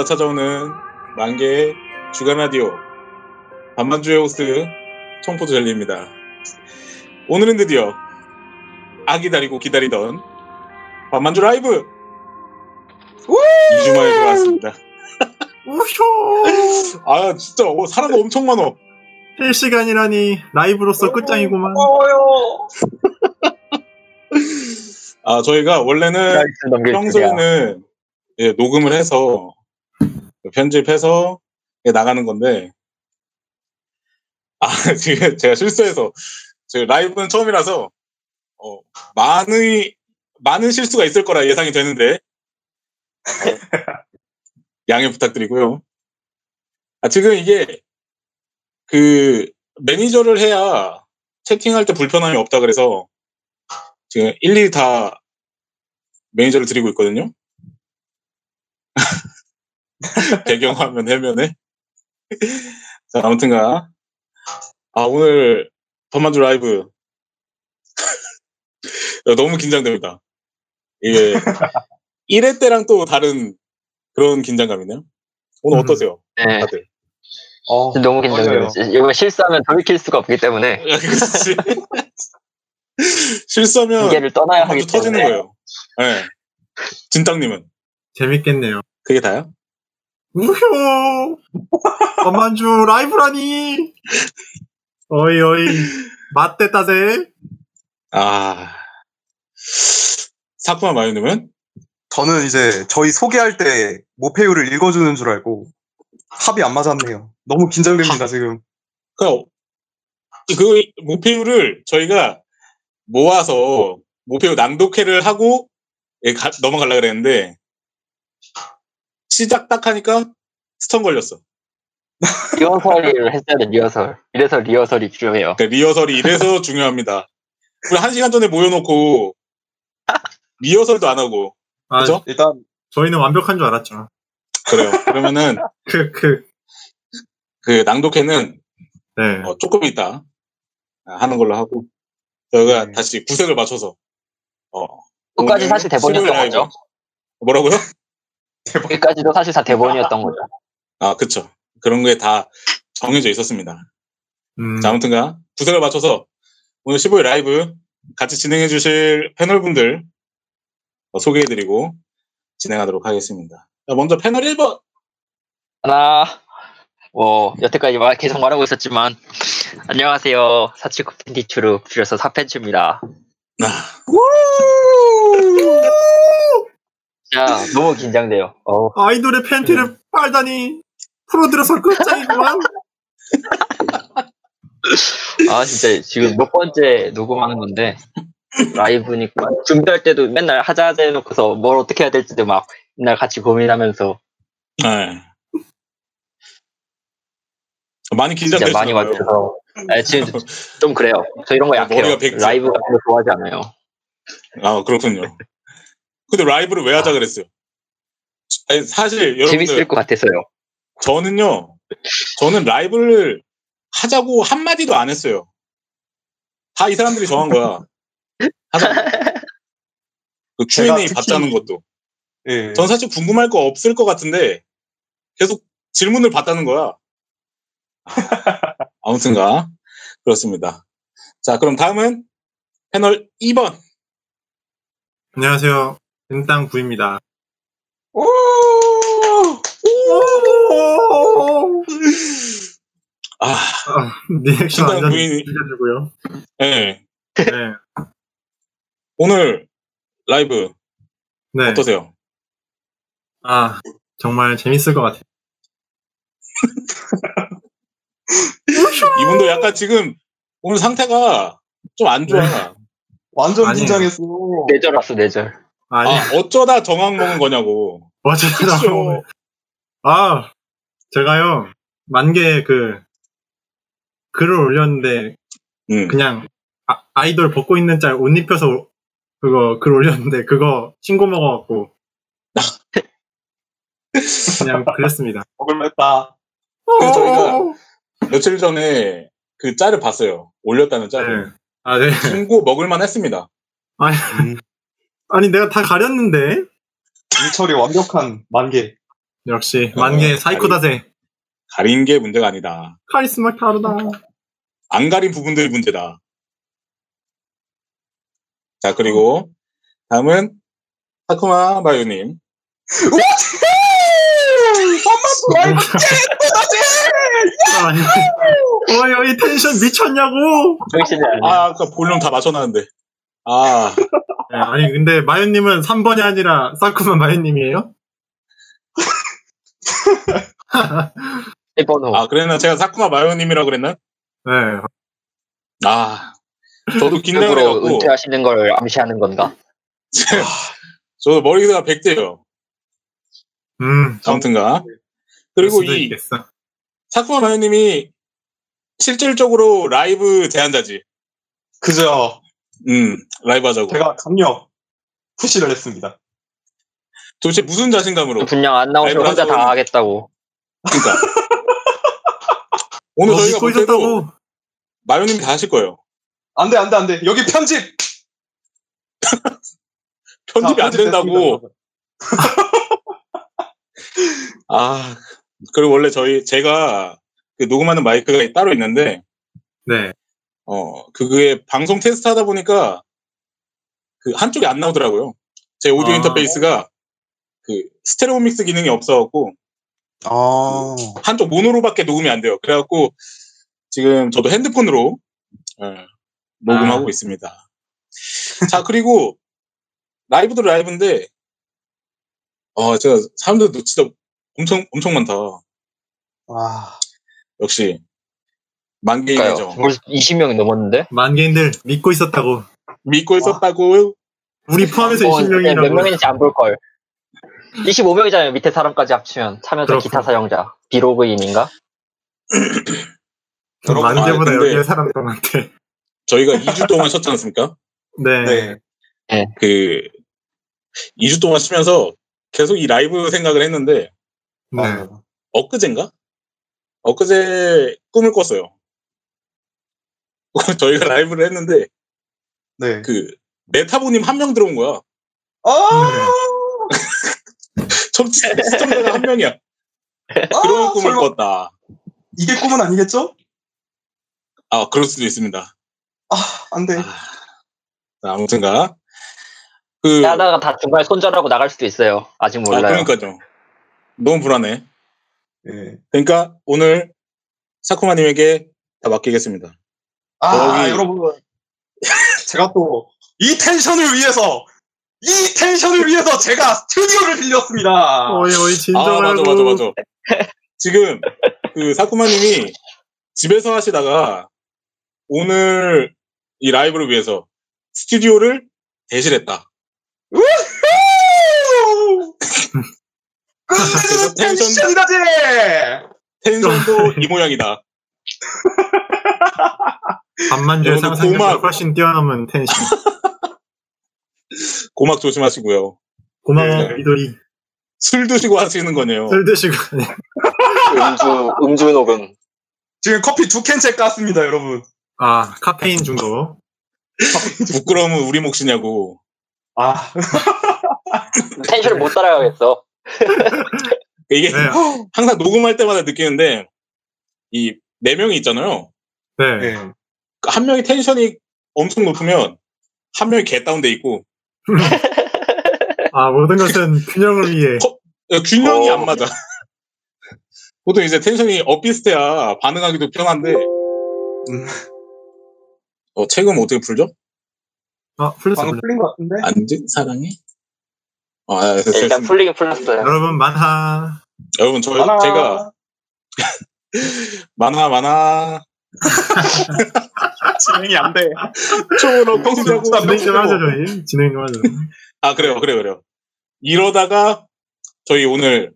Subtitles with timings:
[0.00, 0.72] 밤마다 찾아오는
[1.16, 1.74] 만개의
[2.14, 2.72] 주간 라디오
[3.76, 4.66] 밤만주의 호스트
[5.22, 6.06] 청포도 젤리입니다.
[7.28, 7.94] 오늘은 드디어
[9.06, 10.20] 아 기다리고 기다리던
[11.10, 11.84] 밤만주 라이브
[13.26, 14.72] 2주 만에 돌아왔습니다.
[15.66, 16.46] 우효!
[17.06, 18.76] 아 진짜 어, 사람 엄청 많어.
[19.38, 21.74] 실시간이라니 라이브로서 끝장이구만.
[25.24, 26.42] 아 저희가 원래는
[26.92, 27.84] 평소에는
[28.38, 29.52] 예, 녹음을 해서
[30.50, 31.40] 편집해서
[31.92, 32.70] 나가는 건데
[34.60, 36.12] 아 지금 제가 실수해서
[36.68, 37.90] 지금 라이브는 처음이라서
[38.58, 38.80] 어,
[39.14, 39.94] 많이
[40.40, 42.18] 많은 실수가 있을 거라 예상이 되는데
[44.88, 45.82] 양해 부탁드리고요.
[47.02, 47.80] 아, 지금 이게
[48.86, 51.02] 그 매니저를 해야
[51.44, 53.06] 채팅할 때 불편함이 없다 그래서
[54.08, 55.20] 지금 일일이 다
[56.32, 57.32] 매니저를 드리고 있거든요.
[60.46, 61.54] 배경화면 해면에.
[63.12, 63.88] 자, 아무튼가.
[64.92, 65.70] 아, 오늘
[66.10, 66.88] 더만주 라이브.
[69.36, 70.20] 너무 긴장됩니다.
[71.02, 71.34] 이게
[72.30, 73.54] 1회 때랑 또 다른
[74.14, 75.04] 그런 긴장감이네요.
[75.62, 75.82] 오늘 음.
[75.82, 76.20] 어떠세요?
[76.36, 76.60] 네.
[76.60, 76.86] 다들.
[77.68, 78.68] 어, 너무 긴장돼요.
[78.92, 80.98] 이거 실수하면 돌이킬 수가 없기 때문에 아.
[83.46, 85.54] 실수하면 무게를 떠나야 하기 먼저 터지는 때문에 거예요.
[85.98, 86.24] 네.
[87.10, 87.64] 진땅님은
[88.14, 88.80] 재밌겠네요.
[89.04, 89.52] 그게 다요?
[90.32, 91.38] 우효!
[92.26, 93.94] 엄만주 라이브라니!
[95.08, 95.66] 어이, 어이.
[96.34, 97.26] 맞댔다세?
[98.12, 98.72] 아
[100.58, 101.48] 사쿠마 마유님은
[102.10, 105.66] 저는 이제 저희 소개할 때 모페유를 읽어주는 줄 알고
[106.28, 107.32] 합이 안 맞았네요.
[107.44, 108.60] 너무 긴장됩니다 지금.
[109.16, 109.42] 그,
[110.56, 112.40] 그 모페유를 저희가
[113.06, 115.68] 모아서 모페유 낭독회를 하고
[116.24, 117.56] 예, 가- 넘어가려 그랬는데
[119.40, 120.26] 시작 딱 하니까
[120.78, 121.40] stun 걸렸어.
[122.58, 124.18] 리허설을 했어야 돼 리허설.
[124.34, 125.56] 이래서 리허설이 필요해요.
[125.56, 127.26] 그러니까 리허설이 이래서 중요합니다.
[127.90, 129.34] 우리 한 시간 전에 모여놓고
[130.60, 131.56] 리허설도 안 하고
[131.88, 132.22] 아, 그죠?
[132.26, 134.10] 일단 저희는 완벽한 줄 알았죠.
[134.68, 134.90] 그래요.
[135.06, 136.44] 그러면은 크, 크.
[137.62, 138.60] 그 낭독회는
[139.16, 139.42] 네.
[139.46, 140.22] 어, 조금 있다
[141.06, 141.84] 하는 걸로 하고
[142.52, 142.92] 저희가 네.
[142.92, 143.96] 다시 구색을 맞춰서
[144.72, 144.86] 어,
[145.36, 146.36] 끝까지 사실 대본이었던.
[146.36, 146.68] 거죠.
[147.40, 147.70] 뭐라고요?
[148.64, 150.36] 끝까지도 사실 다 대본이었던 거죠.
[151.00, 151.50] 아 그쵸
[151.80, 152.48] 그런 게 다
[152.94, 153.78] 정해져 있었습니다.
[154.58, 156.26] 음, 자 아무튼가 구색을 맞춰서
[156.84, 157.72] 오늘 15일 라이브
[158.16, 160.02] 같이 진행해 주실 패널분들
[161.12, 161.94] 어, 소개해 드리고
[162.58, 163.68] 진행하도록 하겠습니다.
[163.88, 164.80] 자, 먼저 패널 1번
[165.82, 166.24] 하나,
[167.12, 169.16] 뭐, 여태까지 말, 계속 말하고 있었지만,
[169.88, 170.74] 안녕하세요.
[170.76, 173.00] 사치코 팬티추루, 줄여서 사팬츠입니다.
[173.62, 173.66] 아,
[177.32, 178.54] 자, 너무 긴장돼요.
[178.64, 180.80] 어, 아이돌의 팬티를 빨다니.
[181.30, 182.58] 프로 들어서 끝장이구만.
[185.50, 187.96] 아, 진짜 지금 몇 번째 녹음하는 건데,
[188.74, 194.18] 라이브니까, 준비할 때도 맨날 하자 하자 해놓고서 뭘 어떻게 해야 될지도 막, 맨날 같이 고민하면서,
[194.82, 195.22] 네.
[198.16, 198.72] 많이 긴장되시나요?
[198.72, 199.54] 많이 맞춰서,
[199.88, 200.26] 아, 지금
[200.80, 201.12] 좀 그래요.
[201.46, 202.16] 저 이런 거 아, 약해요.
[202.40, 203.60] 라이브 같은 거 좋아하지 않아요.
[204.62, 205.22] 아 그렇군요.
[206.30, 207.44] 근데 라이브를 왜 하자 그랬어요?
[208.68, 210.30] 아니, 사실 재밌을 여러분들 것 같아서요.
[211.02, 211.76] 저는요,
[212.38, 213.42] 저는 라이브를
[213.92, 215.50] 하자고 한 마디도 안 했어요.
[216.74, 217.80] 다 이 사람들이 정한 거야.
[218.72, 218.94] 하자.
[220.56, 221.82] 그 Q&A 특히- 받자는 것도.
[222.48, 222.72] 예.
[222.74, 224.62] 전 사실 궁금할 거 없을 것 같은데
[225.38, 226.96] 계속 질문을 받다는 거야.
[229.02, 229.68] 아무튼가
[230.24, 230.86] 그렇습니다.
[231.42, 232.24] 자, 그럼 다음은
[232.92, 233.78] 패널 2번.
[235.32, 235.98] 안녕하세요.
[236.30, 237.18] 은땅 구입니다.
[238.12, 238.22] 오!
[243.42, 244.12] 아, 아,
[244.44, 246.12] 리액션 은땅 완전 구인- 죽여주고요.
[246.58, 247.06] 네.
[247.34, 247.44] 네.
[249.16, 249.66] 오늘
[250.26, 250.72] 라이브
[251.52, 251.70] 네.
[251.70, 252.12] 어떠세요?
[253.42, 253.80] 아,
[254.18, 255.22] 정말 재밌을 것 같아요.
[259.22, 260.14] 이분도 약간 지금
[260.62, 261.58] 오늘 상태가
[261.96, 262.42] 좀 안 좋아.
[263.32, 263.78] 완전 아니에요.
[263.86, 264.22] 긴장했어.
[264.68, 265.59] 내절 왔어, 내절.
[265.90, 268.10] 아니, 아, 어쩌다 정황 먹은 거냐고.
[268.22, 269.22] 어쩌다 그쵸.
[270.02, 270.50] 아,
[271.10, 271.70] 제가요,
[272.06, 273.00] 만개 그,
[274.32, 275.36] 글을 올렸는데,
[275.90, 276.08] 음.
[276.08, 276.46] 그냥,
[277.14, 278.86] 아, 이돌 벗고 있는 짤 옷 입혀서,
[279.40, 281.92] 그거, 글 올렸는데, 그거 신고 먹어갖고,
[284.58, 285.42] 그냥 그랬습니다.
[285.58, 286.36] 먹을만했다.
[286.86, 287.74] 그래서 저희가
[288.30, 289.28] 며칠 전에
[289.58, 290.52] 그 짤을 봤어요.
[290.62, 291.44] 올렸다는 짤을.
[291.44, 291.50] 네.
[291.84, 292.10] 아, 네.
[292.12, 293.48] 신고 먹을만 했습니다.
[293.98, 294.16] 아니,
[295.32, 296.64] 아니, 내가 다 가렸는데?
[297.44, 298.94] 일처리 완벽한 만개.
[299.46, 301.04] 역시, 만개 사이코다세.
[301.76, 302.98] 가린 게 문제가 아니다.
[303.12, 303.96] 카리스마 다르다.
[304.90, 306.18] 안 가린 부분들이 문제다.
[308.80, 309.50] 자, 그리고
[310.08, 310.52] 다음은
[311.28, 312.34] 타쿠마 마유님.
[317.82, 318.00] 아니,
[318.98, 320.78] 어이, 어이, 텐션 미쳤냐고!
[320.90, 321.52] 정신이 아니야.
[321.54, 322.84] 아, 아까 볼륨 다 맞춰놨는데.
[323.44, 323.94] 아,
[324.50, 327.94] 네, 아니, 근데 마윤님은 3번이 아니라 사쿠마 마윤님이에요?
[331.76, 332.14] 1번호.
[332.14, 332.58] 아, 그랬나?
[332.58, 333.94] 제가 타쿠마 마유님이라고 그랬나?
[334.44, 334.52] 네.
[335.86, 336.32] 아,
[336.98, 337.86] 저도 긴장을 으로 해갖고.
[337.88, 339.54] 은퇴하시는 걸 암시하는 건가?
[341.18, 342.44] 저도 머리가 백대요.
[343.80, 344.18] 음.
[344.26, 344.84] 아무튼가.
[345.54, 346.46] 그리고 이 있겠어.
[347.08, 348.10] 사쿠마 마요님이
[348.98, 351.02] 실질적으로 라이브 제안자지.
[351.80, 352.42] 그죠.
[352.88, 353.92] 음, 라이브 하자고.
[353.92, 354.70] 제가 강력
[355.36, 356.18] 푸시를 했습니다.
[357.40, 358.44] 도대체 무슨 자신감으로?
[358.46, 360.30] 분량 안 라이브를 혼자 하자고 다 하겠다고.
[360.82, 361.14] 그러니까.
[363.16, 364.28] 오늘 너 저희가 볼 때도.
[365.02, 365.98] 마요님이 다 하실 거예요.
[366.54, 367.20] 안 돼, 안 돼, 안 돼.
[367.24, 367.96] 여기 편집!
[370.52, 371.70] 편집이 자, 안 된다고.
[374.68, 375.16] 아,
[375.74, 377.18] 그리고 원래 저희, 제가
[377.58, 379.22] 그 녹음하는 마이크가 따로 있는데,
[379.86, 380.12] 네.
[380.72, 383.02] 어, 그게 방송 테스트 하다 보니까
[384.18, 385.34] 그 한쪽이 안 나오더라고요.
[385.80, 386.16] 제 오디오 아.
[386.16, 386.88] 인터페이스가
[387.62, 389.52] 그 스테레오 믹스 기능이 없어갖고
[390.26, 390.96] 아.
[391.24, 392.56] 한쪽 모노로밖에 녹음이 안 돼요.
[392.60, 393.12] 그래갖고
[393.90, 395.18] 지금 저도 핸드폰으로
[395.82, 396.06] 예,
[396.60, 397.10] 녹음하고 아.
[397.10, 397.70] 있습니다.
[398.70, 399.36] 자 그리고
[400.28, 401.26] 라이브도 라이브인데
[402.74, 404.08] 어 제가 사람들도 진짜
[404.56, 405.34] 엄청 엄청 많다.
[406.46, 407.00] 와.
[407.60, 408.00] 역시.
[409.02, 409.74] 만 개인이죠.
[409.76, 411.06] 벌써 20명이 넘었는데?
[411.10, 412.62] 만 개인들 믿고 있었다고.
[413.04, 414.14] 믿고 있었다고
[414.68, 415.94] 우리 포함해서 뭐, 네, 몇 20명이라고.
[415.94, 416.76] 명인지 안 볼 걸.
[417.86, 418.52] 25명이잖아요.
[418.52, 420.02] 밑에 사람까지 합치면 참여자 그렇군.
[420.02, 421.68] 기타 사용자 비로그인인가?
[423.86, 425.70] 만개보다 아, 근데- 여기에 사람 더 많대.
[426.26, 427.76] 저희가 2주 동안 쉬었지 않습니까?
[428.22, 428.76] 네.
[429.28, 429.46] 네.
[429.58, 430.02] 그
[431.20, 432.12] 2주 동안 쉬면서
[432.52, 434.10] 계속 이 라이브 생각을 했는데
[434.72, 434.82] 네.
[434.82, 435.08] 아,
[435.52, 436.10] 엊그젠가?
[437.02, 438.72] 엊그제 꿈을 꿨어요.
[440.78, 441.86] 저희가 라이브를 했는데
[442.78, 443.02] 네.
[443.02, 443.30] 그
[443.66, 445.00] 메타보님 한 명 들어온 거야.
[445.64, 445.70] 아!
[448.12, 449.48] 청- 시청자가 한 명이야.
[449.48, 451.70] 아, 그런 꿈을 설마 꿨다.
[452.38, 453.34] 이게 꿈은 아니겠죠?
[454.70, 455.58] 아 그럴 수도 있습니다.
[456.30, 456.36] 아,
[456.72, 456.96] 안 돼.
[456.96, 458.94] 자, 아무튼가
[460.02, 462.26] 그 하다가 다 중간에 손절하고 나갈 수도 있어요.
[462.38, 463.04] 아직 아, 몰라요.
[463.04, 463.38] 그러니까요.
[464.16, 464.84] 너무 불안해.
[465.68, 465.96] 예.
[466.10, 467.12] 그러니까 오늘
[467.82, 468.68] 사쿠마님에게
[469.02, 469.72] 다 맡기겠습니다.
[470.40, 471.32] 아, 여기- 여러분.
[472.48, 473.08] 제가 또
[473.42, 474.66] 이 텐션을 위해서
[475.22, 478.32] 이 텐션을 위해서 제가 스튜디오를 빌렸습니다.
[478.34, 479.22] 어이, 어이, 아 진정하고.
[479.22, 479.92] 맞아 맞아 맞아.
[480.76, 481.20] 지금
[481.74, 482.70] 그 사쿠마님이
[483.34, 484.48] 집에서 하시다가
[485.28, 486.14] 오늘
[486.58, 487.46] 이 라이브를 위해서
[487.94, 488.66] 스튜디오를
[489.08, 489.64] 대실했다.
[493.66, 495.14] 끝내주는 텐션- 텐션이다지!
[496.44, 497.82] 텐션도 이 모양이다.
[500.48, 501.62] 반만주의 고막.
[501.62, 502.74] 훨씬 뛰어넘은 텐션.
[504.94, 505.98] 고막 조심하시고요.
[506.44, 506.94] 고마워, 네.
[506.94, 507.34] 미도리.
[507.98, 509.28] 술 드시고 하시는 거네요.
[509.28, 509.74] 술 드시고.
[510.96, 512.32] 음주 음주 녹음.
[513.02, 514.82] 지금 커피 두 캔째 깠습니다, 여러분.
[515.18, 516.58] 아, 카페인 중독.
[517.72, 519.20] 부끄러움은 우리 몫이냐고.
[519.76, 519.94] 아,
[521.68, 522.82] 텐션을 못 따라가겠어.
[524.30, 524.58] 이게 네.
[525.12, 526.66] 항상 녹음할 때마다 느끼는데
[527.52, 528.90] 이 네 명이 있잖아요.
[529.36, 529.56] 네.
[529.58, 529.92] 네.
[530.48, 531.36] 한 명이 텐션이
[531.74, 532.56] 엄청 높으면
[533.18, 534.24] 한 명이 개 다운돼 있고
[536.12, 537.78] 아, 모든 것은 균형을 위해.
[538.44, 538.94] 균형이 어.
[538.94, 539.24] 안 맞아.
[540.84, 544.66] 보통 이제 텐션이 엇비슷해야 반응하기도 편한데 음,
[546.14, 547.12] 어, 책은 어떻게 풀죠?
[548.16, 548.80] 아, 풀렸어, 방금.
[548.80, 549.36] 풀린 것 같은데?
[549.42, 550.30] 안지 사랑해?
[551.46, 552.20] 어, 아, 일단 됐습니다.
[552.20, 552.98] 풀리긴 풀렸어요.
[553.00, 554.20] 여러분, 만화.
[554.58, 555.18] 여러분 저 하나.
[555.18, 555.70] 제가
[557.56, 558.62] 만화 만화
[560.74, 561.30] 진행이 안 돼.
[562.00, 564.04] 초로 평소하고 진행 좀 하죠, 저희.
[564.04, 564.60] 진행 좀 하죠.
[565.22, 566.02] 아 그래요 그래요 그래요.
[566.60, 567.46] 이러다가
[568.04, 568.72] 저희 오늘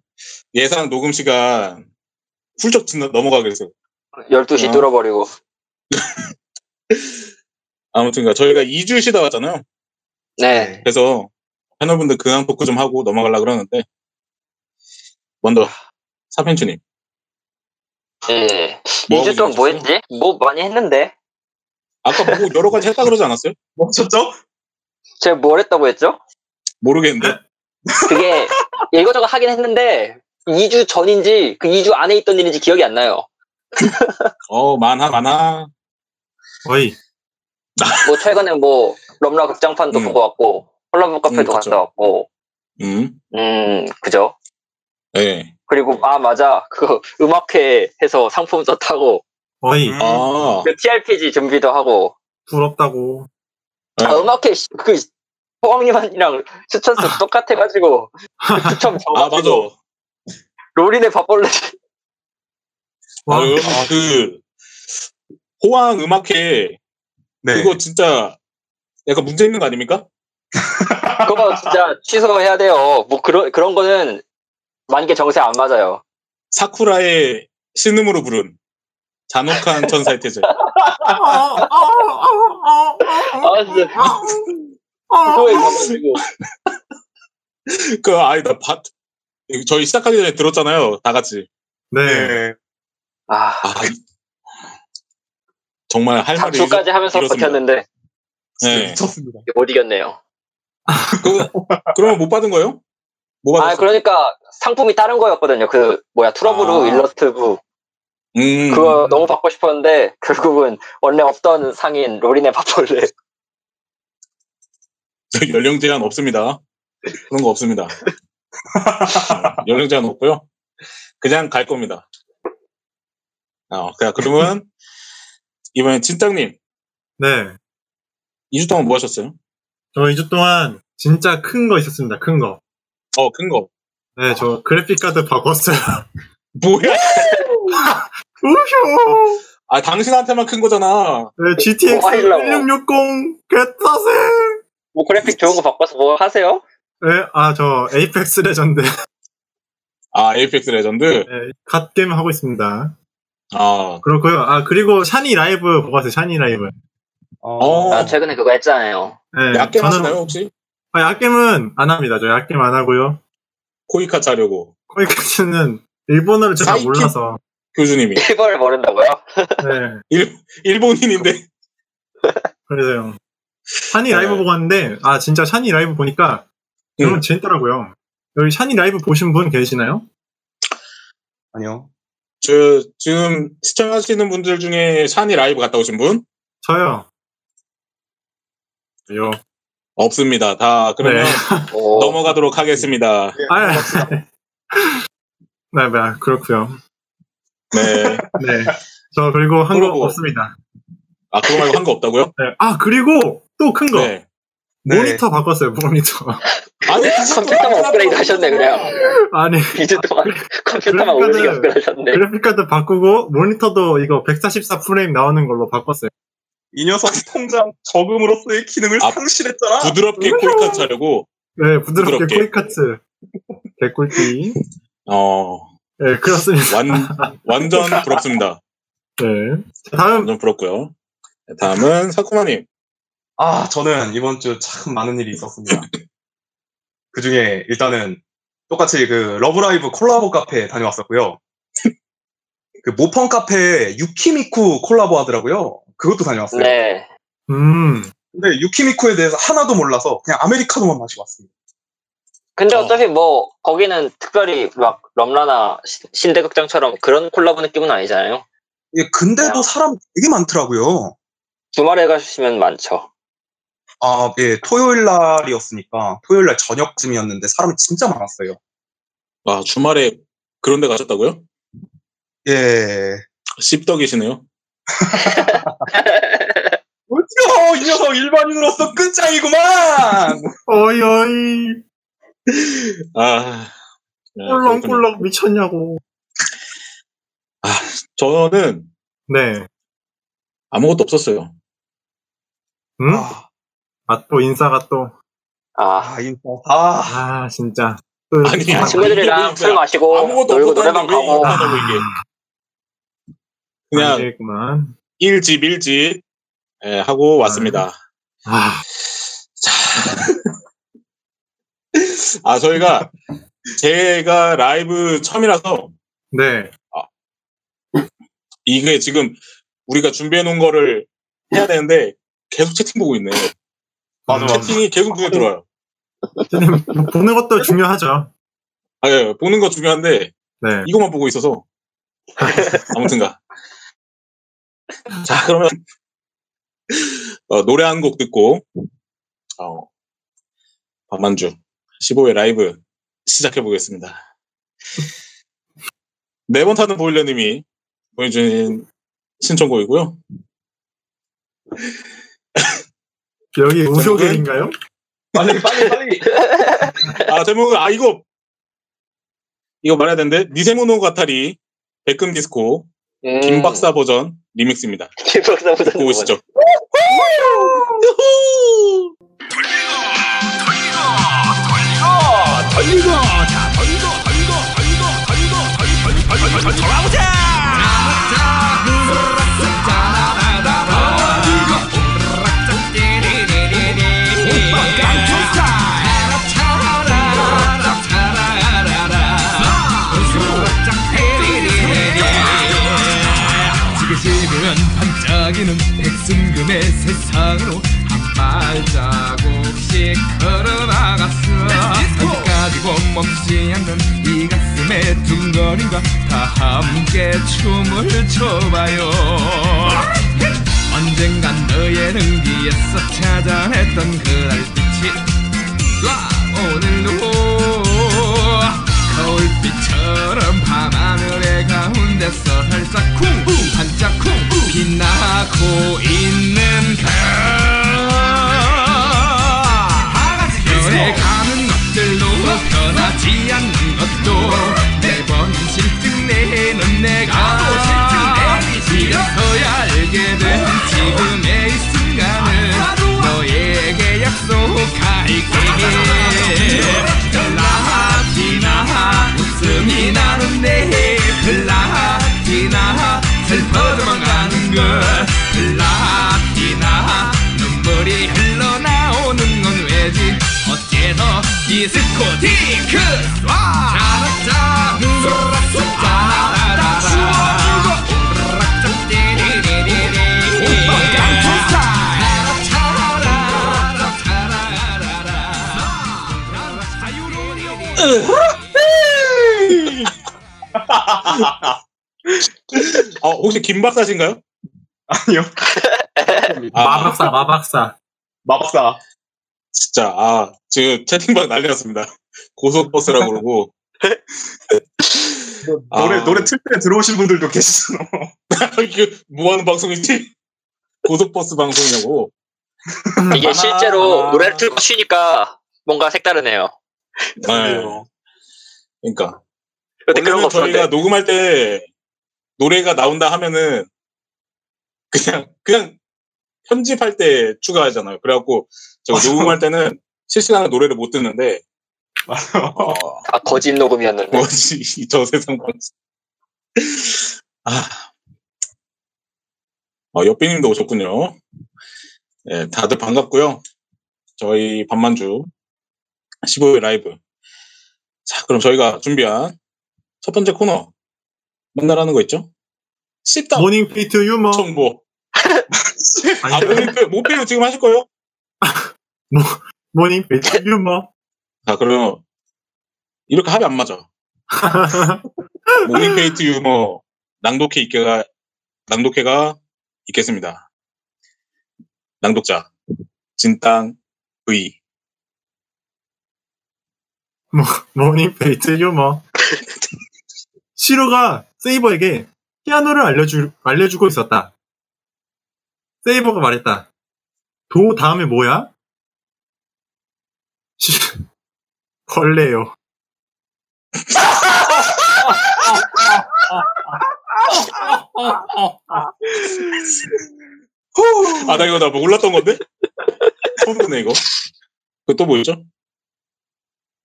[0.55, 1.87] 예상 녹음 시간
[2.61, 3.71] 훌쩍 지나 넘어가게 됐어요.
[4.31, 4.73] 12시 어.
[4.73, 5.27] 뚫어버리고.
[7.93, 9.63] 아무튼가 저희가 2주 쉬다 왔잖아요.
[10.39, 10.81] 네.
[10.85, 11.29] 그래서
[11.79, 13.83] 패널분들 그냥 토크 좀 하고 넘어가려 그러는데
[15.43, 15.69] 먼저
[16.31, 16.79] 사펜추님
[18.31, 18.81] 예.
[19.11, 20.01] 뭐 2주 동안 뭐 했지?
[20.19, 21.15] 뭐 많이 했는데?
[22.05, 23.53] 아까 뭐 여러 가지 했다 그러지 않았어요?
[23.75, 24.33] 멈췄죠?
[25.21, 26.19] 제가 뭘 했다고 했죠?
[26.81, 27.39] 모르겠는데
[28.09, 28.47] 그게
[28.93, 33.27] 이거저거 하긴 했는데 2주 전인지 그 2주 안에 있던 일인지 기억이 안 나요.
[34.49, 35.67] 어 많아 많아
[36.71, 36.95] 어이.
[38.07, 40.05] 뭐 최근에 뭐 럼라 극장판도 음.
[40.05, 41.55] 보고 왔고 콜라보 카페도 음.
[41.55, 42.31] 갔다 왔고
[42.83, 44.37] 음 음 그죠?
[45.13, 45.55] 네.
[45.67, 49.25] 그리고 아 맞아 그 음악회 해서 상품 썼다고
[49.67, 49.89] 어이.
[49.91, 49.99] 음.
[50.01, 53.27] 아 그 TRPG 준비도 하고 부럽다고.
[53.97, 54.07] 네.
[54.07, 54.95] 아, 음악회 시- 그
[55.63, 58.11] 호황님이랑 추천수 똑같아가지고
[58.65, 59.49] 그 추천 아 맞아
[60.75, 61.49] 롤인의 밥벌레
[63.27, 64.41] 와, 아, 여러분 그
[65.63, 66.79] 호황 음악회
[67.43, 67.55] 네.
[67.63, 68.37] 그거 진짜
[69.07, 70.07] 약간 문제 있는 거 아닙니까?
[71.29, 73.07] 그거 진짜 취소해야 돼요.
[73.09, 74.21] 뭐 그런 그런 거는
[74.89, 76.03] 만개 정세 안 맞아요.
[76.51, 78.57] 사쿠라의 신음으로 부른
[79.29, 80.41] 잔혹한 천사의 태제.
[80.45, 81.57] 아
[83.65, 83.89] 진짜
[85.09, 86.15] 그거에 가가지고
[88.03, 88.83] 그 아니다 바,
[89.67, 91.01] 저희 시작하기 전에 들었잖아요.
[91.03, 91.49] 다 같이.
[91.91, 92.29] 네.
[92.29, 92.55] 네.
[93.29, 93.75] 아 아,
[95.89, 97.21] 정말 할 말이 장수까지 하면서.
[97.21, 97.87] 버텼는데
[98.63, 98.89] 네.
[98.91, 99.41] 미쳤습니다.
[99.55, 100.21] 못 이겼네요.
[101.23, 101.49] 그,
[101.97, 102.81] 그러면 못 받은 거예요?
[103.43, 103.73] 못 받았어.
[103.73, 105.69] 아 그러니까 상품이 다른 거였거든요.
[105.69, 106.89] 그 뭐야 트러블루 아.
[106.89, 107.61] 일러스트북
[108.37, 108.71] 음.
[108.75, 113.03] 그거 너무 받고 싶었는데 결국은 원래 없던 상인 로린의 바벌레
[115.31, 116.61] 저 연령 제한 없습니다.
[117.29, 117.85] 그런 거 없습니다.
[117.85, 117.89] 어,
[119.67, 120.47] 연령 제한 없고요.
[121.21, 122.09] 그냥 갈 겁니다.
[123.71, 124.65] 어, 자, 그러면
[125.75, 126.57] 이번엔 진땅님
[127.19, 127.57] 네.
[128.53, 129.35] 2주 동안 뭐 하셨어요?
[129.95, 132.19] 저 2주 동안 진짜 큰 거 있었습니다.
[132.21, 132.61] 큰 거.
[133.17, 133.69] 어, 큰 거.
[134.17, 135.77] 네, 저 그래픽 카드 바꿨어요.
[136.63, 136.95] 뭐야?
[138.43, 139.39] 우효!
[139.69, 141.31] 아, 당신한테만 큰 거잖아.
[141.39, 142.43] 네, GTX 뭐 하려고?
[142.45, 144.11] 1660 개따세!
[144.93, 146.63] 뭐 그래픽 좋은 거 바꿔서 뭐 하세요?
[147.01, 148.81] 네, 아, 저 Apex Legend
[150.13, 151.05] 아, Apex Legend.
[151.05, 151.25] 네,
[151.65, 152.95] 갓게임 하고 있습니다.
[153.55, 154.41] 아, 그렇고요.
[154.41, 156.11] 아, 그리고 샤니 라이브 보고 왔어요.
[156.11, 156.69] 샤니 라이브.
[157.41, 157.93] 어.
[157.93, 159.19] 아 최근에 그거 했잖아요.
[159.37, 160.51] 네, 약겜 하시나요, 혹시?
[160.93, 162.19] 아, 약겜은 안 합니다.
[162.21, 163.19] 저 약겜 안 하고요.
[163.89, 164.77] 코이카츠 하려고.
[164.89, 167.39] 거기까지는 일본어를 제가 사이키- 몰라서.
[167.77, 168.15] 교주님이.
[168.31, 169.09] 일본을 모른다고요?
[169.37, 171.47] 네, 일, 일본인인데.
[172.69, 173.17] 그래서요.
[173.93, 174.17] 샤니 네.
[174.17, 176.47] 라이브 보고 왔는데, 아, 진짜 샤니 라이브 보니까
[176.99, 177.21] 너무 음.
[177.21, 177.95] 재밌더라고요.
[178.41, 180.03] 여기 샤니 라이브 보신 분 계시나요?
[181.53, 181.91] 아니요.
[182.41, 182.53] 저,
[182.99, 186.25] 지금 시청하시는 분들 중에 샤니 라이브 갔다 오신 분?
[186.67, 187.09] 저요.
[189.13, 189.31] 요.
[189.97, 190.57] 없습니다.
[190.57, 191.31] 다, 그러면 네.
[191.73, 193.33] 오, 넘어가도록 하겠습니다.
[193.51, 193.73] 아,
[195.73, 196.79] 네, 네, 그렇고요
[197.73, 198.03] 네.
[198.47, 198.65] 네.
[199.15, 199.87] 저 그리고 한 거.
[199.89, 200.57] 없습니다.
[201.31, 202.23] 아, 그거 말고 한 거 없다고요?
[202.25, 202.55] 네.
[202.59, 204.01] 아, 그리고 또 큰 거.
[204.01, 204.27] 네.
[204.85, 204.97] 네.
[204.97, 206.27] 모니터 바꿨어요, 모니터.
[206.91, 208.77] 아니, 컴퓨터만 업그레이드 하셨네 그래요.
[209.33, 210.27] 아니, 2주 동안
[210.65, 212.13] 컴퓨터만 그러니까는- 오지게 업그레이드 하셨네.
[212.13, 216.11] 그래픽카드 바꾸고, 모니터도 이거 144 프레임 나오는 걸로 바꿨어요.
[216.75, 219.79] 이 녀석이 통장 저금으로서의 기능을 아, 상실했잖아.
[219.89, 221.27] 부드럽게 코이카츠 하려고,
[221.57, 222.37] 네, 부드럽게 부드럽게.
[222.37, 222.99] 코이카츠.
[223.81, 224.53] 개꿀띠.
[225.11, 225.59] 어,
[225.99, 226.77] 네, 그렇습니다.
[226.77, 226.89] 완,
[227.45, 228.61] 완전 부럽습니다.
[229.19, 229.27] 네.
[229.91, 230.95] 자, 다음, 완전 부럽고요.
[231.49, 232.67] 네, 다음은 사쿠마님.
[233.37, 235.81] 아, 저는 이번 주 참 많은 일이 있었습니다.
[237.13, 238.21] 그 중에 일단은
[238.69, 241.39] 똑같이 그 Love Live 콜라보 카페 다녀왔었고요.
[242.83, 245.81] 그 모펑 카페 유키미쿠 콜라보 하더라고요.
[245.97, 246.63] 그것도 다녀왔어요.
[246.63, 247.07] 네.
[247.51, 248.03] 음,
[248.33, 251.54] 근데 유키미쿠에 대해서 하나도 몰라서 그냥 아메리카노만 마시고 왔습니다.
[252.57, 252.81] 근데 어.
[252.81, 258.45] 어차피 뭐 거기는 특별히 막 럼라나 시- 신대극장처럼 그런 콜라보 느낌은 아니잖아요.
[258.97, 259.63] 예, 근데도 야.
[259.63, 261.17] 사람 되게 많더라고요.
[261.73, 263.11] 주말에 가시면 많죠.
[264.01, 268.55] 아, 예, 토요일 날이었으니까 토요일 날 저녁쯤이었는데 사람이 진짜 많았어요.
[269.47, 270.13] 아, 주말에
[270.61, 271.43] 그런 데 가셨다고요?
[272.49, 273.17] 예.
[273.61, 274.43] 씹덕이시네요.
[277.09, 280.43] 어쩌, 이 녀석 일반인으로서 끝장이구만!
[280.67, 281.83] 어이, 어이.
[283.15, 283.67] 아.
[284.37, 284.81] 네, 그렇군요.
[284.81, 285.99] 꿀렁꿀렁 미쳤냐고.
[288.17, 288.85] 저는
[289.29, 289.67] 네.
[290.71, 291.55] 아무것도 없었어요.
[293.01, 293.15] 음?
[293.15, 293.49] 아,
[294.07, 295.11] 아, 또 인사가 또.
[295.77, 296.41] 아, 아, 인사.
[296.67, 297.97] 아, 아, 진짜.
[298.31, 301.99] 또 아니, 또- 아니, 친구들이랑 술 마시고 아무것도 놀고 노래방 가고 인사냐고, 이게.
[303.91, 304.97] 그냥 아니겠구만.
[305.19, 306.21] 일집일집
[306.87, 307.93] 예, 하고 왔습니다.
[308.47, 308.83] 아,
[312.43, 313.11] 아, 저희가
[313.81, 315.91] 제가 라이브 처음이라서
[316.33, 316.71] 네.
[318.65, 319.35] 이게 지금
[319.87, 321.07] 우리가 준비해 놓은 거를
[321.55, 322.15] 해야 되는데
[322.51, 323.31] 계속 채팅 보고 있네.
[324.27, 324.61] 맞아, 맞아.
[324.61, 325.65] 채팅이 계속 눈에 들어요.
[326.95, 328.33] 뭐 보는 것도 중요하죠.
[329.03, 330.19] 아, 예, 보는 거 중요한데
[330.61, 330.85] 네.
[330.87, 331.65] 이것만 보고 있어서
[332.97, 333.39] 아무튼가.
[335.27, 335.69] 자, 그러면
[337.49, 338.61] 어, 노래 한 곡 듣고
[339.59, 339.87] 어,
[341.11, 341.55] 박만주
[342.05, 342.77] 15회 라이브
[343.27, 344.37] 시작해 보겠습니다.
[346.49, 347.65] 네번 타는 보일러님이
[348.17, 348.87] 보내주신
[349.41, 350.19] 신청곡이고요.
[353.59, 354.71] 여기 우효겔인가요?
[355.33, 356.21] 빨리, 빨리, 빨리!
[357.31, 358.23] 아 제목은 아 이거
[359.83, 361.57] 이거 말해야 되는데 니세모노 가타리
[362.05, 362.87] 백금 디스코
[363.25, 365.09] 음, 김박사 버전 리믹스입니다.
[365.25, 366.39] 김박사 보던 듣고 오시죠.
[372.71, 377.35] 돌리고 자 돌리고 돌리고 돌리고 돌리고 돌리고 돌리고 돌리고 돌아보자
[393.99, 397.81] 지그시그한 반짝이는 백승금의 세상으로
[398.35, 401.35] 발자국씩 걸어나갔어?
[401.71, 409.11] 아직까지고 멈추지 않는 이 가슴의 둥거림과 다 함께 춤을 춰봐요.
[410.95, 415.13] 언젠간 너의 등 뒤에서 찾아냈던 그날 빛이
[416.05, 416.29] 와
[416.61, 417.09] 오늘도
[419.17, 423.45] 거울빛처럼 밤하늘의 가운데서 살짝 쿵
[423.77, 424.33] 반짝 쿵
[424.73, 427.84] 빛나고 있는 그
[430.85, 432.25] 변해가는 것들도
[432.69, 434.29] 변하지 않는 것도
[435.01, 437.33] 매번 실증 내는 내가
[438.87, 442.49] 이제서야 알게 된 지금의 이 순간을
[443.23, 445.43] 너에게 약속할게.
[447.33, 448.67] 플라티나
[449.39, 452.77] 웃음이 나는데 플라티나
[453.49, 455.27] 슬퍼져만 가는 걸.
[455.53, 456.34] 플라
[461.05, 462.99] 어째서 디스코티크
[463.47, 464.55] 짜라짜
[483.21, 484.41] 어, 혹시 김 박사신가요?
[485.07, 485.43] 아니요.
[486.73, 487.97] 아, 마박사, 마박사.
[488.45, 488.99] 마법사.
[489.75, 492.07] 진짜, 아, 지금 채팅방 난리 났습니다.
[492.57, 493.75] 고속버스라고 그러고.
[495.91, 496.25] 노래, 아.
[496.25, 497.99] 노래 틀 때 들어오신 분들도 계시잖아.
[498.85, 500.33] 이게 뭐 하는 방송이지?
[501.09, 502.31] 고속버스 방송이냐고.
[503.37, 503.53] 이게 아.
[503.53, 506.69] 실제로 노래를 틀고 쉬니까 뭔가 색다르네요.
[507.47, 507.83] 네.
[509.01, 509.41] 그러니까.
[510.07, 511.87] 근데 그런 원래는 거 저희가 없었는데 녹음할 때
[512.59, 513.87] 노래가 나온다 하면은
[515.11, 515.99] 그냥, 그냥
[516.69, 518.21] 편집할 때 추가하잖아요.
[518.21, 518.69] 그래갖고
[519.05, 521.61] 제가 녹음할 때는 실시간으로 노래를 못 듣는데,
[522.27, 522.93] 어,
[523.33, 525.97] 아 거짓 녹음이었는데 뭐지, 이저 세상 방송.
[527.65, 527.89] 아.
[530.17, 531.37] 어, 옆비님도 오셨군요.
[532.45, 533.63] 네, 다들 반갑고요.
[534.37, 535.45] 저희 반만주
[536.47, 537.17] 15일 라이브.
[538.25, 539.57] 자, 그럼 저희가 준비한
[540.21, 540.93] 첫 번째 코너.
[541.75, 542.51] 맨날 하는 거 있죠?
[543.25, 544.53] 씹다 모닝 피트 유머.
[544.53, 545.03] 정보.
[546.43, 548.07] 아, 아니, 모니페, 모페로 지금 하실 거예요?
[549.93, 551.13] 모닝 피트 유머.
[551.67, 552.23] 자, 그러면
[553.27, 554.09] 이렇게 합이 안 맞아.
[555.89, 557.01] 모닝 페이트 유머
[557.41, 558.25] 낭독회 있게가
[558.87, 559.59] 낭독회가
[560.09, 560.71] 있겠습니다.
[562.21, 562.71] 낭독자
[563.37, 563.95] 진땅
[564.47, 564.81] V
[567.95, 569.23] morning Fate 유머.
[570.75, 572.27] 시로가 세이버에게
[572.65, 574.55] 피아노를 알려주, 알려주고 있었다.
[576.05, 576.91] 세이버가 말했다.
[577.69, 578.74] 도 다음에 뭐야?
[580.93, 580.93] 시,
[582.07, 582.75] 벌레요.
[591.49, 592.57] 아 나 이거 나 몰랐던 건데
[593.65, 594.13] 처음 듣네 이거
[595.07, 595.65] 그또 뭐였죠?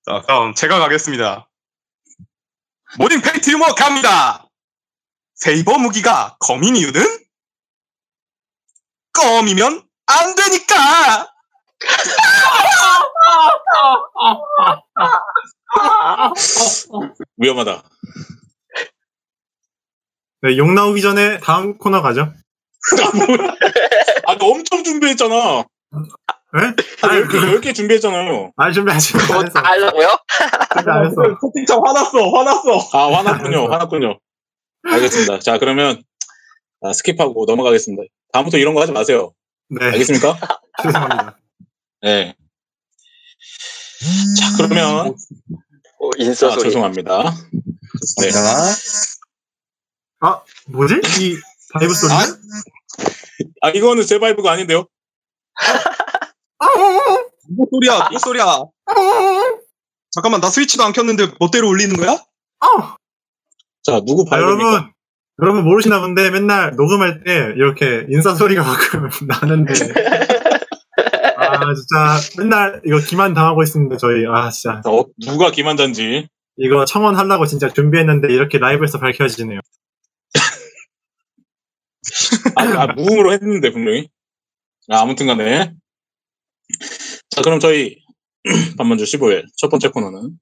[0.06, 1.50] 자, 다음 제가 가겠습니다.
[2.98, 4.48] morning Fate 유머 갑니다.
[5.36, 7.02] 세이버 무기가 검인 이유는
[9.14, 11.32] 껌이면 안 되니까.
[17.38, 17.84] 위험하다
[20.42, 22.22] 네, 욕 나오기 전에 다음 코너 가죠.
[22.22, 23.56] 아 뭐야
[24.26, 25.36] 아너 엄청 준비했잖아
[26.54, 26.62] 네?
[27.02, 29.54] 한 아니, 10개, 그, 10개 준비했잖아요 아니, 준비 아직 안 그거 했어.
[29.62, 30.08] 다 하려고요?
[30.74, 31.16] 준비 안 했어.
[31.42, 32.98] 채팅창 화났어, 화났어.
[32.98, 34.18] 아 화났군요 화났군요
[34.90, 36.02] 알겠습니다 자 그러면
[36.82, 39.34] 아, skip하고 넘어가겠습니다 다음부터 이런 거 하지 마세요
[39.68, 40.38] 네, 알겠습니까?
[40.82, 41.38] 죄송합니다.
[42.02, 42.34] 네.
[44.40, 45.16] 자, 그러면,
[46.00, 46.58] 어, 인싸 아.
[46.58, 47.24] 죄송합니다.
[48.22, 48.30] 네.
[50.22, 50.96] 아, 뭐지?
[51.20, 51.38] 이
[51.74, 52.14] 바이브 소리?
[52.14, 52.20] 아?
[53.62, 54.88] 아, 이거는 제 바이브가 아닌데요?
[57.50, 58.46] 무슨 소리야, 무슨 소리야.
[60.12, 62.18] 잠깐만, 나 스위치도 안 켰는데 멋대로 울리는 거야?
[62.62, 62.96] 아,
[63.84, 64.64] 자, 누구 아, 바이브입니까?
[64.64, 64.94] 여러분,
[65.42, 69.74] 여러분 모르시나 본데 맨날 녹음할 때 이렇게 인사 소리가 가끔 나는데.
[71.56, 74.26] 아, 진짜 맨날 이거 기만 당하고 있습니다, 저희.
[74.28, 74.82] 아, 진짜.
[74.82, 76.28] 자, 어, 누가 김한자인지.
[76.58, 79.60] 이거 청원하려고 진짜 준비했는데 이렇게 라이브에서 밝혀지네요.
[82.56, 84.10] 아, 아, 무음으로 했는데, 분명히.
[84.90, 85.74] 아, 아무튼 간에.
[87.30, 87.98] 자, 그럼 저희,
[88.78, 90.38] 반만주 15일 첫 번째 코너는,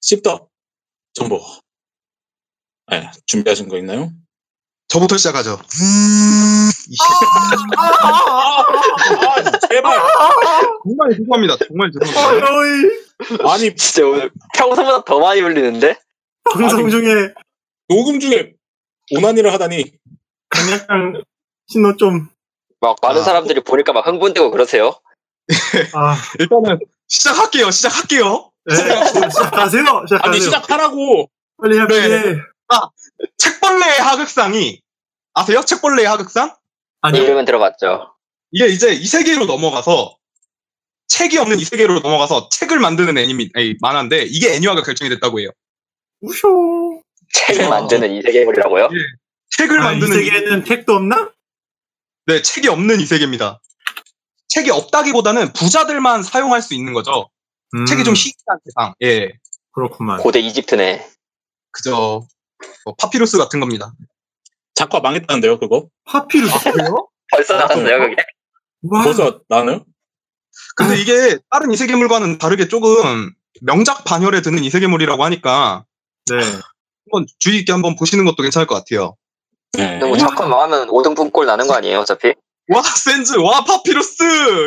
[0.00, 0.50] 씹덕
[1.14, 1.40] 정보.
[2.90, 4.10] 네, 준비하신 거 있나요?
[4.88, 5.60] 저부터 시작하죠.
[6.88, 6.96] 이
[7.76, 8.64] 아,
[9.68, 10.00] 제발.
[10.82, 11.56] 정말 죄송합니다.
[11.66, 13.52] 정말 죄송합니다.
[13.52, 15.98] 아니, 진짜 오늘 평소보다 더 많이 울리는데?
[16.54, 16.90] 방송 아니.
[16.90, 17.34] 중에
[17.88, 18.54] 녹음 중에
[19.14, 19.92] 오나니를 하다니.
[20.72, 21.22] 약간
[21.66, 22.28] 신호 좀,
[22.80, 23.24] 막 많은 아.
[23.24, 24.98] 사람들이 보니까 막 흥분되고 그러세요.
[25.92, 27.70] 아, 일단은 시작할게요.
[27.70, 28.50] 시작할게요.
[28.64, 29.28] 네, 시작하세요.
[29.30, 29.84] 시작하세요.
[30.22, 31.28] 아니, 시작하라고.
[31.60, 32.16] 빨리 해, 빨리 네.
[32.30, 32.36] 해.
[33.38, 34.80] 책벌레의 하극상이
[35.34, 35.62] 아세요?
[35.64, 36.54] 책벌레의 하극상?
[37.00, 37.22] 아니요.
[37.22, 38.14] 이름은 들어봤죠.
[38.50, 40.16] 이게 이제 이 세계로 넘어가서
[41.08, 45.50] 책이 없는 이 세계로 넘어가서 책을 만드는 애니미 아니, 만화인데 이게 애니화가 결정이 됐다고 해요.
[46.20, 47.02] 우쇼.
[47.32, 47.68] 책을 어.
[47.68, 48.88] 만드는 이 세계물이라고요?
[49.56, 51.30] 책을 아, 이 만드는 이- 세계에는 택도 없나?
[52.26, 53.60] 네, 책이 없는 이 세계입니다.
[54.48, 57.28] 책이 없다기보다는 부자들만 사용할 수 있는 거죠.
[57.74, 58.94] 음, 책이 좀 희귀한 세상.
[59.02, 59.30] 예,
[59.72, 60.20] 그렇구만.
[60.20, 61.06] 고대 이집트네.
[61.70, 62.26] 그저
[62.84, 63.92] 뭐 파피루스 같은 겁니다.
[64.74, 65.88] 작화 망했다는데요, 그거?
[66.04, 66.72] 파피루스.
[67.30, 68.00] 벌써 아, 나왔어요, 그래요?
[68.00, 68.16] 그게?
[68.82, 69.84] 와, 벌써 나나요?
[70.76, 75.84] 근데 이게 다른 이세계물과는 다르게 조금 명작 반열에 드는 이세계물이라고 하니까
[76.30, 76.36] 네.
[76.36, 79.16] 한번 주의 있게 한번 보시는 것도 괜찮을 것 같아요.
[79.72, 79.98] 네.
[79.98, 82.34] 근데 뭐 작화 망하면 5등분 꼴 나는 거 아니에요, 어차피?
[82.68, 84.22] 와 샌즈, 와 파피루스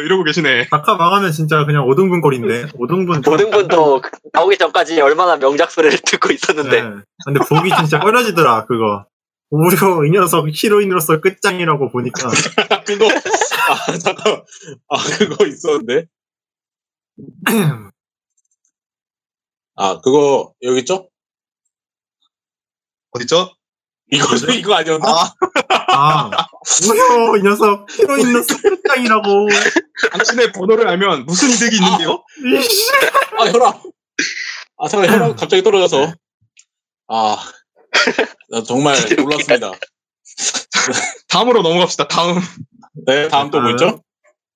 [0.06, 0.68] 이러고 계시네.
[0.72, 2.68] 작화 망하면 진짜 그냥 5등분 꼴인데.
[2.74, 3.24] 5등분.
[3.24, 4.02] 5등분도
[4.34, 6.82] 나오기 전까지 얼마나 명작 소리를 듣고 있었는데.
[6.82, 6.90] 네.
[7.26, 9.06] 근데 보기 진짜 꺼려지더라, 그거.
[9.52, 12.30] 오히려 이 녀석 히로인으로서 끝장이라고 보니까.
[12.88, 14.42] 그거, 아, 잠깐.
[14.90, 16.06] 아, 그거 있었는데.
[19.76, 21.10] 아, 그거, 여기 있죠?
[23.12, 23.54] 어딨죠?
[24.12, 25.06] 이거, 이거 아니었나?
[25.08, 25.34] 아,
[25.94, 26.30] 아,
[26.90, 29.48] 오히려 이 녀석 히로인으로서 끝장이라고.
[30.12, 32.24] 당신의 번호를 알면 무슨 이득이 있는데요?
[33.38, 33.82] 아, 혈압.
[34.78, 36.14] 아, 잠깐, 혈압 갑자기 떨어져서.
[37.10, 37.38] 아,
[38.50, 39.72] 나 정말 놀랐습니다.
[41.30, 42.08] 다음으로 넘어갑시다.
[42.08, 42.40] 다음.
[43.06, 44.02] 네, 다음 또뭐 있죠?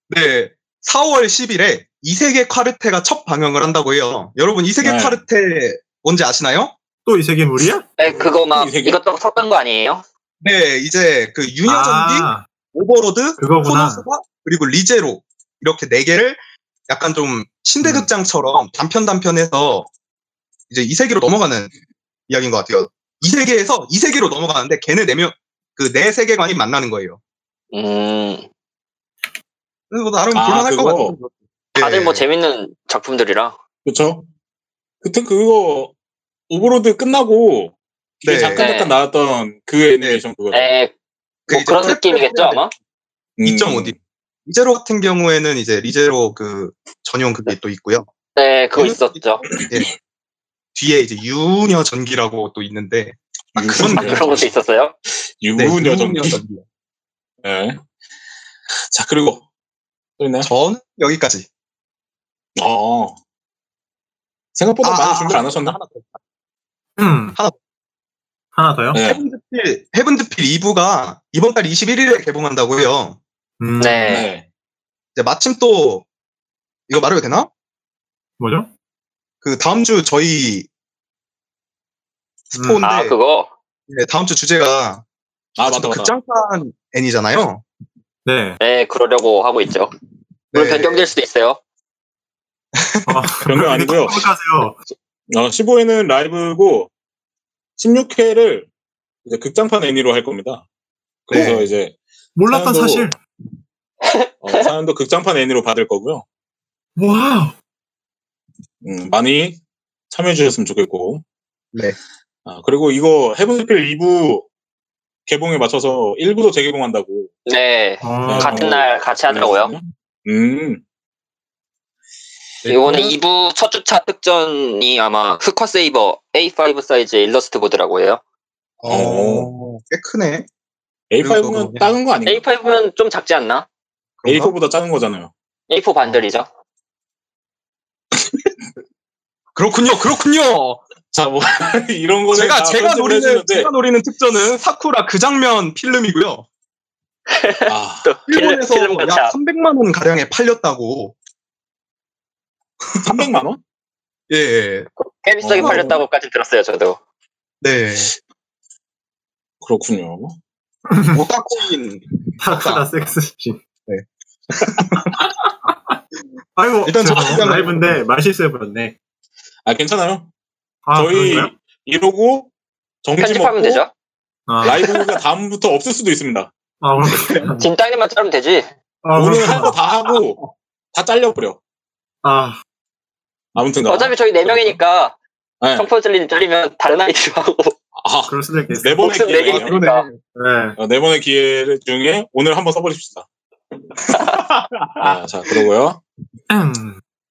[0.10, 0.52] 네.
[0.90, 4.32] 4월 10일에 이세계 카르테가 첫 방영을 한다고 해요.
[4.38, 4.98] 여러분, 이세계 네.
[5.00, 5.36] 카르테
[6.04, 6.76] 뭔지 아시나요?
[7.08, 7.84] 또 이 세계 물이야?
[7.98, 8.74] 네, 그거 막?
[8.74, 10.04] 이것저것 섞은 거 아니에요?
[10.46, 13.64] 네, 이제 그 유녀 전기, 아, 오버로드, 그거구나.
[13.64, 14.04] 코노스바,
[14.44, 15.24] 그리고 리제로
[15.62, 16.38] 이렇게 네 개를
[16.90, 19.86] 약간 좀 신대 극장처럼 단편 단편해서
[20.70, 21.68] 이제 이 세계로 넘어가는
[22.28, 22.88] 이야기인 것 같아요.
[23.22, 25.32] 이 세계에서 이 세계로 넘어가는데 걔네 네 명,
[25.76, 27.20] 그 네 세계관이 만나는 거예요.
[27.74, 28.38] 음,
[29.90, 30.92] 그래서 뭐 나름 아, 볼만할 것 그거?
[31.08, 31.30] 같아요.
[31.74, 32.04] 다들 네.
[32.04, 33.58] 뭐 재밌는 작품들이라.
[33.86, 34.26] 그쵸?
[35.02, 35.92] 그때 그거,
[36.50, 37.76] 오버로드 끝나고,
[38.26, 38.40] 네.
[38.40, 38.96] 잠깐 잠깐 네.
[38.96, 40.52] 나왔던 그 애니메이션 그거.
[40.52, 40.94] 네,
[41.48, 42.66] 그뭐 그런 느낌이겠죠, 아마?
[42.66, 43.46] 음.
[43.46, 43.98] 2.5D.
[44.48, 46.72] 리제로 같은 경우에는 이제 리제로 그
[47.04, 48.06] 전용 그게 또 있고요.
[48.36, 48.88] 네, 그거 음.
[48.88, 49.42] 있었죠.
[50.76, 53.12] 뒤에 이제 유녀 전기라고 또 있는데
[53.56, 54.94] 아, 그런 아, 그런 것도 있었어요?
[55.42, 56.30] 유부녀 전기.
[56.30, 56.48] 전기.
[57.44, 57.78] 네.
[58.92, 59.42] 자, 그리고,
[60.18, 60.42] 또 있나요?
[60.42, 61.48] 저는 여기까지.
[62.62, 63.16] 어.
[64.54, 65.72] 생각보다 아, 많이 아, 준비 아, 안 하셨나?
[65.72, 67.04] 하나 더.
[67.04, 67.34] 음.
[67.38, 67.50] 하나.
[68.56, 68.94] 하나 더요?
[68.94, 69.10] 네.
[69.10, 73.20] 헤븐드필, 헤븐드필 2부가 이번 달 21일에 개봉한다고 해요.
[73.62, 73.90] 음, 네.
[73.90, 74.52] 네.
[75.14, 76.06] 이제 마침 또
[76.90, 77.50] 이거 말해도 되나?
[78.40, 78.70] 뭐죠?
[79.40, 80.66] 그 다음 주 저희
[82.46, 83.50] 스포인데 아, 그거?
[83.88, 85.04] 네, 다음 주 주제가
[85.58, 85.90] 아, 맞다, 맞다.
[85.90, 87.64] 극장판 애니잖아요.
[88.26, 88.56] 네.
[88.60, 89.90] 네, 그러려고 하고 있죠.
[90.52, 90.74] 물론 네.
[90.74, 91.50] 변경될 수도 있어요.
[91.50, 94.06] 어, 변경 아니고요.
[94.08, 94.76] 하세요.
[95.38, 96.90] 어, 15회는 라이브고,
[97.78, 98.66] 16회를
[99.26, 100.68] 이제 극장판 애니로 할 겁니다.
[101.28, 101.64] 그래서 네.
[101.64, 101.96] 이제,
[102.36, 103.10] 몰랐던 사연도- 사실.
[104.42, 106.24] 어, 사연도 극장판 애니로 받을 거고요.
[107.02, 107.52] wow.
[108.88, 109.56] 음, 많이
[110.10, 111.24] 참여해 주셨으면 좋겠고.
[111.74, 111.92] 네.
[112.44, 114.46] 아, 그리고 이거 헤븐스필 2부
[115.26, 117.28] 개봉에 맞춰서 1부도 재개봉한다고.
[117.52, 119.82] 네, 어, 같은 날 같이 하더라고요.
[120.28, 120.84] 음,
[122.66, 128.20] 이거는 2부 첫 주차 특전이 아마 스쿼 세이버 A5 사이즈의 일러스트 보드라고 해요.
[128.84, 130.46] 어, 꽤 크네.
[131.12, 132.32] A5는 그리고 작은 거 아닌가?
[132.32, 133.68] A5는 좀 작지 않나?
[134.18, 134.46] 그런가?
[134.46, 135.32] A4보다 작은 거잖아요.
[135.72, 136.46] A4 반들이죠.
[139.54, 140.80] 그렇군요, 그렇군요.
[141.12, 141.40] 자, 뭐,
[141.90, 146.48] 이런 거는 제가 다 제가 노리는 해주는데, 제가 노리는 특전은 사쿠라 그 장면 필름이고요.
[147.70, 149.30] 아, 또 필름, 일본에서 필름 약 가차.
[149.30, 151.16] 300만 원 가량에 팔렸다고.
[152.80, 153.64] 300만 원?
[154.34, 154.86] 예, 예.
[155.24, 155.66] 꽤 비싸게 어.
[155.66, 156.98] 팔렸다고까지 들었어요, 저도.
[157.62, 157.94] 네.
[159.66, 160.18] 그렇군요.
[161.20, 162.00] 오타쿠인
[162.42, 163.60] 타크다 섹스씬.
[163.88, 163.98] 네.
[166.56, 168.98] 아이고, 일단 제가 저 라이브인데 말실수해버렸네.
[169.66, 170.30] 아, 괜찮아요.
[170.86, 171.58] 아, 저희 그런가요?
[171.86, 172.50] 이러고
[173.04, 173.92] 정지 편집하면 먹고 되죠.
[174.48, 176.52] 아, 라이브가 다음부터 없을 수도 있습니다.
[176.82, 177.58] 아.
[177.58, 178.64] 진땅님만 자르면 되지.
[179.04, 179.48] 아, 오늘.
[179.48, 180.56] 할 거 다 하고
[180.94, 181.60] 다 잘려버려.
[182.24, 182.62] 아,
[183.56, 185.16] 아무튼 어차피 저희 네 명이니까
[185.62, 185.78] 네.
[185.78, 187.56] 컴포즐님 잘리면 다른 아이디로 하고
[188.04, 188.82] 아, 그럴 수도 있겠어.
[188.84, 189.60] 네 번의 네 기회.
[189.60, 190.74] 네.
[190.78, 193.28] 어, 네 번의 기회 중에 오늘 한번 써버립시다.
[195.02, 196.04] 아, 자, 그러고요.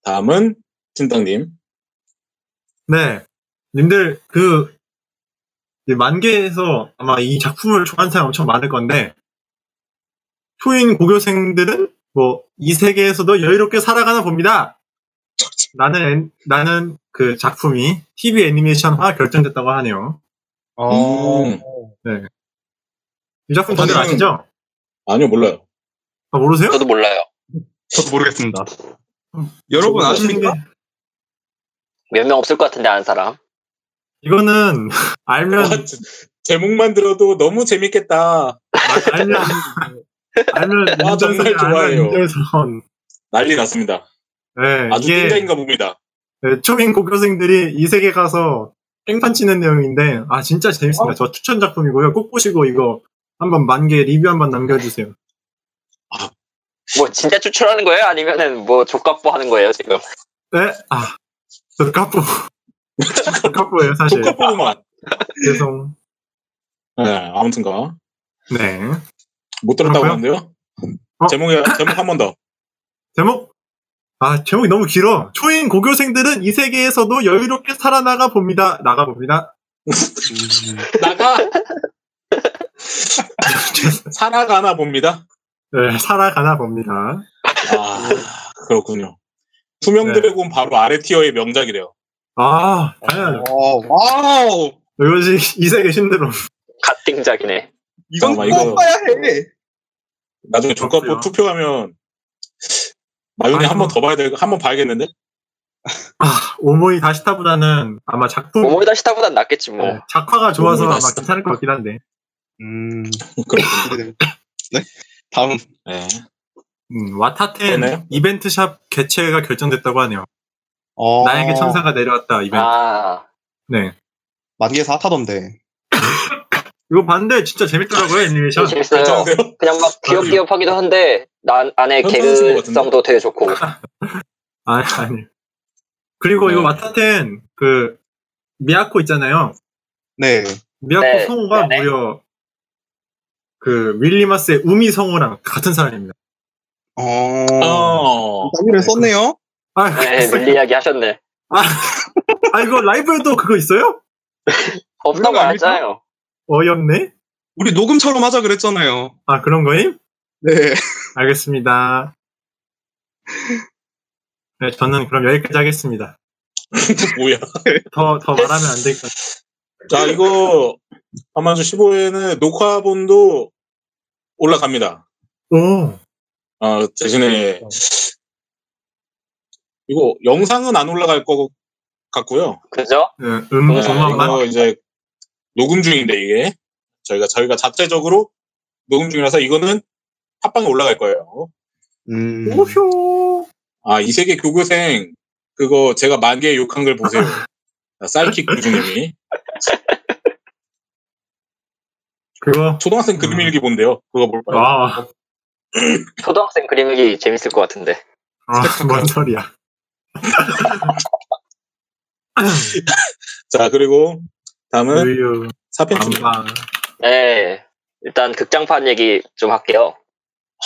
[0.04, 0.56] 다음은
[0.94, 1.48] 찐땅님.
[2.88, 3.24] 네.
[3.74, 4.74] 님들, 그,
[5.86, 9.14] 이 만개에서 아마 이 작품을 좋아하는 사람 엄청 많을 건데,
[10.62, 14.80] 초인 고교생들은 뭐, 이 세계에서도 여유롭게 살아가나 봅니다.
[15.74, 20.20] 나는, 애- 나는 그 작품이 TV 애니메이션화 결정됐다고 하네요.
[20.76, 21.44] 어.
[21.44, 21.60] 음.
[23.48, 24.46] 이 작품 다들 저는- 아시죠?
[25.06, 25.66] 아니요, 몰라요.
[26.30, 26.70] 아, 모르세요?
[26.70, 27.22] 저도 몰라요.
[27.88, 28.64] 저도 모르겠습니다.
[29.36, 30.54] 음, 여러분 아십니까?
[32.10, 33.36] 몇 명 없을 것 같은데 아는 사람.
[34.22, 34.88] 이거는,
[35.26, 35.96] 알면, 와, 제-
[36.44, 38.58] 제목만 들어도 너무 재밌겠다.
[39.12, 39.36] 알면,
[40.54, 42.02] 알면, 아, 인정선, 정말 좋아해요.
[42.04, 42.82] 알면.
[43.30, 44.06] 난리 났습니다.
[44.56, 45.98] 네, 아주 이게- 찐장인가 봅니다.
[46.42, 48.72] 네, 초인 고교생들이 이 세계 가서
[49.06, 51.12] 깽판 치는 내용인데, 아, 진짜 재밌습니다.
[51.12, 51.14] 어?
[51.14, 52.12] 저 추천 작품이고요.
[52.12, 53.00] 꼭 보시고 이거
[53.38, 55.14] 한번 만개 리뷰 한번 남겨주세요.
[56.98, 58.04] 뭐 진짜 추천하는 거예요?
[58.04, 59.96] 아니면은 뭐 족갑보 하는 거예요 지금?
[60.52, 61.16] 네, 아.
[61.76, 62.24] 저 까뿌예요,
[63.98, 64.20] 사실.
[64.22, 64.82] 똑같보구만.
[65.44, 65.94] 죄송.
[66.98, 67.96] 네, 아무튼가.
[68.56, 68.80] 네.
[69.62, 70.04] 못 들었다고.
[70.04, 70.52] 하는데요.
[71.18, 71.26] 어?
[71.26, 72.34] 제목이, 제목 한 번 더.
[73.16, 73.53] 제목?
[74.20, 75.30] 아, 제목이 너무 길어.
[75.34, 78.80] 초인 고교생들은 이 세계에서도 여유롭게 살아나가 봅니다.
[78.84, 79.54] 나가 봅니다.
[81.02, 81.36] 나가!
[84.12, 85.26] 살아가나 봅니다.
[85.72, 86.92] 네, 살아가나 봅니다.
[87.76, 88.08] 아,
[88.68, 89.18] 그렇군요.
[89.80, 90.12] 투명 네.
[90.14, 91.92] 드래곤 바로 아래 티어의 명작이래요.
[92.36, 93.44] 아, 당연하죠.
[93.52, 94.72] 어, wow!
[95.00, 96.30] 이것이 이 세계 신드롬.
[96.82, 97.72] 갓띵작이네.
[98.10, 99.44] 이건 이거- 꼭 봐야 해!
[100.50, 101.20] 나중에 조카포.
[101.20, 101.94] 투표하면
[103.36, 103.70] 마윤이 아이고.
[103.70, 104.30] 한번 더 봐야 돼.
[104.36, 105.06] 한번 봐야겠는데?
[106.18, 109.86] 아, 오모이 다시타보다는 아마 작품, 오모이 다 시타보단 낫겠지 뭐.
[109.86, 111.12] 네, 작화가 좋아서 오모이 아마.
[111.14, 111.98] 괜찮을 것 같긴 한데.
[112.60, 113.02] 음,
[113.48, 114.12] 그렇군요.
[114.72, 114.82] 네?
[115.30, 115.58] 다음.
[115.84, 116.06] 네.
[116.92, 118.06] 음, 와타텐 그러네요.
[118.10, 120.24] 이벤트 샵 개최가 결정됐다고 하네요.
[120.96, 122.56] 어, 나에게 천사가 내려왔다 이벤트.
[122.64, 123.26] 아
[123.68, 123.92] 네.
[124.58, 125.58] 만개에서 핫하던데.
[126.90, 128.66] 이거 봤는데 진짜 재밌더라고요 애니메이션.
[128.66, 129.02] 재밌어요.
[129.58, 133.48] 그냥 막 귀엽귀엽하기도 한데 난 안에 개그성도 되게 좋고.
[134.64, 135.24] 아니 아니.
[136.18, 136.66] 그리고 이거 네.
[136.66, 137.98] 와타텐 그
[138.58, 139.52] 미야코 있잖아요.
[140.16, 140.42] 네.
[140.80, 141.78] 미야코 네, 성우가 네.
[141.78, 142.20] 무려
[143.58, 146.14] 그 윌리마스의 우미 성우랑 같은 사람입니다.
[146.96, 148.50] 어, 어.
[148.56, 149.36] 단위를 썼네요?
[149.74, 150.40] 아, 네, 그랬어요?
[150.40, 151.20] 밀리 이야기 하셨네.
[152.52, 154.00] 아 이거 라이브에도 그거 있어요?
[155.04, 155.38] 없다고?
[155.38, 156.00] 알잖아요.
[156.46, 157.12] 어이없네.
[157.56, 159.18] 우리 녹음처럼 하자 그랬잖아요.
[159.26, 159.98] 아 그런 거임?
[160.44, 160.74] 네.
[161.16, 162.14] 알겠습니다.
[164.60, 166.18] 네, 저는 그럼 여기까지 하겠습니다.
[167.18, 167.38] 뭐야.
[167.92, 169.34] 더, 더 말하면 안 될 것 같아요.
[169.90, 170.76] 자, 이거,
[171.34, 173.50] 아마주 15회는 녹화본도
[174.38, 175.08] 올라갑니다.
[175.50, 175.98] 오,
[176.60, 177.60] 어, 대신에,
[179.88, 181.48] 이거 영상은 안 올라갈 것
[182.10, 182.60] 같고요.
[182.70, 183.10] 그죠?
[183.18, 184.28] 네, 음, 네, 정황만.
[184.28, 184.76] 이거 이제
[185.54, 186.54] 녹음 중인데 이게
[187.04, 188.30] 저희가 저희가 자체적으로
[188.88, 189.82] 녹음 중이라서 이거는
[190.44, 191.48] 팟빵에 올라갈 거예요.
[192.10, 192.52] 음.
[192.58, 193.46] 오효.
[193.82, 195.14] 아이 세계 교교생
[195.56, 197.22] 그거 제가 만개 욕한 걸 보세요.
[198.00, 199.12] 아, 쌀킥 교주님이
[202.40, 202.78] 그거.
[202.78, 204.00] 초등학생 그림 일기 본대요.
[204.12, 204.62] 그거 볼 거예요.
[204.62, 205.06] 아,
[206.24, 207.94] 초등학생 그림이 재밌을 것 같은데.
[208.46, 209.50] 아, 뭔 소리야.
[213.48, 214.20] 자 그리고
[214.70, 215.06] 다음은.
[216.22, 216.46] 안방.
[217.00, 217.64] 네.
[218.02, 219.96] 일단 극장판 얘기 좀 할게요.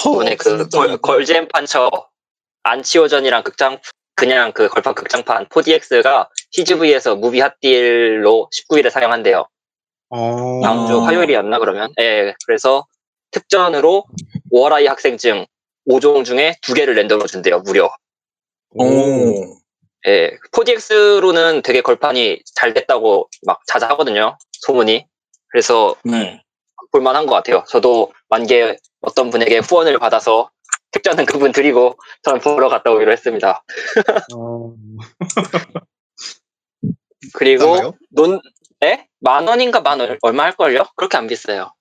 [0.01, 1.91] 이번에 그 걸, 걸잼판처
[2.63, 3.79] 안치오전이랑 극장
[4.15, 9.47] 그냥 그 걸판 극장판 4DX가 CGV에서 무비 핫딜로 19일에 상영한대요.
[10.11, 10.61] 어.
[10.63, 11.07] 다음 주 아.
[11.07, 11.93] 화요일이었나 그러면?
[12.01, 12.35] 예.
[12.47, 12.87] 그래서
[13.31, 14.05] 특전으로
[14.51, 15.47] 워라이 학생증
[15.89, 17.61] 5종 중에 두 개를 랜덤으로 준대요.
[17.61, 17.91] 무료.
[18.71, 18.85] 오.
[20.07, 20.37] 예.
[20.53, 24.37] 4DX로는 되게 걸판이 잘 됐다고 막 자자하거든요.
[24.53, 25.07] 소문이.
[25.49, 26.43] 그래서 네.
[26.91, 27.65] 볼만한 것 같아요.
[27.69, 30.51] 저도 만개 어떤 분에게 후원을 받아서
[30.91, 33.63] 특전은 그분 드리고 저는 보러 갔다 오기로 했습니다.
[34.35, 34.75] 어.
[37.35, 37.95] 그리고?
[38.11, 38.41] 논,
[38.83, 39.07] 에?
[39.21, 40.85] 만 원인가 만 원, 얼마 할걸요?
[40.97, 41.73] 그렇게 안 비싸요.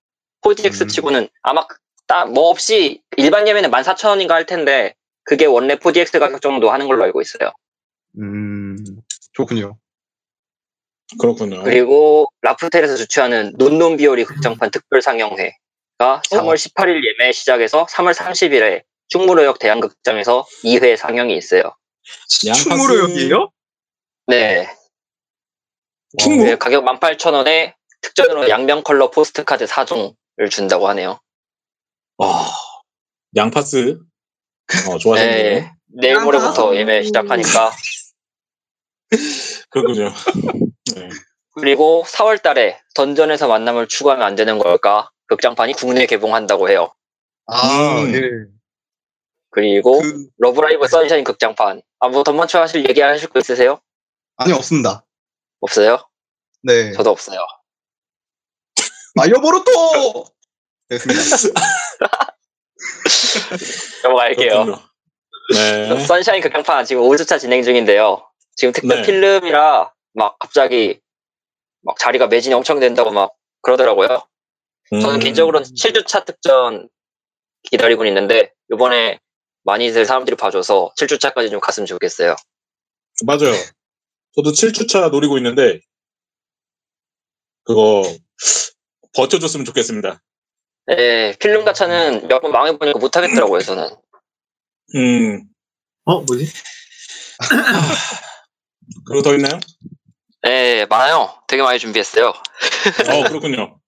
[0.41, 0.88] 4DX 음.
[0.88, 1.65] 치고는 아마
[2.07, 7.22] 딱뭐 없이 일반 예매는 14,000원인가 할 텐데 그게 원래 4DX 가격 정도 하는 걸로 알고
[7.22, 7.51] 있어요.
[8.20, 8.78] 음.
[9.34, 9.78] 좋군요.
[11.20, 11.63] 그렇군요.
[11.63, 15.55] 그리고 라프텔에서 주최하는 논논비오리 극장판 특별 상영회
[15.97, 21.75] 가 3월 18일 예매 시작해서 3월 30일에 충무로역 대한극장에서 2회 상영이 있어요.
[22.29, 23.49] 충무로역이에요?
[24.27, 24.67] 네.
[26.19, 26.43] 충무?
[26.43, 31.19] 네, 가격 18,000원에 특전으로 양면 컬러 postcard 4종을 준다고 하네요.
[32.17, 32.45] 와,
[33.35, 33.99] 양파스.
[34.89, 35.59] 어, 좋아하시네요.
[35.59, 35.71] 네.
[35.87, 37.71] 내일 모레부터 예매 시작하니까.
[39.69, 40.13] 그렇군요.
[40.95, 41.09] 네.
[41.55, 45.09] 그리고 4월 달에 던전에서 만남을 추구하면 안 되는 걸까?
[45.28, 46.93] 극장판이 국내 개봉한다고 해요.
[47.45, 48.13] 아, 음.
[48.13, 48.21] 예.
[49.51, 51.82] 그리고 그, 러브라이브 선샤인 극장판.
[51.99, 53.80] 아, 뭐 덧맞춰 하실 얘기 하실 거 있으세요?
[54.36, 55.05] 아니, 없습니다.
[55.61, 55.99] 없어요?
[56.63, 56.91] 네.
[56.91, 57.39] 저도 없어요.
[59.15, 60.25] 마이어보르토!
[60.89, 61.21] 됐습니다.
[64.03, 64.65] 넘어갈게요.
[65.53, 66.05] 네.
[66.05, 68.28] 선샤인 극장판 지금 5주차 진행 중인데요.
[68.55, 69.05] 지금 특별 네.
[69.05, 70.99] 필름이라 막 갑자기
[71.82, 74.28] 막 자리가 매진이 엄청 된다고 막 그러더라고요.
[74.91, 76.89] 저는 음, 개인적으로는 7주차 특전
[77.63, 79.19] 기다리고 있는데 이번에
[79.63, 82.35] 많이들 사람들이 봐줘서 7주차까지 좀 갔으면 좋겠어요.
[83.25, 83.51] 맞아요.
[84.35, 85.81] 저도 7주차 노리고 있는데,
[87.63, 88.03] 그거,
[89.15, 90.21] 버텨줬으면 좋겠습니다.
[90.91, 93.89] 예, 필름 가 차는 몇 번 망해보니까 못하겠더라고요, 저는.
[94.95, 95.43] 음,
[96.05, 96.45] 어, 뭐지?
[99.05, 99.59] 그리고 더 있나요?
[100.45, 101.41] 예, 많아요.
[101.47, 102.27] 되게 많이 준비했어요.
[102.29, 103.79] 어, 그렇군요.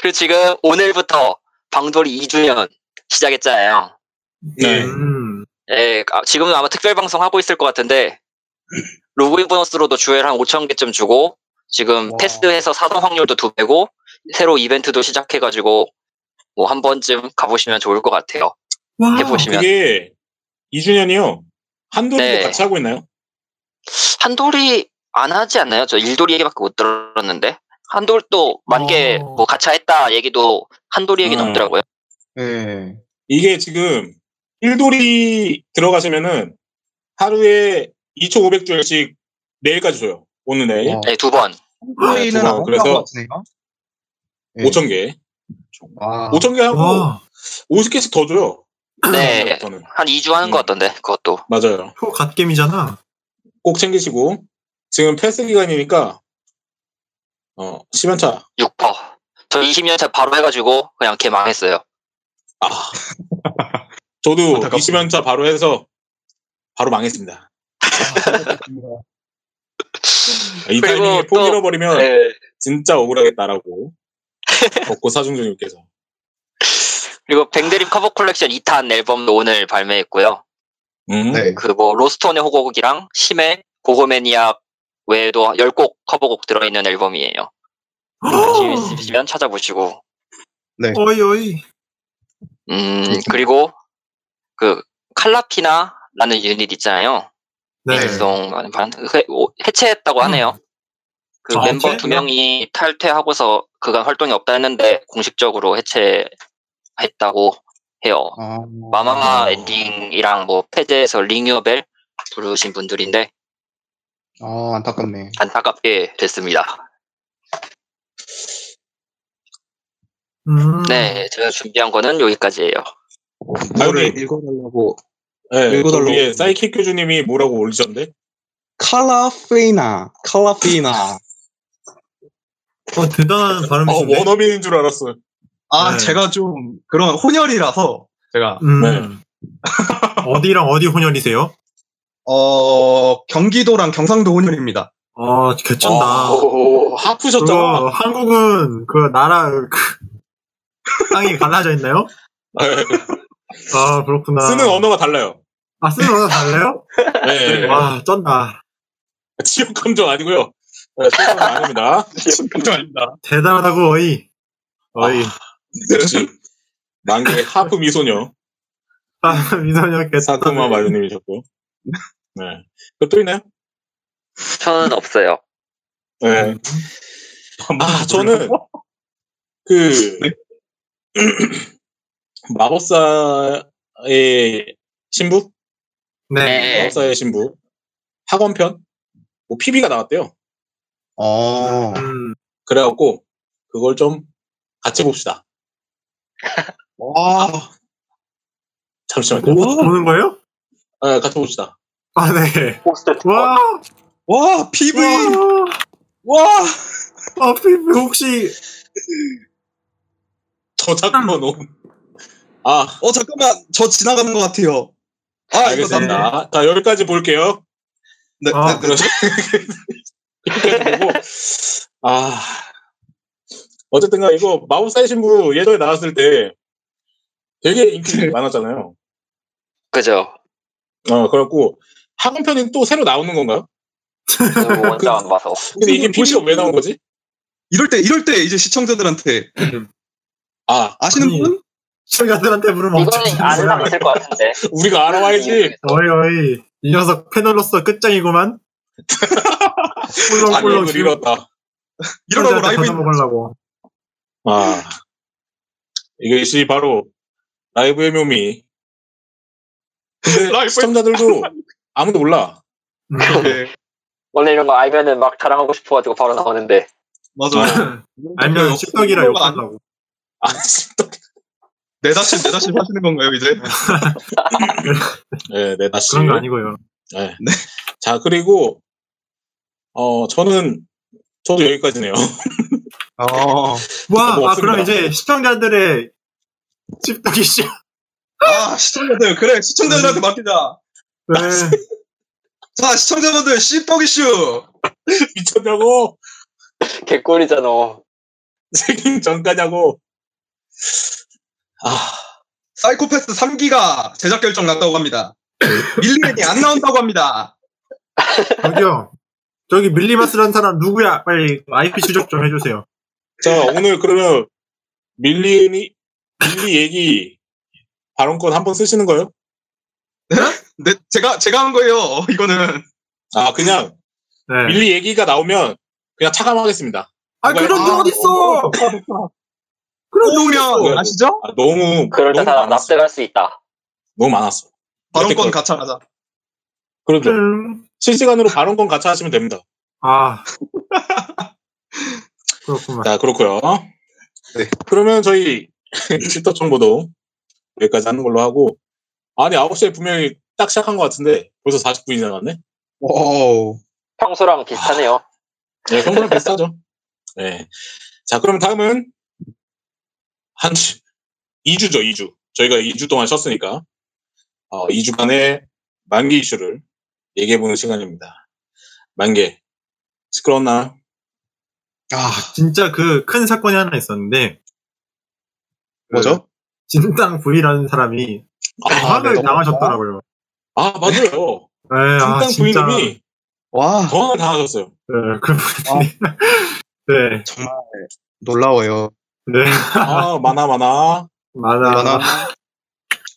[0.00, 1.36] 그리고 지금 오늘부터
[1.70, 2.68] 방돌이 2주년
[3.08, 3.96] 시작했잖아요.
[4.58, 4.82] 네.
[4.82, 5.44] 음.
[5.72, 8.18] 예, 아, 지금은 아마 특별 방송 하고 있을 것 같은데
[9.14, 11.36] 로그인 보너스로도 주회를 한 5천 개쯤 주고
[11.68, 12.16] 지금 와.
[12.18, 13.88] 테스트해서 사동 확률도 두 배고
[14.34, 15.86] 새로 이벤트도 시작해가지고
[16.56, 18.54] 뭐 한 번쯤 가보시면 좋을 것 같아요.
[18.98, 19.16] 와.
[19.16, 20.10] 해보시면 그게
[20.72, 21.40] 2주년이요.
[21.90, 22.42] 한도리도 네.
[22.42, 23.06] 같이 하고 있나요?
[24.20, 25.86] 한돌이 안 하지 않나요?
[25.86, 27.58] 저 일돌이 얘기밖에 못 들었는데
[27.90, 29.24] 한돌도 만개 어.
[29.34, 31.48] 뭐 가차했다 얘기도 한돌이 얘기는 어.
[31.48, 31.82] 없더라고요.
[32.38, 32.96] 예.
[33.28, 34.14] 이게 지금
[34.62, 36.56] 1돌이 들어가시면은
[37.16, 39.14] 하루에 2,500주일씩
[39.60, 40.24] 내일까지 줘요.
[40.44, 40.94] 오늘 내일.
[40.94, 41.00] 와.
[41.04, 41.52] 네, 두 번.
[42.00, 42.56] 소리는 두 번.
[42.56, 43.28] 안 그래서- 올라온 것 같으네요.
[44.58, 44.64] 예.
[44.64, 45.14] 5,000개.
[45.96, 46.30] 와.
[46.30, 47.22] 5,000개 하고 와.
[47.70, 48.64] 50개씩 더 줘요.
[49.12, 49.58] 네.
[49.94, 50.50] 한 2주 하는 음.
[50.50, 51.38] 것 같던데 그것도.
[51.48, 51.94] 맞아요.
[51.98, 52.98] 표 갓겜이잖아.
[53.62, 54.42] 꼭 챙기시고
[54.90, 56.19] 지금 패스 기간이니까
[57.60, 58.42] 어, 10연차.
[58.58, 58.94] 6퍼.
[59.50, 61.84] 저 20년차 바로 해가지고 그냥 걔 망했어요.
[62.60, 62.68] 아.
[64.22, 64.76] 저도 안타깝다.
[64.78, 65.86] 20연차 바로 해서
[66.74, 67.50] 바로 망했습니다.
[70.70, 72.32] 이 그리고 타이밍에 또- 폰 잃어버리면 네.
[72.58, 73.92] 진짜 억울하겠다라고
[74.86, 75.76] 벚꽃 사중중님께서
[77.26, 80.44] 그리고 뱅드림 커버 콜렉션 2탄 앨범도 오늘 발매했고요.
[81.10, 81.54] 음, 네.
[81.54, 84.60] 그뭐 로스트원의 호곡이랑 심해 고고매니악
[85.10, 87.50] 외에도 10곡 커버곡 들어있는 앨범이에요.
[88.20, 90.02] 관심 있으시면 찾아보시고.
[90.96, 91.62] 어이, 어이.
[92.70, 93.72] 음, 그리고
[94.56, 94.80] 그
[95.16, 97.30] 칼라피나라는 유닛 있잖아요.
[97.84, 97.96] 네.
[99.66, 100.58] 해체했다고 하네요.
[101.42, 101.96] 그 아, 멤버?
[101.96, 107.54] 두 명이 탈퇴하고서 그간 활동이 없다 했는데 공식적으로 해체했다고
[108.04, 108.30] 해요.
[108.38, 108.58] 아,
[108.92, 111.84] 마마마 엔딩이랑 뭐 패제에서 링유벨
[112.34, 113.30] 부르신 분들인데
[114.42, 115.32] 아, 안타깝네.
[115.38, 116.90] 안타깝게 됐습니다.
[120.48, 120.82] 음.
[120.84, 122.72] 네, 제가 준비한 거는 여기까지예요.
[123.76, 124.96] 뭐를 아니, 읽어달라고.
[125.52, 126.10] 네, 읽어달라고.
[126.10, 128.12] 위에 사이킥 교주님이 뭐라고 올리셨는데
[128.78, 131.18] 칼라피나, 칼라피나.
[132.96, 134.18] 어, 대단한 어, 발음이신데.
[134.18, 135.14] 원어민인 줄 알았어요.
[135.68, 135.98] 아, 네.
[135.98, 138.80] 제가 좀 그런 혼혈이라서 제가 음.
[138.80, 139.08] 네.
[140.26, 141.54] 어디랑 어디 혼혈이세요?
[142.26, 144.92] 어 경기도랑 경상도 혼혈입니다.
[145.14, 146.32] 어, 개쩐다.
[146.32, 147.88] 오, 하프셨잖아.
[147.92, 149.68] 한국은 그 나라 그
[151.12, 152.06] 땅이 갈라져 있나요?
[153.74, 154.46] 아 그렇구나.
[154.46, 155.40] 쓰는 언어가 달라요.
[155.80, 156.84] 아 쓰는 언어 달라요?
[157.26, 157.66] 네.
[157.66, 158.62] 와 쩐다.
[159.44, 160.52] 지역 감정 아니고요.
[160.96, 162.04] 네, 죄송은 아닙니다.
[162.52, 163.16] 감정 아닙니다.
[163.22, 164.28] 대단하다고 어이.
[164.94, 165.22] 어이.
[165.92, 166.28] 역시
[167.02, 168.32] 만개 하프 미소녀
[169.22, 171.42] 아 미소녀 개 사토마 마유님이셨고.
[171.84, 172.44] 네.
[172.98, 173.40] 그또 있나요?
[174.60, 175.38] 저는 없어요.
[176.20, 176.54] 네.
[177.80, 178.48] 아 저는
[179.64, 180.18] 그
[182.56, 183.64] 마법사의
[185.10, 185.50] 신부,
[186.30, 186.44] 네.
[186.44, 186.78] 네.
[186.78, 187.54] 마법사의 신부
[188.26, 188.84] 학원편
[189.48, 190.32] 뭐 PB가 나왔대요.
[191.16, 193.24] 어, 음, 그래갖고
[193.68, 194.22] 그걸 좀
[194.80, 195.44] 같이 봅시다.
[196.96, 197.48] 와,
[199.08, 199.54] 잠시만요.
[199.54, 200.39] 보는 거예요?
[201.02, 201.78] 네, 같이 봅시다.
[202.14, 202.80] 아 네.
[202.82, 203.56] 포스트 와.
[204.26, 205.64] 와, PV, 와.
[206.24, 206.64] 와!
[207.40, 208.48] 아, 피부 혹시
[210.76, 211.68] 저작권 온.
[212.62, 213.64] 아, 어, 잠깐만.
[213.72, 214.92] 저 지나가는 것 같아요.
[215.52, 216.50] 아, 이거 남, 알겠습니다.
[216.52, 217.64] 자, 여기까지 볼게요.
[218.40, 218.80] 네, 아, 네, 네.
[218.80, 219.04] 그러죠.
[220.46, 221.12] 여기까지 보고,
[222.02, 222.40] 아.
[223.90, 226.52] 어쨌든가, 이거, 마법사의 신부 예전에 나왔을 때
[227.62, 228.94] 되게 인기 많았잖아요.
[229.90, 230.32] 그죠.
[231.08, 231.80] 어, 그래갖고,
[232.16, 233.66] 학원편이 또 새로 나오는 건가요?
[234.38, 235.54] 안 봐서.
[235.74, 236.98] 근데 이게 PC가 왜 나온 거지?
[237.70, 239.50] 이럴 때, 이럴 때 이제 시청자들한테
[240.66, 241.62] 아, 아시는 아니, 분?
[242.04, 243.40] 시청자들한테 물으면 이거는?
[243.40, 244.52] 아는 사람 있을 것 같은데.
[244.72, 245.50] 우리가 알아와야지.
[245.50, 246.62] 어이, 어이.
[246.82, 248.58] 이 녀석 패널로서 끝장이구만.
[250.30, 251.48] 꿀렁꿀렁 잃었다.
[252.28, 253.56] 이러라고 라이브 먹으려고.
[254.44, 254.82] 아,
[256.18, 257.06] 이것이 바로
[257.74, 258.64] 라이브의 묘미.
[260.20, 261.42] 근데 라이브의- 시청자들도
[261.94, 262.62] 아무도 몰라.
[263.42, 263.72] 네,
[264.32, 266.86] 원래 이런 거 알면은 막 자랑하고 싶어가지고 바로 나오는데.
[267.34, 268.04] 맞아.
[268.38, 269.78] 알면 십덕이라 욕한다고.
[270.40, 271.10] 아, 씹덕.
[272.02, 273.54] 내 자신, 내 자신 하시는 건가요, 이제?
[275.52, 276.12] 네, 네, 다시.
[276.12, 276.76] 그런 거 아니고요.
[277.12, 277.36] 네.
[278.00, 278.80] 자, 그리고,
[279.92, 280.80] 어, 저는,
[281.44, 282.14] 저도 여기까지네요.
[283.18, 283.76] 어,
[284.10, 284.54] 와, 뭐 아.
[284.54, 286.10] 그럼 이제 시청자들의
[287.04, 287.62] 십덕이 씨.
[288.40, 290.78] 아, 시청자들, 그래, 시청자들한테 맡기자.
[291.28, 291.40] 네.
[292.74, 294.66] 자, 시청자분들, 씨뻑 이슈!
[295.36, 296.18] 미쳤냐고?
[297.06, 297.98] 개꿀이잖아.
[298.72, 300.00] 책임 전가냐고?
[301.84, 302.12] 아,
[302.74, 305.34] 사이코패스 3기가 제작 결정 났다고 합니다.
[306.00, 307.56] 밀리맨이 안 나온다고 합니다.
[308.62, 309.12] 저기요.
[309.68, 311.24] 저기 밀리마스라는 사람 누구야?
[311.24, 312.86] 빨리 IP 추적 좀 해주세요.
[313.42, 314.46] 자, 오늘 그러면,
[315.16, 315.90] 밀리니,
[316.38, 317.38] 밀리 얘기,
[318.20, 319.30] 발언권 한 번 쓰시는 거예요?
[320.76, 321.94] 네, 제가, 제가 한 거예요,
[322.30, 322.82] 이거는.
[323.34, 323.96] 아, 그냥,
[324.48, 324.66] 네.
[324.66, 325.76] 밀리 얘기가 나오면,
[326.16, 327.10] 그냥 차감하겠습니다.
[327.40, 328.70] 아, 그런 게 아, 어딨어!
[330.10, 330.98] 그런 게 오면, 어딨어.
[330.98, 331.40] 아시죠?
[331.44, 332.94] 아, 너무, 그럴 때 너무 사람 많았어.
[332.94, 333.62] 납득할 수 있다.
[334.16, 334.68] 너무 많았어.
[335.14, 335.50] 발언권.
[335.50, 335.98] 가차하자.
[337.06, 337.30] 그러죠.
[337.30, 337.86] 음.
[338.00, 339.58] 실시간으로 발언권 같이 하시면 됩니다.
[340.02, 340.44] 아.
[342.66, 343.02] 그렇구만.
[343.04, 343.60] 자, 그렇고요
[344.56, 344.68] 네.
[344.86, 345.68] 그러면 저희
[346.30, 347.08] 시터 정보도
[347.80, 348.76] 여기까지 하는 걸로 하고,
[349.36, 352.58] 아니, 9시에 분명히 딱 시작한 것 같은데, 벌써 40분이 지나갔네?
[353.00, 353.78] 오.
[354.18, 355.22] 평소랑 비슷하네요.
[355.90, 356.76] 네, 평소랑 비슷하죠.
[357.36, 357.66] 네.
[358.26, 359.10] 자, 그럼 다음은,
[360.54, 360.72] 한,
[361.64, 362.34] 2주죠, 2주.
[362.54, 363.82] 저희가 2주 동안 쉬었으니까,
[364.68, 365.64] 어, 2주간의
[366.04, 366.82] 만기 이슈를
[367.36, 368.46] 얘기해보는 시간입니다.
[369.14, 369.60] 만개.
[370.32, 370.94] 시끄러웠나?
[372.12, 374.60] 아, 진짜 그 큰 사건이 하나 있었는데,
[376.12, 376.48] 뭐죠?
[376.90, 378.44] 진땅 V라는 사람이
[378.90, 380.20] 아, 화를 네, 당하셨더라고요.
[380.74, 381.68] 아, 맞아요.
[381.88, 382.84] 네, 아, 진땅 진짜.
[382.84, 383.20] 부인님이
[383.70, 384.84] 와, 저항을 당하셨어요.
[384.86, 386.08] 네, 그 분이.
[387.06, 387.72] 네, 정말
[388.40, 389.10] 놀라워요.
[389.46, 389.64] 네,
[389.94, 391.28] 아, 많아, 많아.
[391.54, 391.90] 많아.
[391.90, 392.20] 많아.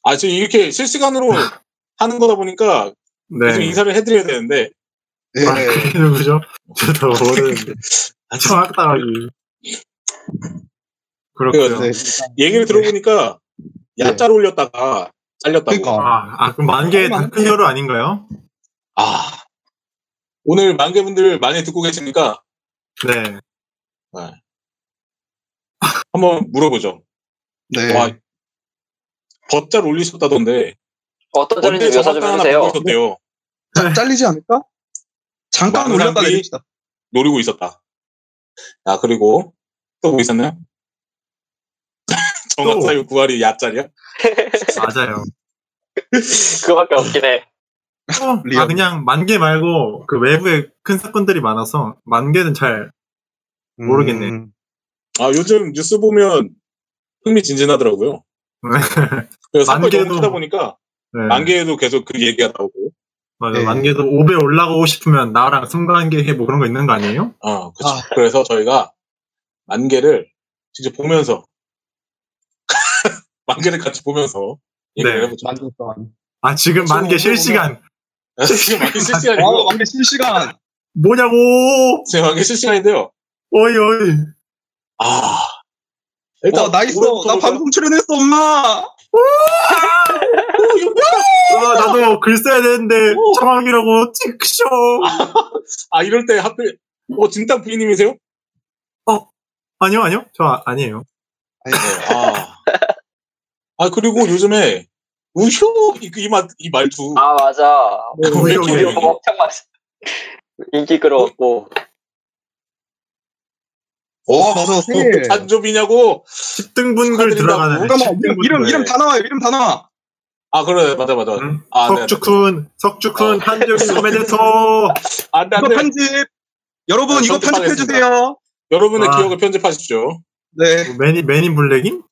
[0.04, 1.32] 아, 지금 이렇게 실시간으로
[1.98, 2.92] 하는 거다 보니까
[3.30, 3.66] 좀 네.
[3.66, 4.70] 인사를 해드려야 되는데,
[5.36, 5.48] 네.
[5.48, 6.42] 아, 그게 누구죠?
[6.76, 7.74] 저도 모르는데.
[8.42, 9.02] 정확하게.
[11.36, 11.80] 그렇고요.
[11.80, 11.92] 네.
[12.40, 13.40] 얘기를 들어보니까
[14.00, 15.82] 야짤 올렸다가 잘렸다고.
[15.82, 15.92] 그러니까.
[15.92, 18.28] 아, 아, 그럼 만개 다크히어로 아닌가요?
[18.96, 19.44] 아,
[20.46, 22.42] 오늘 만개분들 많이 듣고 계십니까?
[23.08, 23.40] 네.
[26.14, 27.04] 한번 물어보죠.
[27.70, 27.94] 네.
[27.98, 28.10] 와,
[29.50, 30.76] 덧짤 올리셨다던데,
[31.34, 33.18] 어떤 점인지 묘사 좀 해주세요.
[33.76, 34.62] 자, 잘리지 않을까?
[35.50, 36.64] 잠깐 올렸다 내립시다.
[37.12, 37.82] 노리고 있었다.
[38.86, 39.54] 아, 그리고
[40.02, 40.58] 또 뭐 있었나요?
[42.58, 43.88] 정확사유 9할이 야짤이야?
[44.96, 45.24] 맞아요.
[46.66, 47.46] 그거밖에 없긴 해.
[48.22, 48.44] 어.
[48.60, 52.92] 아, 그냥 만개 말고 그 외부에 큰 사건들이 많아서 만개는 잘
[53.78, 54.30] 모르겠네.
[54.30, 54.52] 음,
[55.20, 56.50] 아, 요즘 뉴스 보면
[57.26, 58.24] 흥미진진하더라고요.
[59.52, 60.78] 그래서 사건이 만개도- 너무 크다 보니까
[61.14, 61.28] 네.
[61.28, 62.92] 만개에도 계속 그 얘기가 나오고.
[63.40, 63.60] 맞아.
[63.60, 63.66] 네.
[63.66, 67.34] 만개도 5배 올라가고 싶으면 나랑 순간계 해 뭐 그런 거 있는 거 아니에요?
[67.40, 67.90] 어, 그쵸.
[67.90, 68.02] 아.
[68.16, 68.92] 그래서 저희가
[69.66, 70.28] 만개를
[70.74, 71.46] 직접 보면서
[73.46, 74.58] 만 개를 같이 보면서
[74.98, 75.26] 얘기를 네.
[75.26, 75.46] 해보죠.
[75.46, 75.96] 만개 동안.
[76.42, 77.82] 아, 지금 만 개 실시간.
[78.48, 80.54] 지금 만개 아, 실시간이고 만개 실시간.
[80.94, 82.04] 뭐냐고!
[82.10, 83.12] 지금 만개 실시간인데요.
[83.52, 84.18] 어이, 어이.
[85.00, 85.40] 아,
[86.54, 87.00] 와, 나 있어.
[87.28, 87.38] 나?
[87.40, 88.86] 방송 출연했어, 엄마.
[91.56, 92.96] 아, 나도 글 써야 되는데,
[93.40, 94.66] 정확이라고, 찍쇼.
[95.92, 96.78] 아, 이럴 때 하필,
[97.18, 98.16] 어, 진땅 부인님이세요?
[99.80, 100.26] 아니요, 아니요.
[100.34, 101.04] 저 아, 아니에요.
[101.66, 101.72] 네,
[102.14, 102.53] 아.
[103.78, 104.86] 아, 그리고 요즘에,
[105.34, 105.96] 우효!
[106.02, 107.14] 이, 이, 말, 이 말투.
[107.18, 108.00] 아 맞아.
[108.22, 108.68] 네, 우효, 왜 우효.
[108.70, 109.50] 이렇게 이거 엄청 많
[110.74, 111.70] 인기 끌어왔고
[114.28, 114.82] 어, 맞아.
[114.82, 115.24] 생일.
[115.24, 116.24] 잔조비냐고?
[116.28, 117.36] 10등분 글.
[117.36, 117.80] 들어가는.
[117.88, 119.20] 잠깐만, 이름, 이름, 이름 다 나와요.
[119.20, 119.90] 이름 다 나와.
[120.52, 121.34] 아, 그래, 맞아, 맞아.
[121.42, 121.62] 응?
[121.72, 123.40] 아, 네, 석주쿤, 석주쿤, 어.
[123.42, 124.38] 한조비 오메데토.
[125.34, 125.76] 안 돼, 안 이거 돼.
[125.76, 126.28] 편집.
[126.90, 127.68] 여러분, 네, 이거 편집하겠습니다.
[127.68, 128.38] 편집해 주세요.
[128.72, 129.18] 여러분의 아.
[129.18, 130.22] 기억을 편집하십시오.
[130.52, 130.96] 네.
[131.00, 132.04] 매니, 매니 블랙인?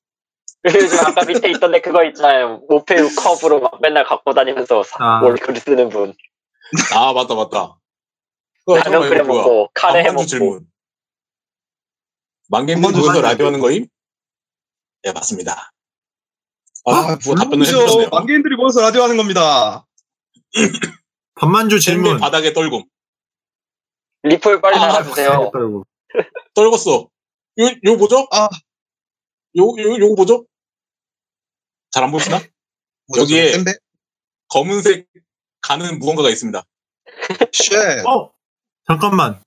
[0.63, 2.61] 그리고 아까 밑에 있던데 그거 있잖아요.
[2.69, 5.19] 모페우 컵으로 막 맨날 갖고 다니면서 사- 아.
[5.21, 6.13] 뭘글 쓰는 분.
[6.93, 7.79] 아, 맞다, 맞다.
[8.65, 9.23] 어, 라면 끓여?
[9.23, 10.25] 먹고 카레 해 먹고.
[10.25, 10.67] 질문.
[12.49, 13.21] 만개님 질문.
[13.21, 13.87] 라디오 하는 거임?
[15.03, 15.71] 네, 맞습니다.
[16.85, 18.09] 아, 아, 뭐 답변을.
[18.11, 19.85] 만개인들이 모여서 라디오 하는 겁니다.
[21.35, 22.19] 밤만주 질문.
[22.19, 22.83] 바닥에 떨굼.
[24.23, 25.49] 리플 빨리 아, 달아주세요.
[25.51, 25.85] 떨고.
[26.53, 27.09] 떨궜어.
[27.59, 28.27] 요, 요 뭐죠?
[28.31, 28.47] 아.
[29.57, 30.45] 요, 요, 요거 뭐죠?
[31.91, 32.39] 잘 안 보시나?
[33.07, 33.77] 뭐죠, 여기에-?
[34.49, 35.07] 검은색
[35.61, 36.63] 가는 무언가가 있습니다.
[37.51, 37.75] shit.
[38.07, 38.31] 어?
[38.87, 39.41] 잠깐만.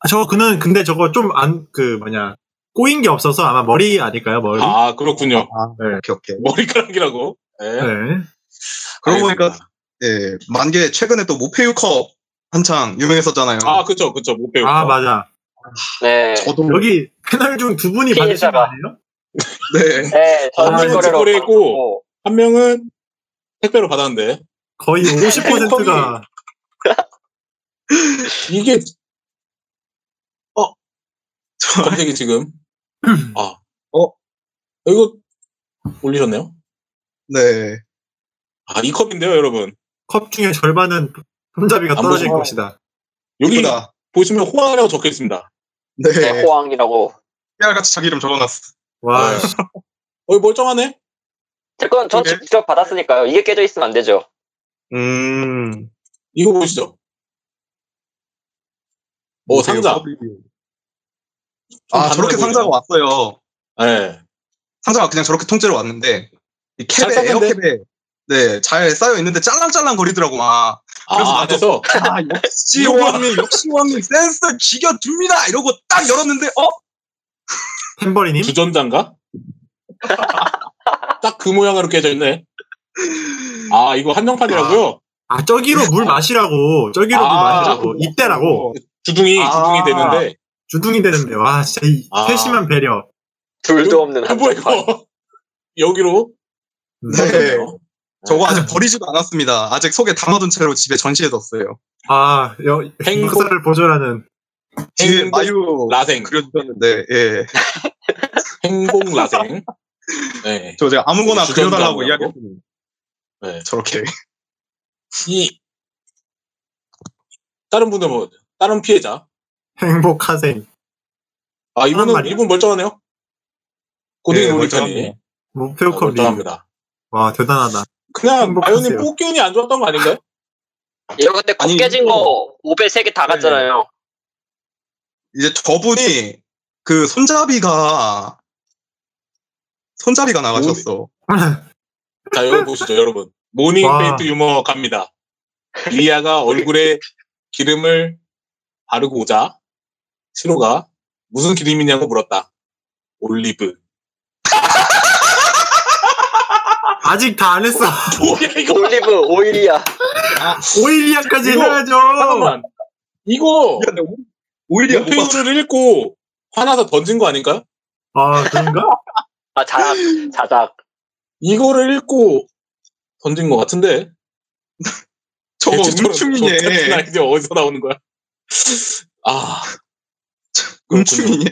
[0.00, 2.36] 아, 저거 그는 근데 저거 좀 안 그 뭐냐
[2.74, 4.62] 꼬인 게 없어서 아마 머리 아닐까요 머리?
[4.62, 5.38] 아, 그렇군요.
[5.38, 5.96] 아, 네.
[5.96, 6.36] 오케이, 오케이.
[6.42, 7.36] 머리카락이라고.
[7.60, 7.72] 네.
[7.72, 8.22] 네.
[9.02, 9.56] 그러고 보니까.
[10.02, 12.10] 예, 만개, 최근에 또 모페유컵
[12.50, 13.60] 한창 유명했었잖아요.
[13.64, 14.34] 아, 그쵸, 그쵸.
[14.34, 14.66] 못 배우.
[14.66, 15.26] 아 맞아.
[16.02, 16.34] 네.
[16.34, 18.58] 저도, 여기 패널 중 두 분이 받으신 거.
[18.58, 18.98] 아니에요?
[19.74, 20.02] 네.
[20.10, 21.38] 네, 아, 저는 이거 거래로.
[21.40, 22.02] 받고.
[22.24, 22.90] 한 명은
[23.60, 24.40] 택배로 받았는데,
[24.78, 26.20] 거의 50%가
[28.52, 28.80] 이게,
[30.54, 30.72] 어,
[31.84, 32.50] 검색이 지금,
[33.36, 33.58] 아,
[33.92, 34.12] 어,
[34.86, 35.14] 이거
[36.02, 36.52] 올리셨네요?
[37.28, 37.78] 네.
[38.66, 39.74] 아, 이 컵인데요, 여러분.
[40.08, 41.12] 컵 중에 절반은
[41.58, 42.38] 손잡이가 안 떨어질 보시고.
[42.38, 42.78] 것이다.
[43.40, 43.92] 여기 이쁘다.
[44.12, 45.50] 보시면 호황이라고 적혀 있습니다.
[45.98, 46.10] 네.
[46.12, 47.12] 네, 호황이라고.
[47.60, 48.72] 깨알같이 자기 이름 적어놨어.
[49.02, 49.38] 와, 네.
[50.26, 50.98] 어, 멀쩡하네?
[51.78, 52.38] 제건 전 그게?
[52.40, 53.26] 직접 받았으니까요.
[53.26, 54.28] 이게 깨져 있으면 안 되죠.
[54.94, 55.90] 음.
[56.32, 56.96] 이거 보시죠.
[59.48, 59.90] 오, 상자.
[61.92, 62.66] 아, 좀 저렇게 상자가.
[62.66, 63.40] 왔어요.
[63.78, 64.20] 네.
[64.82, 66.30] 상자가 그냥 저렇게 통째로 왔는데,
[66.78, 67.28] 이잘 캡에?
[67.30, 67.78] 에어캡에,
[68.28, 70.82] 네, 잘 쌓여 있는데 짤랑짤랑 거리더라고, 막.
[71.08, 75.46] 그래서 아, 나도- 아, 역시 호왕님, 역시 호왕님, 센서 죽여줍니다!
[75.48, 76.68] 이러고 딱 열었는데, 어?
[78.00, 78.42] 템버리님?
[78.42, 79.14] 주전자인가?
[81.22, 82.44] 딱 그 모양으로 깨져 있네.
[83.72, 85.00] 아, 이거 한정판이라고요?
[85.28, 86.92] 아 저기로 물 마시라고.
[86.92, 87.94] 저기로 물 아, 마시라고.
[87.98, 88.74] 이때라고.
[89.02, 89.50] 주둥이, 아.
[89.50, 90.34] 주둥이 되는데.
[90.68, 92.26] 주둥이 되는데 와 진짜 이 아.
[92.26, 93.06] 세심한 배려.
[93.62, 94.78] 둘도 없는 뭐야, 한정판.
[94.78, 95.04] 이거?
[95.78, 96.30] 여기로?
[97.02, 97.16] 네.
[97.16, 97.78] 써졌네요.
[98.26, 99.74] 저거 아직 버리지도 않았습니다.
[99.74, 101.76] 아직 속에 담아둔 채로 집에 전시해뒀어요.
[102.08, 102.80] 아 여,
[103.22, 104.24] 역사를 보존하는
[104.96, 106.22] 뒤에 행복 마유 라생.
[106.22, 107.46] 그려주셨는데, 예.
[108.64, 109.64] 행복 라생.
[110.44, 110.76] 네.
[110.78, 112.02] 저 제가 아무거나 그려달라고?
[112.04, 112.56] 이야기했더니,
[113.42, 113.62] 네.
[113.64, 114.02] 저렇게.
[115.28, 115.60] 이,
[117.70, 119.26] 다른 분들 뭐, 다른 피해자.
[119.78, 120.66] 행복하생.
[121.74, 122.32] 아, 이분은, 말이야?
[122.32, 123.00] 이분 멀쩡하네요.
[124.22, 124.52] 고딩 네.
[124.52, 125.18] 멀쩡합니다.
[125.52, 126.66] 목표컵 리 멀쩡합니다.
[127.10, 127.84] 와 대단하다.
[128.12, 128.76] 그냥, 행복하세요.
[128.78, 130.16] 아연님 뽑기 운이 안 좋았던 거 아닌가요?
[131.18, 133.88] 이거 근데 컵 아니, 깨진 이거- 거 5배 3개 다 갔잖아요.
[135.36, 136.40] 이제 저분이
[136.84, 138.38] 그 손잡이가
[139.96, 141.08] 손잡이가 나가셨어.
[142.34, 143.30] 자, 여기 보시죠, 여러분.
[143.50, 143.98] morning 와.
[143.98, 145.12] 페인트 유머 갑니다.
[145.90, 146.98] 리아가 얼굴에
[147.52, 148.18] 기름을
[148.86, 149.58] 바르고 오자,
[150.34, 150.86] 시로가
[151.28, 152.50] 무슨 기름이냐고 물었다.
[153.20, 153.74] 올리브.
[157.02, 157.84] 아직 다 안 했어.
[158.20, 158.74] 뭐야, 이거?
[158.74, 159.84] 올리브 오일이야.
[160.84, 161.90] 오일리아까지 이거- 해야죠.
[161.90, 162.62] 잠깐만.
[163.24, 164.02] 이거, 미안해,
[164.68, 165.04] 오- 오히려.
[165.04, 166.16] 페이를 읽고
[166.52, 167.62] 화나서 던진 거 아닌가요?
[168.14, 168.82] 아 그런가?
[169.54, 169.96] 아 자작
[170.32, 170.76] 자작.
[171.40, 172.46] 이거를 읽고
[173.22, 174.10] 던진 것 같은데?
[175.58, 176.92] 저거 음충이네.
[176.94, 177.98] 아이디어 어디서 나오는 거야?
[179.26, 179.62] 아,
[180.92, 181.44] 음충이네.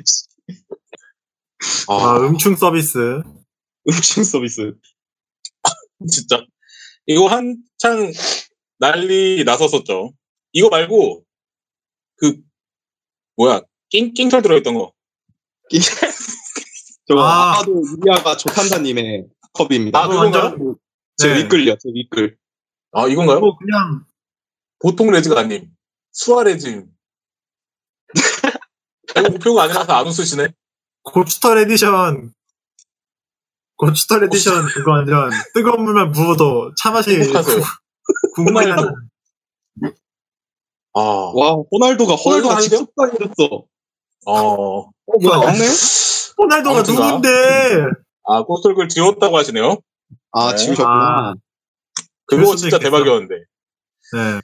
[1.89, 3.23] 아 아, 음충 서비스.
[3.89, 4.75] 음충 서비스.
[6.11, 6.45] 진짜.
[7.07, 8.13] 이거 한창
[8.79, 10.13] 난리 났었었죠.
[10.53, 11.25] 이거 말고,
[12.17, 12.37] 그,
[13.37, 13.61] 뭐야,
[13.91, 14.93] 낑, 낑털 들어있던 거.
[17.09, 17.53] 저거 아.
[17.53, 17.55] 아.
[17.59, 19.99] 까도 이리아가 조탄다님의 컵입니다.
[20.03, 20.43] 아, 그건가요?
[20.45, 20.77] 완전-
[21.17, 21.43] 제 네.
[21.45, 22.37] 윗글요, 제 윗글.
[22.93, 23.39] 아, 이건가요?
[23.39, 24.05] 이거 그냥
[24.81, 25.71] 보통 레즈가 아님.
[26.13, 26.87] 수아레즈.
[29.17, 30.49] 이거 목표가 아니라서 안 웃으시네?
[31.03, 32.33] 고추털 에디션.
[33.77, 37.63] 고추털 에디션 그거 완전 뜨거운 물만 부어도 차 맛이 행복하세요.
[40.95, 42.61] 아, 와, 호날두가, 호날두가?
[42.61, 43.65] 직접 당해줬어.
[44.27, 44.33] 어,
[44.81, 44.91] 어,
[45.21, 45.65] 뭐야, 맞네?
[46.39, 47.07] 호날두가 아무튼가.
[47.07, 47.29] 누군데?
[48.25, 49.77] 아, 꽃솔글 지웠다고 하시네요?
[50.33, 50.57] 아, 네.
[50.57, 51.35] 지우셨구나.
[52.27, 52.91] 그거 그럴 수도 진짜 있겠어.
[52.91, 53.35] 대박이었는데.
[53.35, 54.41] 네.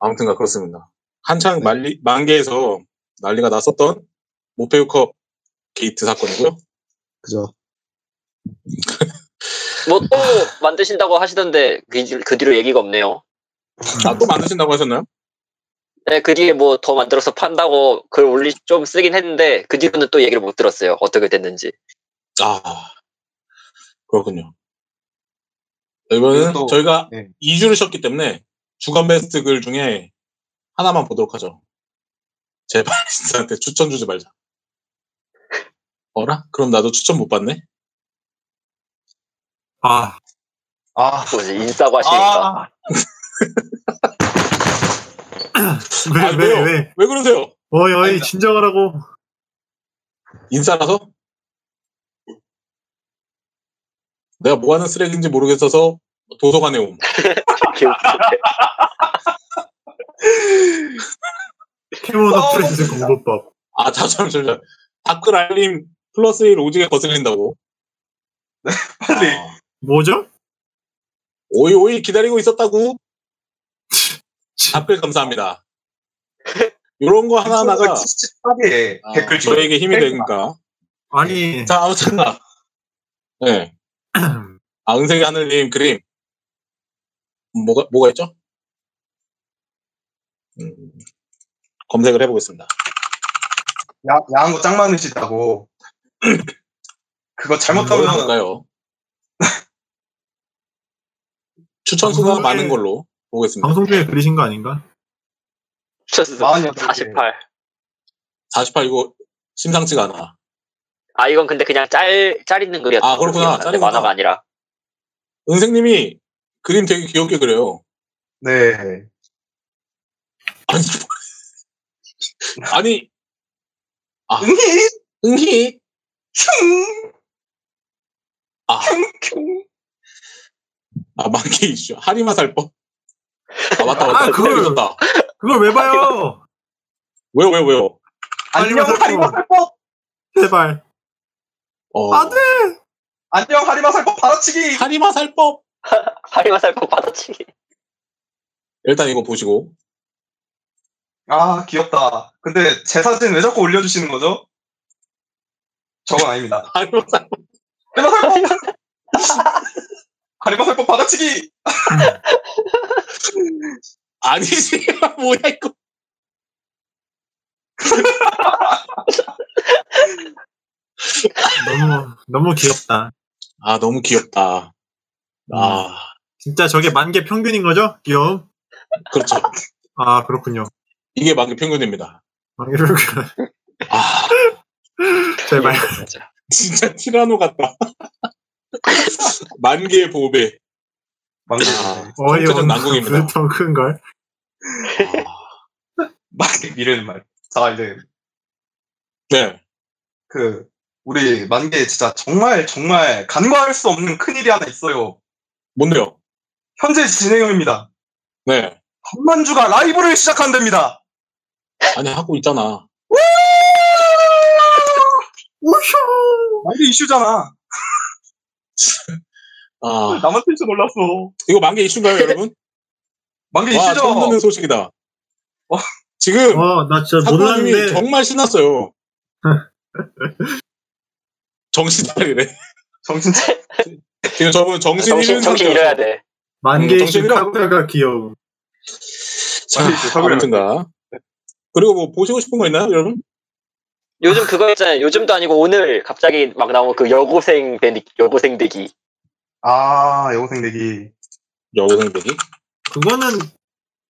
[0.00, 0.90] 아무튼가 그렇습니다.
[1.22, 2.80] 한창 말리, 만개에서
[3.22, 4.02] 난리가 났었던
[4.56, 5.12] 모페유컵
[5.74, 6.56] 게이트 사건이고요.
[7.22, 7.54] 그죠.
[9.88, 10.08] 뭐 또
[10.62, 13.22] 만드신다고 하시던데 그, 뒤- 그 뒤로 얘기가 없네요.
[14.06, 15.04] 아, 또 만드신다고 하셨나요?
[16.06, 20.20] 네, 그 뒤에 뭐 더 만들어서 판다고 글 올리 좀 쓰긴 했는데 그 뒤로는 또
[20.22, 20.96] 얘기를 못 들었어요.
[21.00, 21.72] 어떻게 됐는지.
[22.42, 22.60] 아,
[24.08, 24.52] 그렇군요.
[26.10, 27.28] 이번은 또- 저희가 네.
[27.40, 28.44] 2주를 쉬었기 때문에
[28.78, 30.10] 주간 베스트 글 중에
[30.74, 31.62] 하나만 보도록 하죠.
[32.66, 34.30] 제발 진짜한테 추천 주지 말자.
[36.12, 36.44] 어라?
[36.52, 37.60] 그럼 나도 추천 못 받네?
[39.80, 40.18] 아,
[40.94, 42.62] 아, 뭐지 인싸고 하시니까.
[42.62, 42.68] 아,
[46.14, 46.64] 왜, 아, 왜, 왜요?
[46.64, 46.92] 왜?
[46.96, 47.52] 왜 그러세요?
[47.70, 48.24] 어이, 어이, 아니다.
[48.24, 48.92] 진정하라고.
[50.50, 51.10] 인싸라서?
[54.40, 55.98] 내가 뭐 하는 쓰레기인지 모르겠어서
[56.38, 56.98] 도서관에 옴.
[62.32, 63.52] 어, 프렌즈 공부법.
[63.76, 64.60] 아, 잠시만, 잠시만.
[65.04, 67.56] 댓글 알림 플러스 1 오지게 거슬린다고.
[69.00, 69.30] 빨리.
[69.30, 70.28] 아, 뭐죠?
[71.50, 72.98] 오이 오이 기다리고 있었다고.
[74.72, 75.64] 답글 감사합니다.
[77.00, 80.54] 요런 거 하나하나가 찝찝하게 아, 댓글 저에게 힘이 되니까.
[81.10, 82.16] 아니, 자, 아무튼,
[83.40, 83.74] 네.
[84.84, 85.98] 아, 은색의 하늘님 그림.
[87.66, 88.34] 뭐가, 뭐가 있죠?
[90.60, 90.92] 음,
[91.88, 92.64] 검색을 해보겠습니다.
[94.10, 95.68] 야, 야한 거 짱 많으시다고.
[97.36, 98.64] 그거 잘못하면 뭘까요?
[101.84, 103.66] 추천 수가 방송에- 많은 걸로 보겠습니다.
[103.66, 104.82] 방송 중에 그리신 거 아닌가?
[106.06, 106.80] 추천수 마흔 여덟 개.
[106.80, 107.34] 48.
[108.50, 109.12] 48 이거
[109.56, 110.36] 심상치가 않아.
[111.14, 113.58] 아 이건 근데 그냥 짤, 짤 있는 글이었던 아, 그렇구나.
[113.58, 113.86] 짤이구나.
[113.90, 114.42] 만화가 아니라.
[115.50, 116.18] 은색님이
[116.62, 117.82] 그림 되게 귀엽게 그려요.
[118.40, 119.06] 네.
[120.66, 120.82] 아니,
[122.72, 123.10] 아니,
[124.42, 124.88] 응히
[125.24, 125.78] 응희.
[126.36, 127.12] 흉
[128.66, 129.64] 아, 흉흉
[131.16, 131.94] 아, 만개 이슈.
[131.98, 132.72] 하리마 살법.
[133.80, 134.18] 아, 맞다, 맞다.
[134.24, 134.74] 아, 그걸- 그걸...
[135.38, 136.44] 그걸 왜 봐요?
[137.34, 137.98] 왜요, 왜요, 왜요?
[138.52, 139.74] 안녕 하리마 하리마 살법
[140.40, 140.84] 제발.
[141.92, 142.36] 어, 안 돼!
[143.30, 145.62] 안녕 하리마 살법 받아치기 하리마 살법.
[146.30, 147.44] 하리마 살고 받아치기.
[148.84, 149.72] 일단 이거 보시고.
[151.26, 154.46] 아 귀엽다 근데 제 사진 왜 자꾸 올려주시는 거죠?
[156.04, 157.30] 저건 아닙니다 하리마 살법.
[157.96, 158.74] 하리마 살법
[160.44, 161.50] 하리마 살법 받아치기
[164.20, 164.86] 아니지.
[165.18, 165.72] 뭐야, 이거.
[171.66, 173.10] 너무, 너무 귀엽다.
[173.62, 174.72] 아, 너무 귀엽다.
[175.52, 175.96] 아,
[176.38, 177.98] 진짜 저게 만개 평균인 거죠?
[178.04, 178.46] 귀여움?
[179.12, 179.36] 그렇죠.
[179.96, 180.64] 아, 그렇군요.
[181.14, 182.22] 이게 만개 평균입니다.
[182.56, 182.96] 만개 평균.
[183.90, 184.28] 아,
[185.48, 185.74] 제발.
[186.50, 187.76] 진짜 티라노 같다.
[189.60, 190.56] 만 개의 보배.
[191.46, 193.26] 망개 아, 어이, 성격은 난국입니다.
[193.32, 194.00] 더 큰걸.
[195.26, 197.96] 아, 만개 미래는 말자 이제
[199.30, 199.60] 네.
[200.28, 200.66] 그
[201.04, 205.20] 우리 만개 진짜 정말 정말 간과할 수 없는 큰 일이 하나 있어요
[205.74, 206.18] 뭔데요?
[206.80, 207.90] 현재 진행형입니다
[208.46, 208.80] 네.
[209.02, 211.02] 한만주가 라이브를 시작한답니다
[211.96, 212.86] 아니, 하고 있잖아.
[215.60, 216.62] 우효!
[216.64, 217.52] 만개 이슈잖아
[219.82, 222.54] 아, 남한테서 놀랐어 이거 만개 이슈인가요, 여러분?
[223.50, 224.90] 만개 와, 이슈죠 처음 듣는 소식이다.
[225.68, 225.76] 어.
[226.18, 227.88] 지금, 어, 나 진짜 몰랐는데.
[227.92, 228.92] 정말 신났어요.
[231.72, 232.46] 정신 차리래.
[233.06, 233.52] 정신 차
[234.36, 235.70] 지금 저분 정신 정신, 잃은 정신.
[235.70, 236.22] 잃어야 돼.
[236.62, 238.34] 만개 음, 이슈 정신이랑- 카구야가 귀여움.
[239.68, 239.86] 자,
[240.18, 240.86] 아무튼가.
[241.74, 243.22] 그리고 뭐 보시고 싶은 거 있나요, 여러분?
[244.24, 245.00] 요즘 그거 있잖아요.
[245.02, 248.92] 요즘도 아니고 오늘 갑자기 막 나온 그 여고생 대기, 여고생 대기.
[249.60, 251.10] 아 여고생 내기
[251.76, 252.30] 여고생 대기?
[252.92, 253.28] 그거는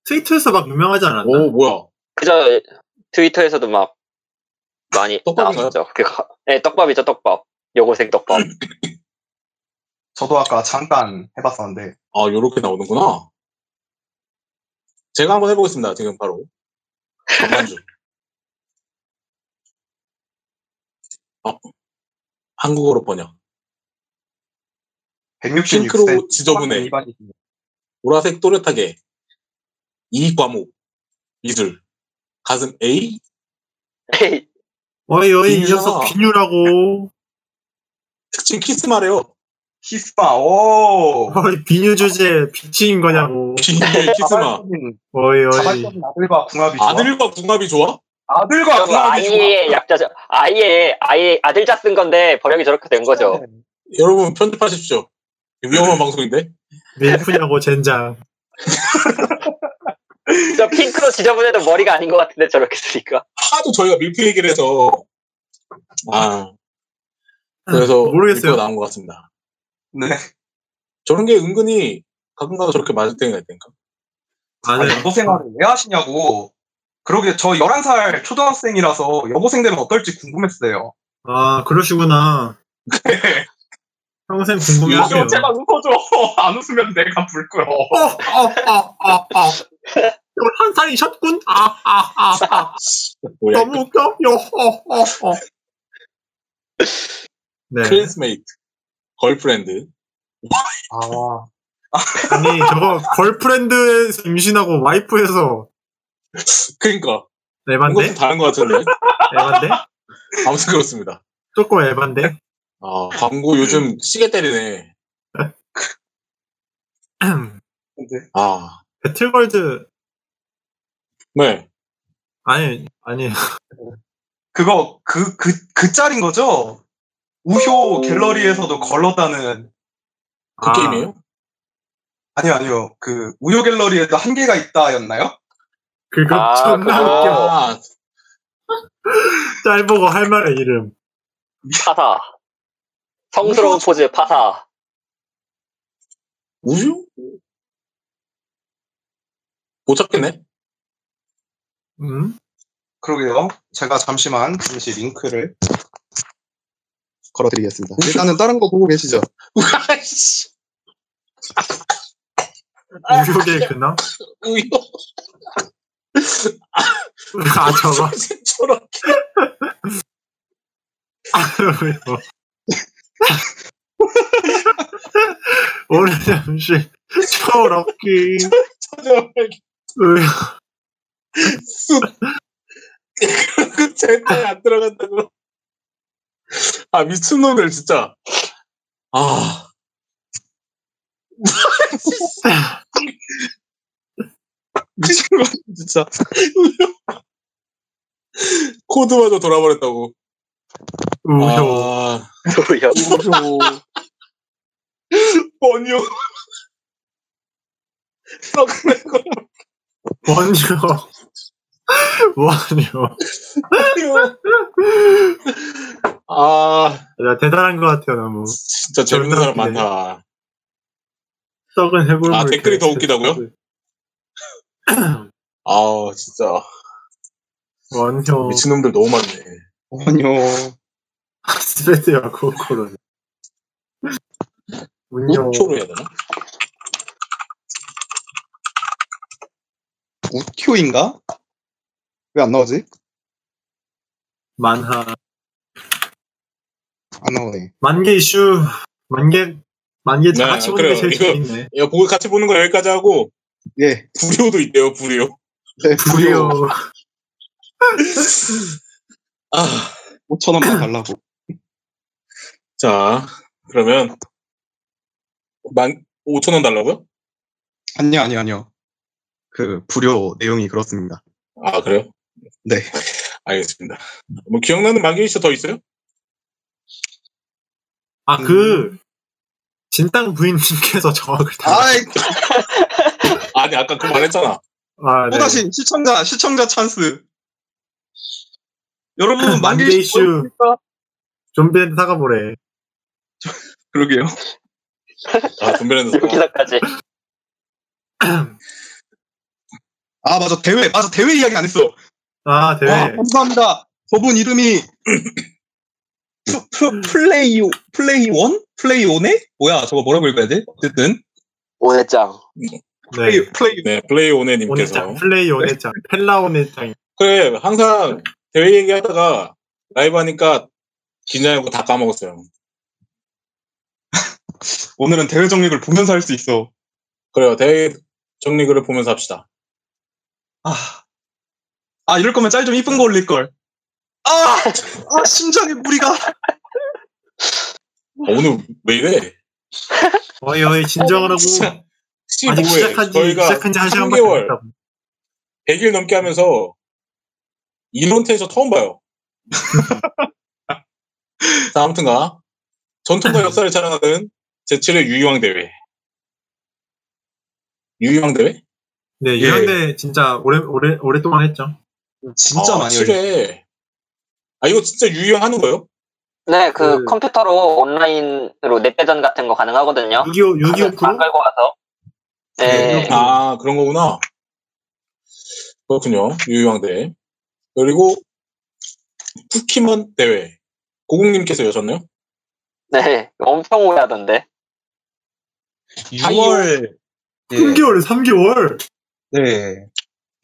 [0.04, 1.24] 트위터에서 막 유명하지 않았나?
[1.26, 1.86] 오, 뭐야.
[2.14, 2.60] 그저
[3.12, 3.94] 트위터에서도 막
[4.94, 5.20] 많이?
[5.36, 5.88] 나왔었죠.
[5.94, 7.42] 그 가- 네, 떡밥이죠, 떡밥.
[7.74, 8.38] 여고생 떡밥.
[10.14, 13.28] 저도 아까 잠깐 해봤었는데 아, 요렇게 나오는구나.
[15.14, 16.44] 제가 한번 해보겠습니다, 지금 바로.
[21.44, 21.58] 어,
[22.56, 23.34] 한국어로 번역.
[25.42, 26.88] 166cm 핑크로 지저분해.
[28.02, 28.96] 보라색 또렷하게.
[30.10, 30.70] 이 과목.
[31.42, 31.82] 미술.
[32.42, 33.18] 가슴 A?
[34.22, 34.48] 에이,
[35.06, 35.60] 어이, 어이, 이.
[35.66, 37.10] 녀석 비뉴라고.
[38.32, 39.34] 특징 키스마래요.
[39.82, 43.54] 키스마 오 어이, 비뉴 주제 비치인 거냐고.
[43.56, 44.62] 비밀 키스마.
[45.12, 45.52] 어이, 어이.
[45.52, 47.98] 자발적인 아들과 궁합이 좋아 아들과 궁합이 좋아?
[48.26, 49.12] 아들과.
[49.12, 50.06] 아이의 약자죠.
[50.28, 53.40] 아이의 아이 아들자 쓴 건데 번역이 저렇게 된 거죠.
[53.98, 55.08] 여러분 편집하십시오.
[55.62, 56.50] 위험한 방송인데.
[57.00, 58.16] 밀프냐고 젠장.
[60.56, 63.24] 저 핑크로 지저분해도 머리가 아닌 것 같은데 저렇게 쓰니까.
[63.36, 64.90] 하도 저희가 밀프 얘기를 해서
[66.12, 66.50] 아
[67.64, 68.52] 그래서 모르겠어요.
[68.52, 69.30] 밀프가 나온 것 같습니다.
[69.92, 70.06] 네.
[71.04, 72.02] 저런 게 은근히
[72.36, 73.68] 가끔가다 저렇게 맞을 때가 있다니까.
[74.66, 74.98] 아니, 맞아요.
[75.00, 76.52] 여고 생활을 왜 하시냐고.
[77.04, 80.92] 그러게 저 11살 초등학생이라서 여고생 되면 어떨지 궁금했어요.
[81.24, 82.56] 아, 그러시구나.
[84.26, 85.20] 평생 궁금해하세요.
[85.20, 85.90] 웃어, 제발 웃어줘.
[86.38, 87.66] 안 웃으면 내가 불 거야.
[87.66, 89.50] 어, 어, 어, 어, 어.
[90.58, 91.40] 한 살이셨군?
[91.46, 92.74] 아, 아, 아, 아.
[93.40, 93.58] 뭐야?
[93.58, 94.00] 너무 웃겨?
[94.00, 95.34] 요, 어, 어, 어.
[97.68, 97.82] 네.
[97.82, 98.44] classmate,
[99.20, 99.86] girlfriend.
[100.90, 101.44] 아.
[102.30, 105.68] 아니, 저거, girlfriend에서 임신하고 와이프에서
[106.80, 107.26] 그러니까
[107.70, 108.04] 에반데?
[108.04, 108.74] 이것도 다른 것 같은데.
[109.32, 109.68] 에반데?
[110.46, 111.22] 아무튼 그렇습니다.
[111.56, 112.38] 쪼꼬 에반데?
[112.80, 114.92] 아 광고 요즘 시계 때리네.
[118.34, 119.86] 아 배틀월드,
[121.34, 121.68] 네.
[122.44, 123.28] 아니, 아니,
[124.52, 126.84] 그거, 그, 그, 그 짤인 거죠?
[127.42, 129.70] 우효 갤러리에서도 걸렀다는.
[130.56, 131.14] 그 아, 게임이에요?
[132.36, 132.94] 아니요, 아니요.
[133.00, 135.36] 그, 우효 갤러리에도 한계가 있다였나요?
[136.14, 137.20] 그거 아, 존나 그거.
[137.20, 137.48] 웃겨.
[137.50, 137.80] 아,
[139.64, 140.92] 짤보고 할 말의 이름.
[141.84, 142.18] 파사.
[143.32, 144.64] 성스러운 포즈 파사.
[146.62, 147.04] 우유?
[149.86, 150.42] 못 찾겠네.
[152.00, 152.38] 음?
[153.00, 153.48] 그러게요.
[153.72, 155.54] 제가 잠시만, 잠시 링크를
[157.34, 157.96] 걸어드리겠습니다.
[158.06, 159.20] 일단은 다른 거 보고 계시죠?
[159.88, 160.48] 아이씨,
[163.28, 163.96] 유혹의 근황?
[164.46, 164.62] 우유.
[166.14, 168.10] 아, 저거.
[168.44, 169.00] 저렇게.
[171.82, 172.18] 왜요?
[175.88, 176.90] 오늘 잠시
[177.30, 178.38] 철없기
[178.94, 179.48] 저렇게.
[179.96, 180.26] 왜요?
[181.66, 182.00] 쑥.
[183.76, 185.30] 그 절대 안 들어간다고.
[186.92, 188.14] 아, 미친놈들, 진짜.
[189.12, 189.68] 아.
[194.96, 196.04] 미친 거 진짜.
[198.86, 200.12] 코드마저 돌아버렸다고.
[201.24, 202.28] 우효 아, 뭐야.
[202.90, 203.58] 우효.
[205.60, 205.98] 번요.
[210.26, 210.64] 원효
[212.36, 213.08] 원효
[216.28, 216.86] 아,
[217.28, 219.56] 야 대단한 것 같아요 너무 진짜 재밌는 사람.
[219.56, 220.24] 많다.
[221.74, 223.50] 썩은 해골물 아, 댓글이 더 웃기다고요?
[225.64, 226.62] 아, 진짜.
[227.94, 229.44] 원효 미친놈들 너무 많네.
[230.06, 230.28] 아니요.
[232.32, 232.90] 코코로
[235.10, 236.02] 운효 우초로 해야 되나?
[240.32, 241.20] 우효인가?
[242.34, 242.84] 왜 안 나오지?
[244.56, 245.00] 만화
[247.20, 247.72] 안 나오네.
[247.80, 248.60] 만개 이슈
[249.08, 249.56] 만개
[250.02, 251.00] 만개 다 네, 같이 보는 게 그래요.
[251.00, 253.30] 제일 이거- 재밌네 야, 보고 같이 보는 거 여기까지 하고,
[253.80, 254.08] 예.
[254.20, 255.38] 불효도 있대요, 불효.
[255.84, 256.68] 네, 무료
[259.50, 259.94] 아,
[260.28, 261.14] 5천원만 달라고.
[262.76, 263.26] 자,
[263.70, 264.16] 그러면,
[265.74, 267.04] 만, 5천원 달라고요?
[267.98, 268.72] 아니요, 아니요, 아니요.
[269.50, 271.22] 그, 불효 내용이 그렇습니다.
[271.64, 272.10] 아, 그래요?
[272.64, 272.76] 네.
[273.44, 273.98] 알겠습니다.
[274.50, 275.78] 뭐, 기억나는 만개 이슈 더 있어요?
[278.26, 278.96] 아그
[279.90, 281.98] 진땅 부인님께서 정확을 다 아이,
[283.74, 284.58] 아니, 아까 그 말했잖아.
[285.04, 285.30] 아, 네.
[285.30, 287.22] 또다시 시청자, 시청자 찬스.
[289.18, 290.48] 여러분, 만개 만개 이슈.
[291.52, 292.54] 좀비한테 사과보래
[293.92, 294.26] 그러게요.
[295.62, 296.80] 아, 분별했는 여기서까지.
[300.22, 300.60] 아, 맞아.
[300.62, 301.10] 대회, 맞아.
[301.10, 301.94] 대회 이야기 안 했어.
[302.46, 303.88] 아 대회 아, 감사합니다.
[304.10, 304.80] 저분 이름이
[306.44, 307.60] 프, 프, 플레이,
[307.92, 308.62] 플레이 원?
[308.76, 309.46] 플레이 오네?
[309.58, 310.62] 뭐야, 저거 뭐라고 읽어야 돼?
[310.66, 311.22] 어쨌든.
[311.78, 312.38] 오해짱.
[313.12, 313.82] 네 플레이, 플레이.
[313.84, 315.14] 네, 플레이 오네님께서.
[315.14, 319.54] 플레이 오네짱 펠라 오네짱 그래, 항상 대회 얘기하다가
[319.94, 320.66] 라이브 하니까
[321.26, 322.42] 긴장하고 다 까먹었어요.
[324.98, 326.70] 오늘은 대회 정립을 보면서 할 수 있어.
[327.32, 327.92] 그래요, 대회
[328.40, 329.48] 정리글을 보면서 합시다.
[330.64, 330.74] 아,
[332.06, 333.50] 아 이럴 거면 짤 좀 이쁜 거 올릴 걸.
[334.24, 334.30] 아!
[334.30, 336.08] 아, 심장에 무리가.
[336.12, 336.16] 아,
[338.16, 339.34] 오늘 왜 이래?
[340.40, 341.38] 어이 어이 진정하라고
[342.42, 344.62] 15회 시작한 지 저희가 시작한 지한 시간밖에 안 3개월 됐다고
[345.68, 346.74] 100일 넘게 하면서
[347.92, 349.00] 이론테에서 처음 봐요.
[351.74, 352.38] 자, 아무튼가
[353.04, 354.30] 전통과 역사를 자랑하는
[354.70, 355.70] 제7회 유희왕 대회.
[358.00, 358.60] 유희왕 대회?
[359.20, 359.36] 네, 예.
[359.36, 361.76] 이런데 진짜 오래 오래 오랫동안 했죠.
[362.36, 363.16] 진짜 아, 많이 열렸어요.
[363.46, 363.62] 7회.
[364.60, 365.86] 아 이거 진짜 유희왕 하는 거예요?
[366.46, 370.24] 네, 그 그- 컴퓨터로 온라인으로 넷배전 같은 거 가능하거든요.
[370.26, 371.18] 6.25 6.25안 프로?
[371.18, 371.74] 끌고 와서.
[372.58, 373.08] 네.
[373.10, 374.18] 아 그런 거구나.
[375.88, 376.30] 그렇군요.
[376.48, 377.12] 유희왕 대회.
[377.74, 378.14] 그리고
[379.50, 380.56] 푸키먼 대회.
[381.06, 382.00] 고국님께서 여셨네요.
[382.88, 384.46] 네, 엄청 오래 하던데.
[386.12, 386.96] 6월
[387.52, 387.56] 예.
[387.56, 388.80] 3개월 3개월.
[389.32, 389.86] 네.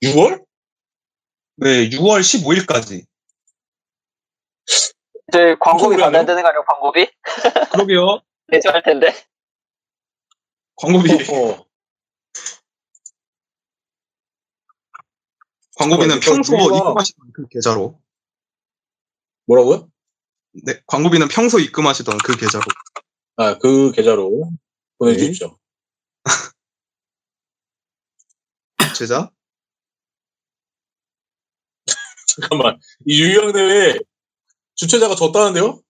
[0.04, 0.44] 6월?
[1.56, 3.06] 네, 6월 15일까지.
[5.32, 6.24] 저희 광고비 받아야?
[6.24, 7.08] 되는 거 아니에요, 광고비?
[7.72, 8.20] 그러게요.
[8.48, 9.14] 내조할 텐데.
[10.76, 11.66] 광고비 어,
[15.80, 17.98] 광고비는 평소 입금하시던 그 계좌로.
[19.46, 19.90] 뭐라고요?
[20.66, 22.64] 네, 광고비는 평소 입금하시던 그 계좌로.
[23.36, 24.50] 아, 그 계좌로
[24.98, 25.56] 보내주십시오.
[28.94, 29.30] 제자?
[32.36, 32.78] 잠깐만.
[33.06, 33.98] 이 유희왕 대회
[34.74, 35.80] 주최자가 졌다는데요?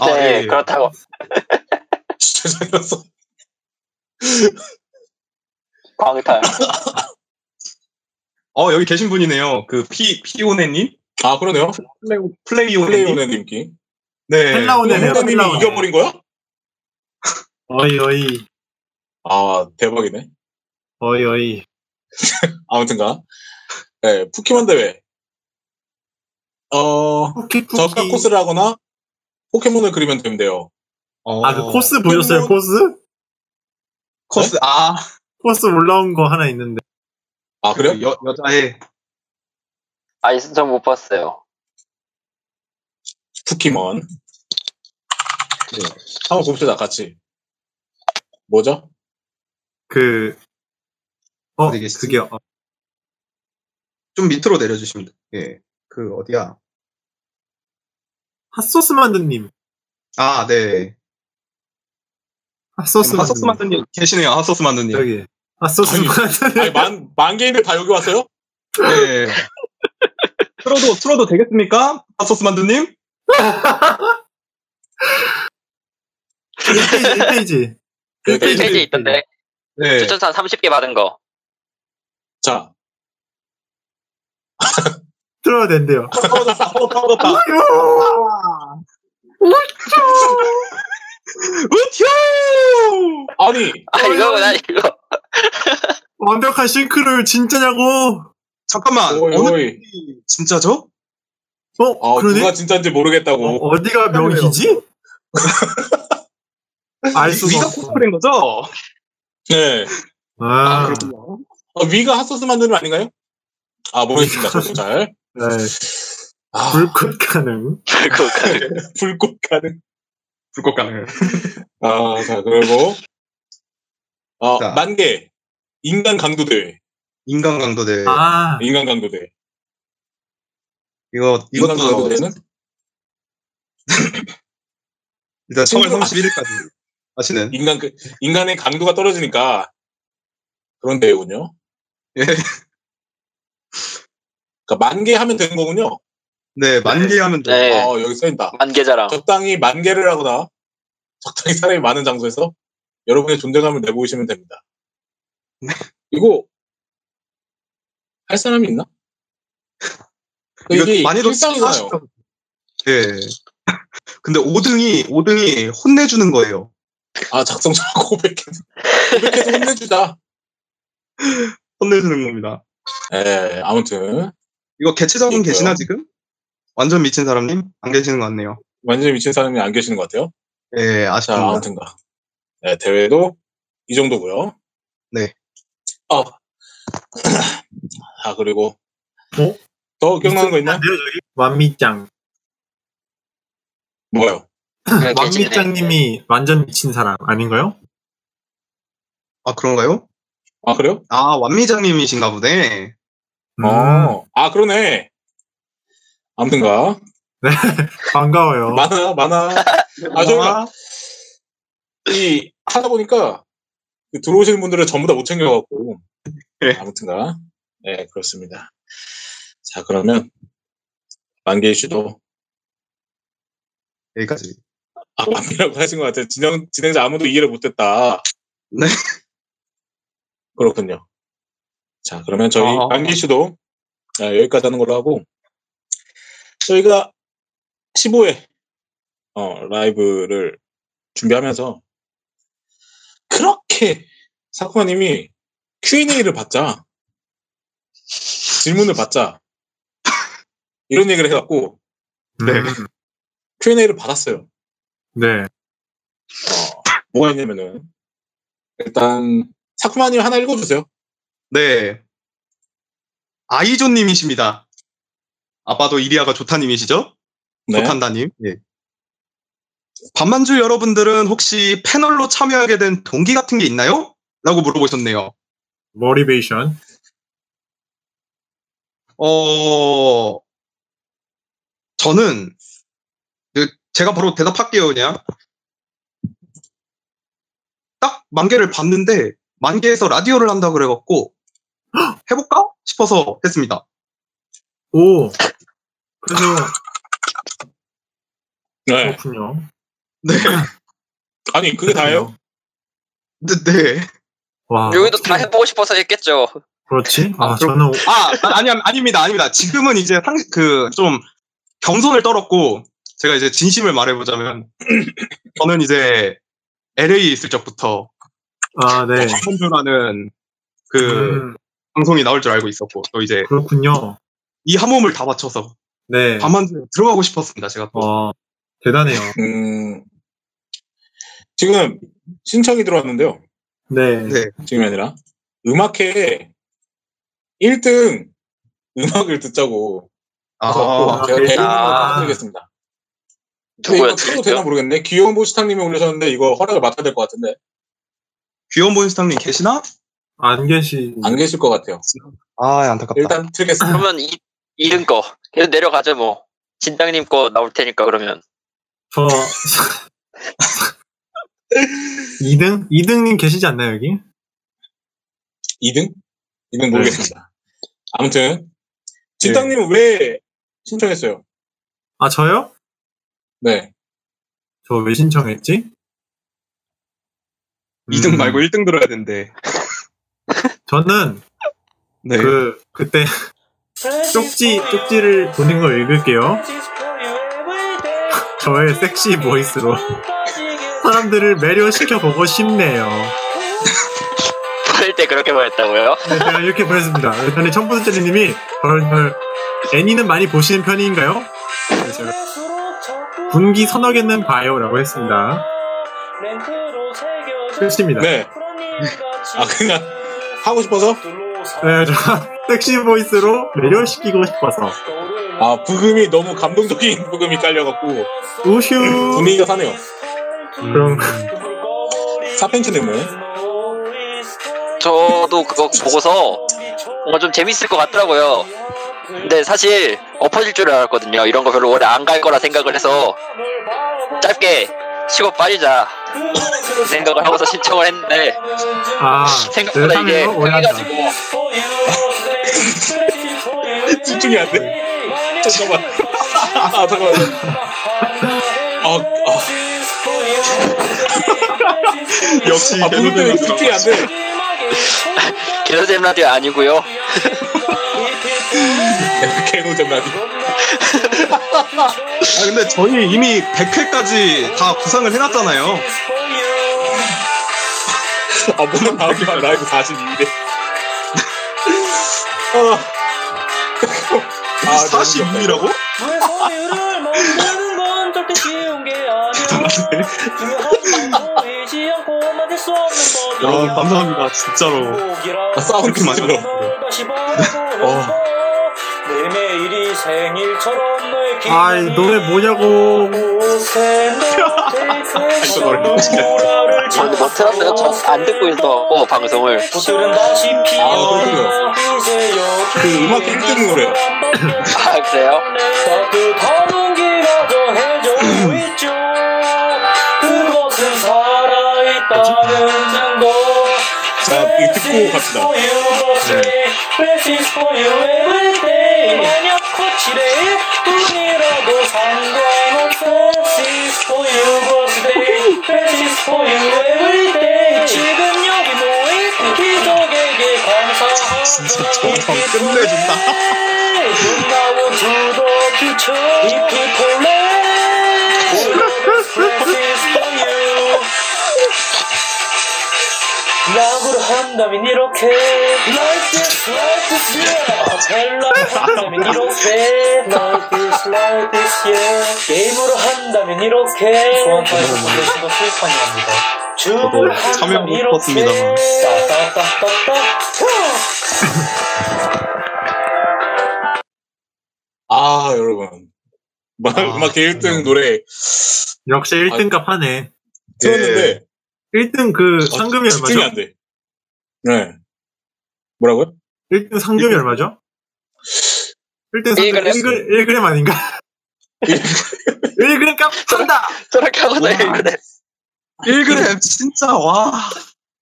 [0.00, 0.46] 아, 네, 예, 예.
[0.46, 0.90] 그렇다고.
[2.18, 3.04] 주최자였어.
[5.98, 6.40] 광탈.
[8.58, 9.66] 어, 여기 계신 분이네요.
[9.66, 10.94] 그 피, 피오네님?
[11.24, 11.70] 아, 그러네요.
[12.44, 12.86] 플레이오네님?
[12.86, 13.70] 플레이오네 님기.
[14.28, 14.52] 네.
[14.54, 15.12] 펠라오네네요.
[15.12, 15.56] 펠라오네.
[15.58, 16.12] 이겨버린 거야?
[17.68, 18.46] 어이 어이
[19.24, 20.28] 아, 대박이네.
[21.00, 21.64] 어이 어이.
[22.68, 23.20] 아무튼가.
[24.02, 25.00] 네, 푸키먼 대회.
[26.70, 27.76] 어, 쿠키 쿠키.
[27.76, 28.76] 저가 코스를 하거나
[29.52, 30.70] 포켓몬을 그리면 돼요.
[31.24, 32.46] 어, 아, 그 코스 보셨어요?
[32.46, 32.70] 코스?
[34.28, 34.94] 코스, 아,
[35.42, 36.80] 코스 올라온 거 하나 있는데.
[37.62, 37.94] 아, 그래요?
[37.94, 38.78] 그 여, 여자의,
[40.22, 41.44] 아, 전못 봤어요.
[43.46, 44.00] 푸키먼.
[44.00, 45.78] 네.
[46.28, 47.16] 한번 봅시다, 같이.
[48.46, 48.90] 뭐죠?
[49.88, 50.36] 그
[51.56, 52.00] 어, 어디 계시지?
[52.00, 52.28] 그게요.
[52.30, 52.38] 어,
[54.14, 55.16] 좀 밑으로 내려주시면 돼요.
[55.34, 55.60] 예.
[55.88, 56.58] 그, 어디야?
[58.50, 59.50] 핫소스 만두님.
[60.16, 60.96] 아, 네.
[62.78, 63.46] 핫소스 만두님.
[63.46, 64.30] 만두님 계시네요.
[64.30, 64.92] 핫소스 만두님.
[64.92, 65.26] 저기.
[65.58, 66.60] 핫소스 아니, 만두님.
[66.60, 68.26] 아니, 만, 만 개인들 다 여기 왔어요?
[68.78, 69.26] 네.
[70.62, 72.04] 틀어도, 틀어도 되겠습니까?
[72.18, 72.94] 핫소스 만두님?
[76.58, 77.76] 1페이지, 1페이지.
[78.26, 78.82] 네, 페이지 네.
[78.82, 79.22] 있던데.
[79.76, 79.98] 네.
[80.00, 81.18] 추천사 30개 받은 거.
[82.42, 82.72] 자,
[85.42, 86.08] 들어야 된대요.
[86.10, 87.40] 떨어졌다, 떨어졌다.
[91.64, 93.26] 우튜!
[93.38, 94.96] 아니, 아, 이거구나, 이거.
[96.18, 98.22] 완벽한 싱크를 진짜냐고.
[98.66, 99.18] 잠깐만.
[99.18, 99.78] 오이, 어느 오이.
[100.26, 100.88] 진짜죠?
[101.78, 102.38] 어, 어, 그러네?
[102.38, 103.68] 누가 진짜인지 모르겠다고.
[103.68, 104.80] 어, 디가 명희지?
[107.14, 107.80] 알 수가 위가 없어.
[107.82, 108.62] 코스프레인 거죠?
[109.50, 109.84] 네.
[110.38, 111.38] 아, 그렇군요.
[111.74, 113.08] 어, 위가 핫소스 만드는 거 아닌가요?
[113.92, 114.50] 아, 모르겠습니다.
[114.50, 115.14] 저도 잘.
[115.34, 115.44] 네.
[116.52, 117.76] 아, 불꽃 가능.
[117.86, 118.24] 그거
[118.98, 119.80] 불꽃 가능.
[120.56, 121.04] 불꽃 가능.
[121.80, 122.94] 아, 자, 그리고,
[124.38, 124.72] 어, 자.
[124.72, 125.30] 만개.
[125.82, 126.78] 인간 강도 대회.
[127.26, 128.04] 인간 강도대.
[128.08, 129.28] 아, 인간 강도 대회.
[131.12, 132.30] 이거, 인간 강도 이것도 대회는
[135.48, 136.70] 일단 3월 친구- 31일까지
[137.16, 137.52] 하시는.
[137.54, 139.70] 인간, 그, 인간의 강도가 떨어지니까
[140.80, 141.52] 그런 대회군요.
[142.18, 142.24] 예.
[144.66, 145.98] 그러니까 만개 하면 되는 거군요.
[146.56, 147.54] 네, 만 개 하면 돼요.
[147.56, 147.82] 네.
[147.82, 148.52] 어, 여기 써있다.
[148.58, 149.08] 만개자랑.
[149.08, 150.48] 적당히 만 개를 하거나
[151.20, 152.52] 적당히 사람이 많은 장소에서
[153.06, 154.62] 여러분의 존재감을 내보이시면 됩니다.
[156.10, 156.44] 이거
[158.28, 158.84] 할 사람이 있나?
[160.70, 161.90] 이게 많이도 일상이잖아요.
[162.88, 163.20] 예.
[164.22, 166.72] 근데 5등이, 5등이 혼내주는 거예요.
[167.32, 168.62] 아 작성자 고백해서
[169.12, 170.16] 고백해서 혼내주자.
[171.80, 172.64] 혼내주는 겁니다.
[173.14, 174.30] 예, 아무튼
[174.80, 175.52] 이거 개체적인 있고요.
[175.52, 176.04] 계시나 지금?
[176.76, 177.62] 완전 미친 사람님?
[177.80, 178.58] 안 계시는 것 같네요.
[178.82, 180.30] 완전히 미친 사람이 안 계시는 것 같아요.
[180.78, 181.48] 예, 자, 아쉽습니다.
[181.48, 181.96] 아무튼가
[182.62, 183.36] 네, 대회도
[183.88, 184.54] 이 정도고요.
[185.12, 185.32] 네.
[186.10, 186.20] 어.
[188.24, 188.76] 아 그리고
[189.38, 189.54] 어?
[189.98, 190.76] 더 기억나는 거 있나요?
[190.76, 191.18] 있는데요, 저기?
[191.34, 192.08] 완미짱.
[194.12, 194.46] 뭐요?
[194.84, 197.78] 그 완미짱님이 완전 미친 사람 아닌가요?
[199.44, 200.06] 아, 그런가요?
[200.66, 201.02] 아 그래요?
[201.08, 202.94] 아, 완미장님이신가 보네.
[203.60, 204.24] 음, 어.
[204.34, 205.10] 아 그러네.
[206.36, 206.98] 아무튼가
[208.12, 208.70] 반가워요.
[208.74, 209.48] 많아 많아.
[210.14, 210.66] 아 저희가
[212.10, 213.44] 이 하다 보니까
[214.12, 215.96] 그 들어오시는 분들을 전부 다 못 챙겨갖고
[216.60, 216.72] 네.
[216.78, 217.38] 아무튼가
[217.80, 218.70] 네 그렇습니다.
[219.62, 220.30] 자, 그러면
[221.44, 222.20] 만개 이슈도
[224.16, 224.54] 여기까지.
[225.16, 226.26] 아, 만개라고 하신 것 같아요.
[226.28, 228.22] 진행, 진행자 아무도 이해를 못했다.
[228.70, 228.86] 네.
[230.56, 231.06] 그렇군요.
[232.02, 232.88] 자, 그러면 저희 어.
[232.88, 233.56] 만개 이슈도
[234.20, 235.22] 아, 여기까지 하는 걸로 하고
[236.66, 237.12] 저희가
[237.94, 238.44] 15회
[239.34, 240.58] 어, 라이브를
[241.14, 241.80] 준비하면서
[243.28, 244.06] 그렇게
[244.52, 245.30] 사쿠마님이
[245.82, 246.84] Q&A를 받자
[248.64, 249.40] 질문을 받자
[250.88, 251.78] 이런 얘기를 해갖고
[252.44, 252.52] 네.
[252.52, 252.86] 음,
[253.60, 254.48] Q&A를 받았어요.
[255.14, 255.42] 네.
[255.42, 256.82] 어,
[257.12, 257.88] 뭐가 있냐면은
[258.78, 260.84] 일단 사쿠마님 하나 읽어주세요.
[261.50, 262.02] 네.
[263.48, 264.65] 아이존님이십니다.
[265.66, 267.14] 아빠도 이리아가 좋다님이시죠?
[267.68, 267.78] 네.
[267.78, 268.30] 좋단다님.
[268.46, 268.56] 예.
[270.14, 274.14] 반만주 여러분들은 혹시 패널로 참여하게 된 동기 같은 게 있나요?
[274.42, 275.32] 라고 물어보셨네요.
[275.92, 276.78] 머리베이션.
[279.18, 280.38] 어,
[281.96, 282.54] 저는,
[283.54, 285.16] 그, 제가 바로 대답할게요, 그냥.
[287.98, 291.32] 딱 만개를 봤는데, 만개에서 라디오를 한다 그래갖고,
[292.30, 292.68] 해볼까?
[292.84, 293.86] 싶어서 했습니다.
[294.92, 295.30] 오.
[296.26, 296.44] 그래서
[298.86, 299.16] 네.
[299.16, 299.62] 그렇군요.
[300.22, 300.34] 네.
[301.54, 302.34] 아니 그게 다예요?
[303.40, 303.54] 네.
[303.64, 304.00] 네.
[304.68, 304.90] 와.
[304.94, 306.48] 여기도 다 해보고 싶어서 했겠죠.
[306.88, 307.34] 그렇지?
[307.38, 309.50] 아, 아, 저는 아, 아, 아니, 아닙니다, 아닙니다.
[309.50, 311.20] 지금은 이제 상, 그, 좀,
[311.80, 312.84] 겸손을 떨었고,
[313.18, 314.68] 제가 이제 진심을 말해보자면,
[315.60, 316.36] 저는 이제,
[316.96, 318.08] LA에 있을 적부터,
[318.82, 319.26] 아, 네.
[319.26, 320.30] 한번주라는
[320.90, 321.56] 그, 음,
[321.94, 324.16] 방송이 나올 줄 알고 있었고, 또 이제, 그렇군요.
[324.64, 325.74] 이 한 몸을 다 바쳐서,
[326.08, 326.38] 네.
[326.38, 327.98] 밤만주 들어가고 싶었습니다, 제가 또.
[327.98, 328.32] 와,
[328.84, 329.18] 대단해요.
[329.40, 330.04] 음,
[331.56, 331.98] 지금
[332.44, 333.40] 신청이 들어왔는데요.
[333.90, 334.22] 네.
[334.28, 334.44] 네.
[334.66, 335.14] 지금이 아니라
[335.66, 336.50] 음악회에
[337.62, 338.28] 1등
[338.98, 340.10] 음악을 듣자고
[340.58, 341.22] 아, 제가.
[343.82, 344.26] 근데 이거 누구였죠?
[344.26, 345.02] 써도 되나 모르겠네.
[345.02, 347.54] 귀여운 보시탕님이 올리셨는데 이거 허락을 맡아야 될 것 같은데
[348.72, 349.82] 귀여운 본스탕님 계시나?
[350.38, 351.14] 안 계시.
[351.24, 352.00] 안 계실 것 같아요.
[352.56, 353.20] 아, 안타깝다.
[353.20, 353.96] 일단 틀겠습니다.
[353.98, 354.30] 그러면 이,
[354.76, 355.22] 이름 거.
[355.56, 356.44] 계속 내려가죠, 뭐.
[356.78, 358.42] 진당님 거 나올 테니까, 그러면.
[359.14, 359.26] 저
[362.42, 362.88] 2등?
[362.90, 364.18] 2등님 계시지 않나요, 여기?
[365.82, 366.12] 2등?
[366.74, 367.50] 2등 모르겠습니다.
[368.12, 368.70] 아무튼
[369.38, 370.38] 진땅님은 왜
[370.84, 371.42] 신청했어요?
[372.18, 372.72] 아, 저요?
[373.60, 373.92] 네.
[374.86, 375.90] 저 왜 신청했지?
[378.12, 379.52] 2등 음, 말고 1등 들어야 된대.
[380.86, 381.40] 저는
[382.22, 382.36] 네.
[382.36, 383.24] 그 그때
[384.32, 386.60] 쪽지 쪽지를 보낸 걸 읽을게요.
[388.60, 389.96] 저의 섹시 보이스로
[391.02, 393.08] 사람들을 매료시켜 보고 싶네요.
[394.96, 396.16] 보낼 때 그렇게 보냈다고요?
[396.28, 397.30] 네, 제가 이렇게 보냈습니다.
[397.30, 399.34] 그랬더니 청부드제리님이 헐헐
[399.94, 401.42] 애니는 많이 보시는 편인가요?
[401.88, 402.32] 그래서 제가
[403.52, 405.64] 분기 서너 개는 봐요라고 했습니다.
[407.78, 408.20] 끝입니다.
[408.20, 408.48] 네,
[409.00, 409.08] 네.
[409.56, 410.02] 아 그냥
[410.64, 411.14] 하고 싶어서?
[412.06, 412.12] 저
[412.68, 414.90] 섹시 보이스로 매료시키고 싶어서
[415.60, 418.08] 아 부금이 너무 감동적인 부금이 깔려갖고
[418.66, 419.32] 우휴.
[419.36, 419.92] 분위기가 사네요.
[420.74, 421.18] 그럼
[422.58, 423.12] 사펜치네모.
[425.00, 426.58] 저도 그거 보고서
[427.24, 428.64] 뭔가 좀 재밌을 것 같더라고요.
[429.26, 431.46] 근데 사실 엎어질 줄 알았거든요.
[431.46, 433.36] 이런 거 별로 오래 안 갈 거라 생각을 해서
[434.42, 434.88] 짧게
[435.28, 436.08] 치고 빠지자
[436.94, 438.56] 그 생각을 하고서 신청을 했는데
[439.20, 440.88] 아 생각보다 이게 세상에서 오래 한다.
[440.88, 441.30] 해가지고
[444.24, 445.02] 집중이 안 돼.
[445.68, 446.04] 잠깐만.
[446.74, 447.34] 아 잠깐만.
[449.02, 449.18] 아, 아,
[452.68, 454.26] 역시 아 때문에 집중이 안 돼.
[455.86, 457.02] 게러잼 라디오 아니고요.
[459.72, 460.55] 개노잼 라디오.
[460.96, 466.00] 아, 근데 저희 이미 100회까지 다 구상을 해놨잖아요.
[468.78, 470.46] 아 뭐야 다음 주 라이브 42일에.
[472.74, 472.98] 아.
[474.86, 475.92] 아, 너무 42이라고?
[483.62, 484.52] 여러분, 감사합니다.
[484.52, 485.16] 진짜로.
[485.76, 486.58] 아, 사운드 그렇게 많이.
[488.02, 488.45] 어.
[489.28, 493.30] 내 매일이 생일처럼 널 아이 노래 뭐냐고
[495.74, 496.20] 저 노래 너무
[497.10, 497.94] 저 근데 뭐 틀었어요?
[497.94, 501.92] 저 안 듣고 있어갖고 방송을 꽃들은 다시 그렇군요.
[501.94, 504.12] 피어 이제 여기 그 음악 1등 노래요.
[504.12, 505.60] 아 그래요?
[506.04, 508.28] 따뜻한 온기가 더해져
[508.86, 509.06] 있죠
[510.40, 513.52] 그것은 살아있다는 증거
[514.44, 515.58] 자, 이거 듣고 갑시다.
[517.18, 518.72] This is for you every
[519.26, 520.40] day 칠해
[521.04, 529.74] 뿐이라도 상관없어 This is for you birthday This is for you everyday 지금 여기 모인
[529.74, 532.36] 기적에게 감사하다 진짜 저방
[532.70, 533.34] 끝내준다.
[535.54, 537.95] The future If people let
[543.96, 545.46] 라고를 한다면 이렇게.
[545.46, 548.28] Like this, like this, yeah.
[548.28, 549.84] 벨라를 한다면 이렇게.
[550.46, 552.66] Like this, like this, yeah.
[552.66, 554.64] 게임으로 한다면 이렇게.
[554.64, 556.52] 소환타에서 보내시고 수익판이랍니다.
[556.98, 558.94] 주문을 참여 한다면 못 이렇게.
[559.22, 560.34] 따따따따따.
[565.28, 566.28] 아, 여러분.
[566.98, 568.40] 막, 아, 음악 1등 노래.
[569.28, 570.50] 역시 1등값 하네.
[571.00, 571.65] 틀었는데,
[572.14, 573.62] 1등 그 어, 상금이 얼마죠?
[573.62, 573.94] 안 돼.
[574.82, 575.16] 네.
[576.18, 576.54] 뭐라고요?
[576.92, 578.00] 1등 상금이 얼마죠?
[579.54, 580.22] 1등 상금 1g?
[580.22, 581.12] 1g, 1g 아닌가?
[582.02, 584.02] 1g 값 산다!
[584.30, 584.96] 저렇게 하고서 와.
[584.96, 585.36] 그래.
[586.24, 587.72] 1g 진짜 와.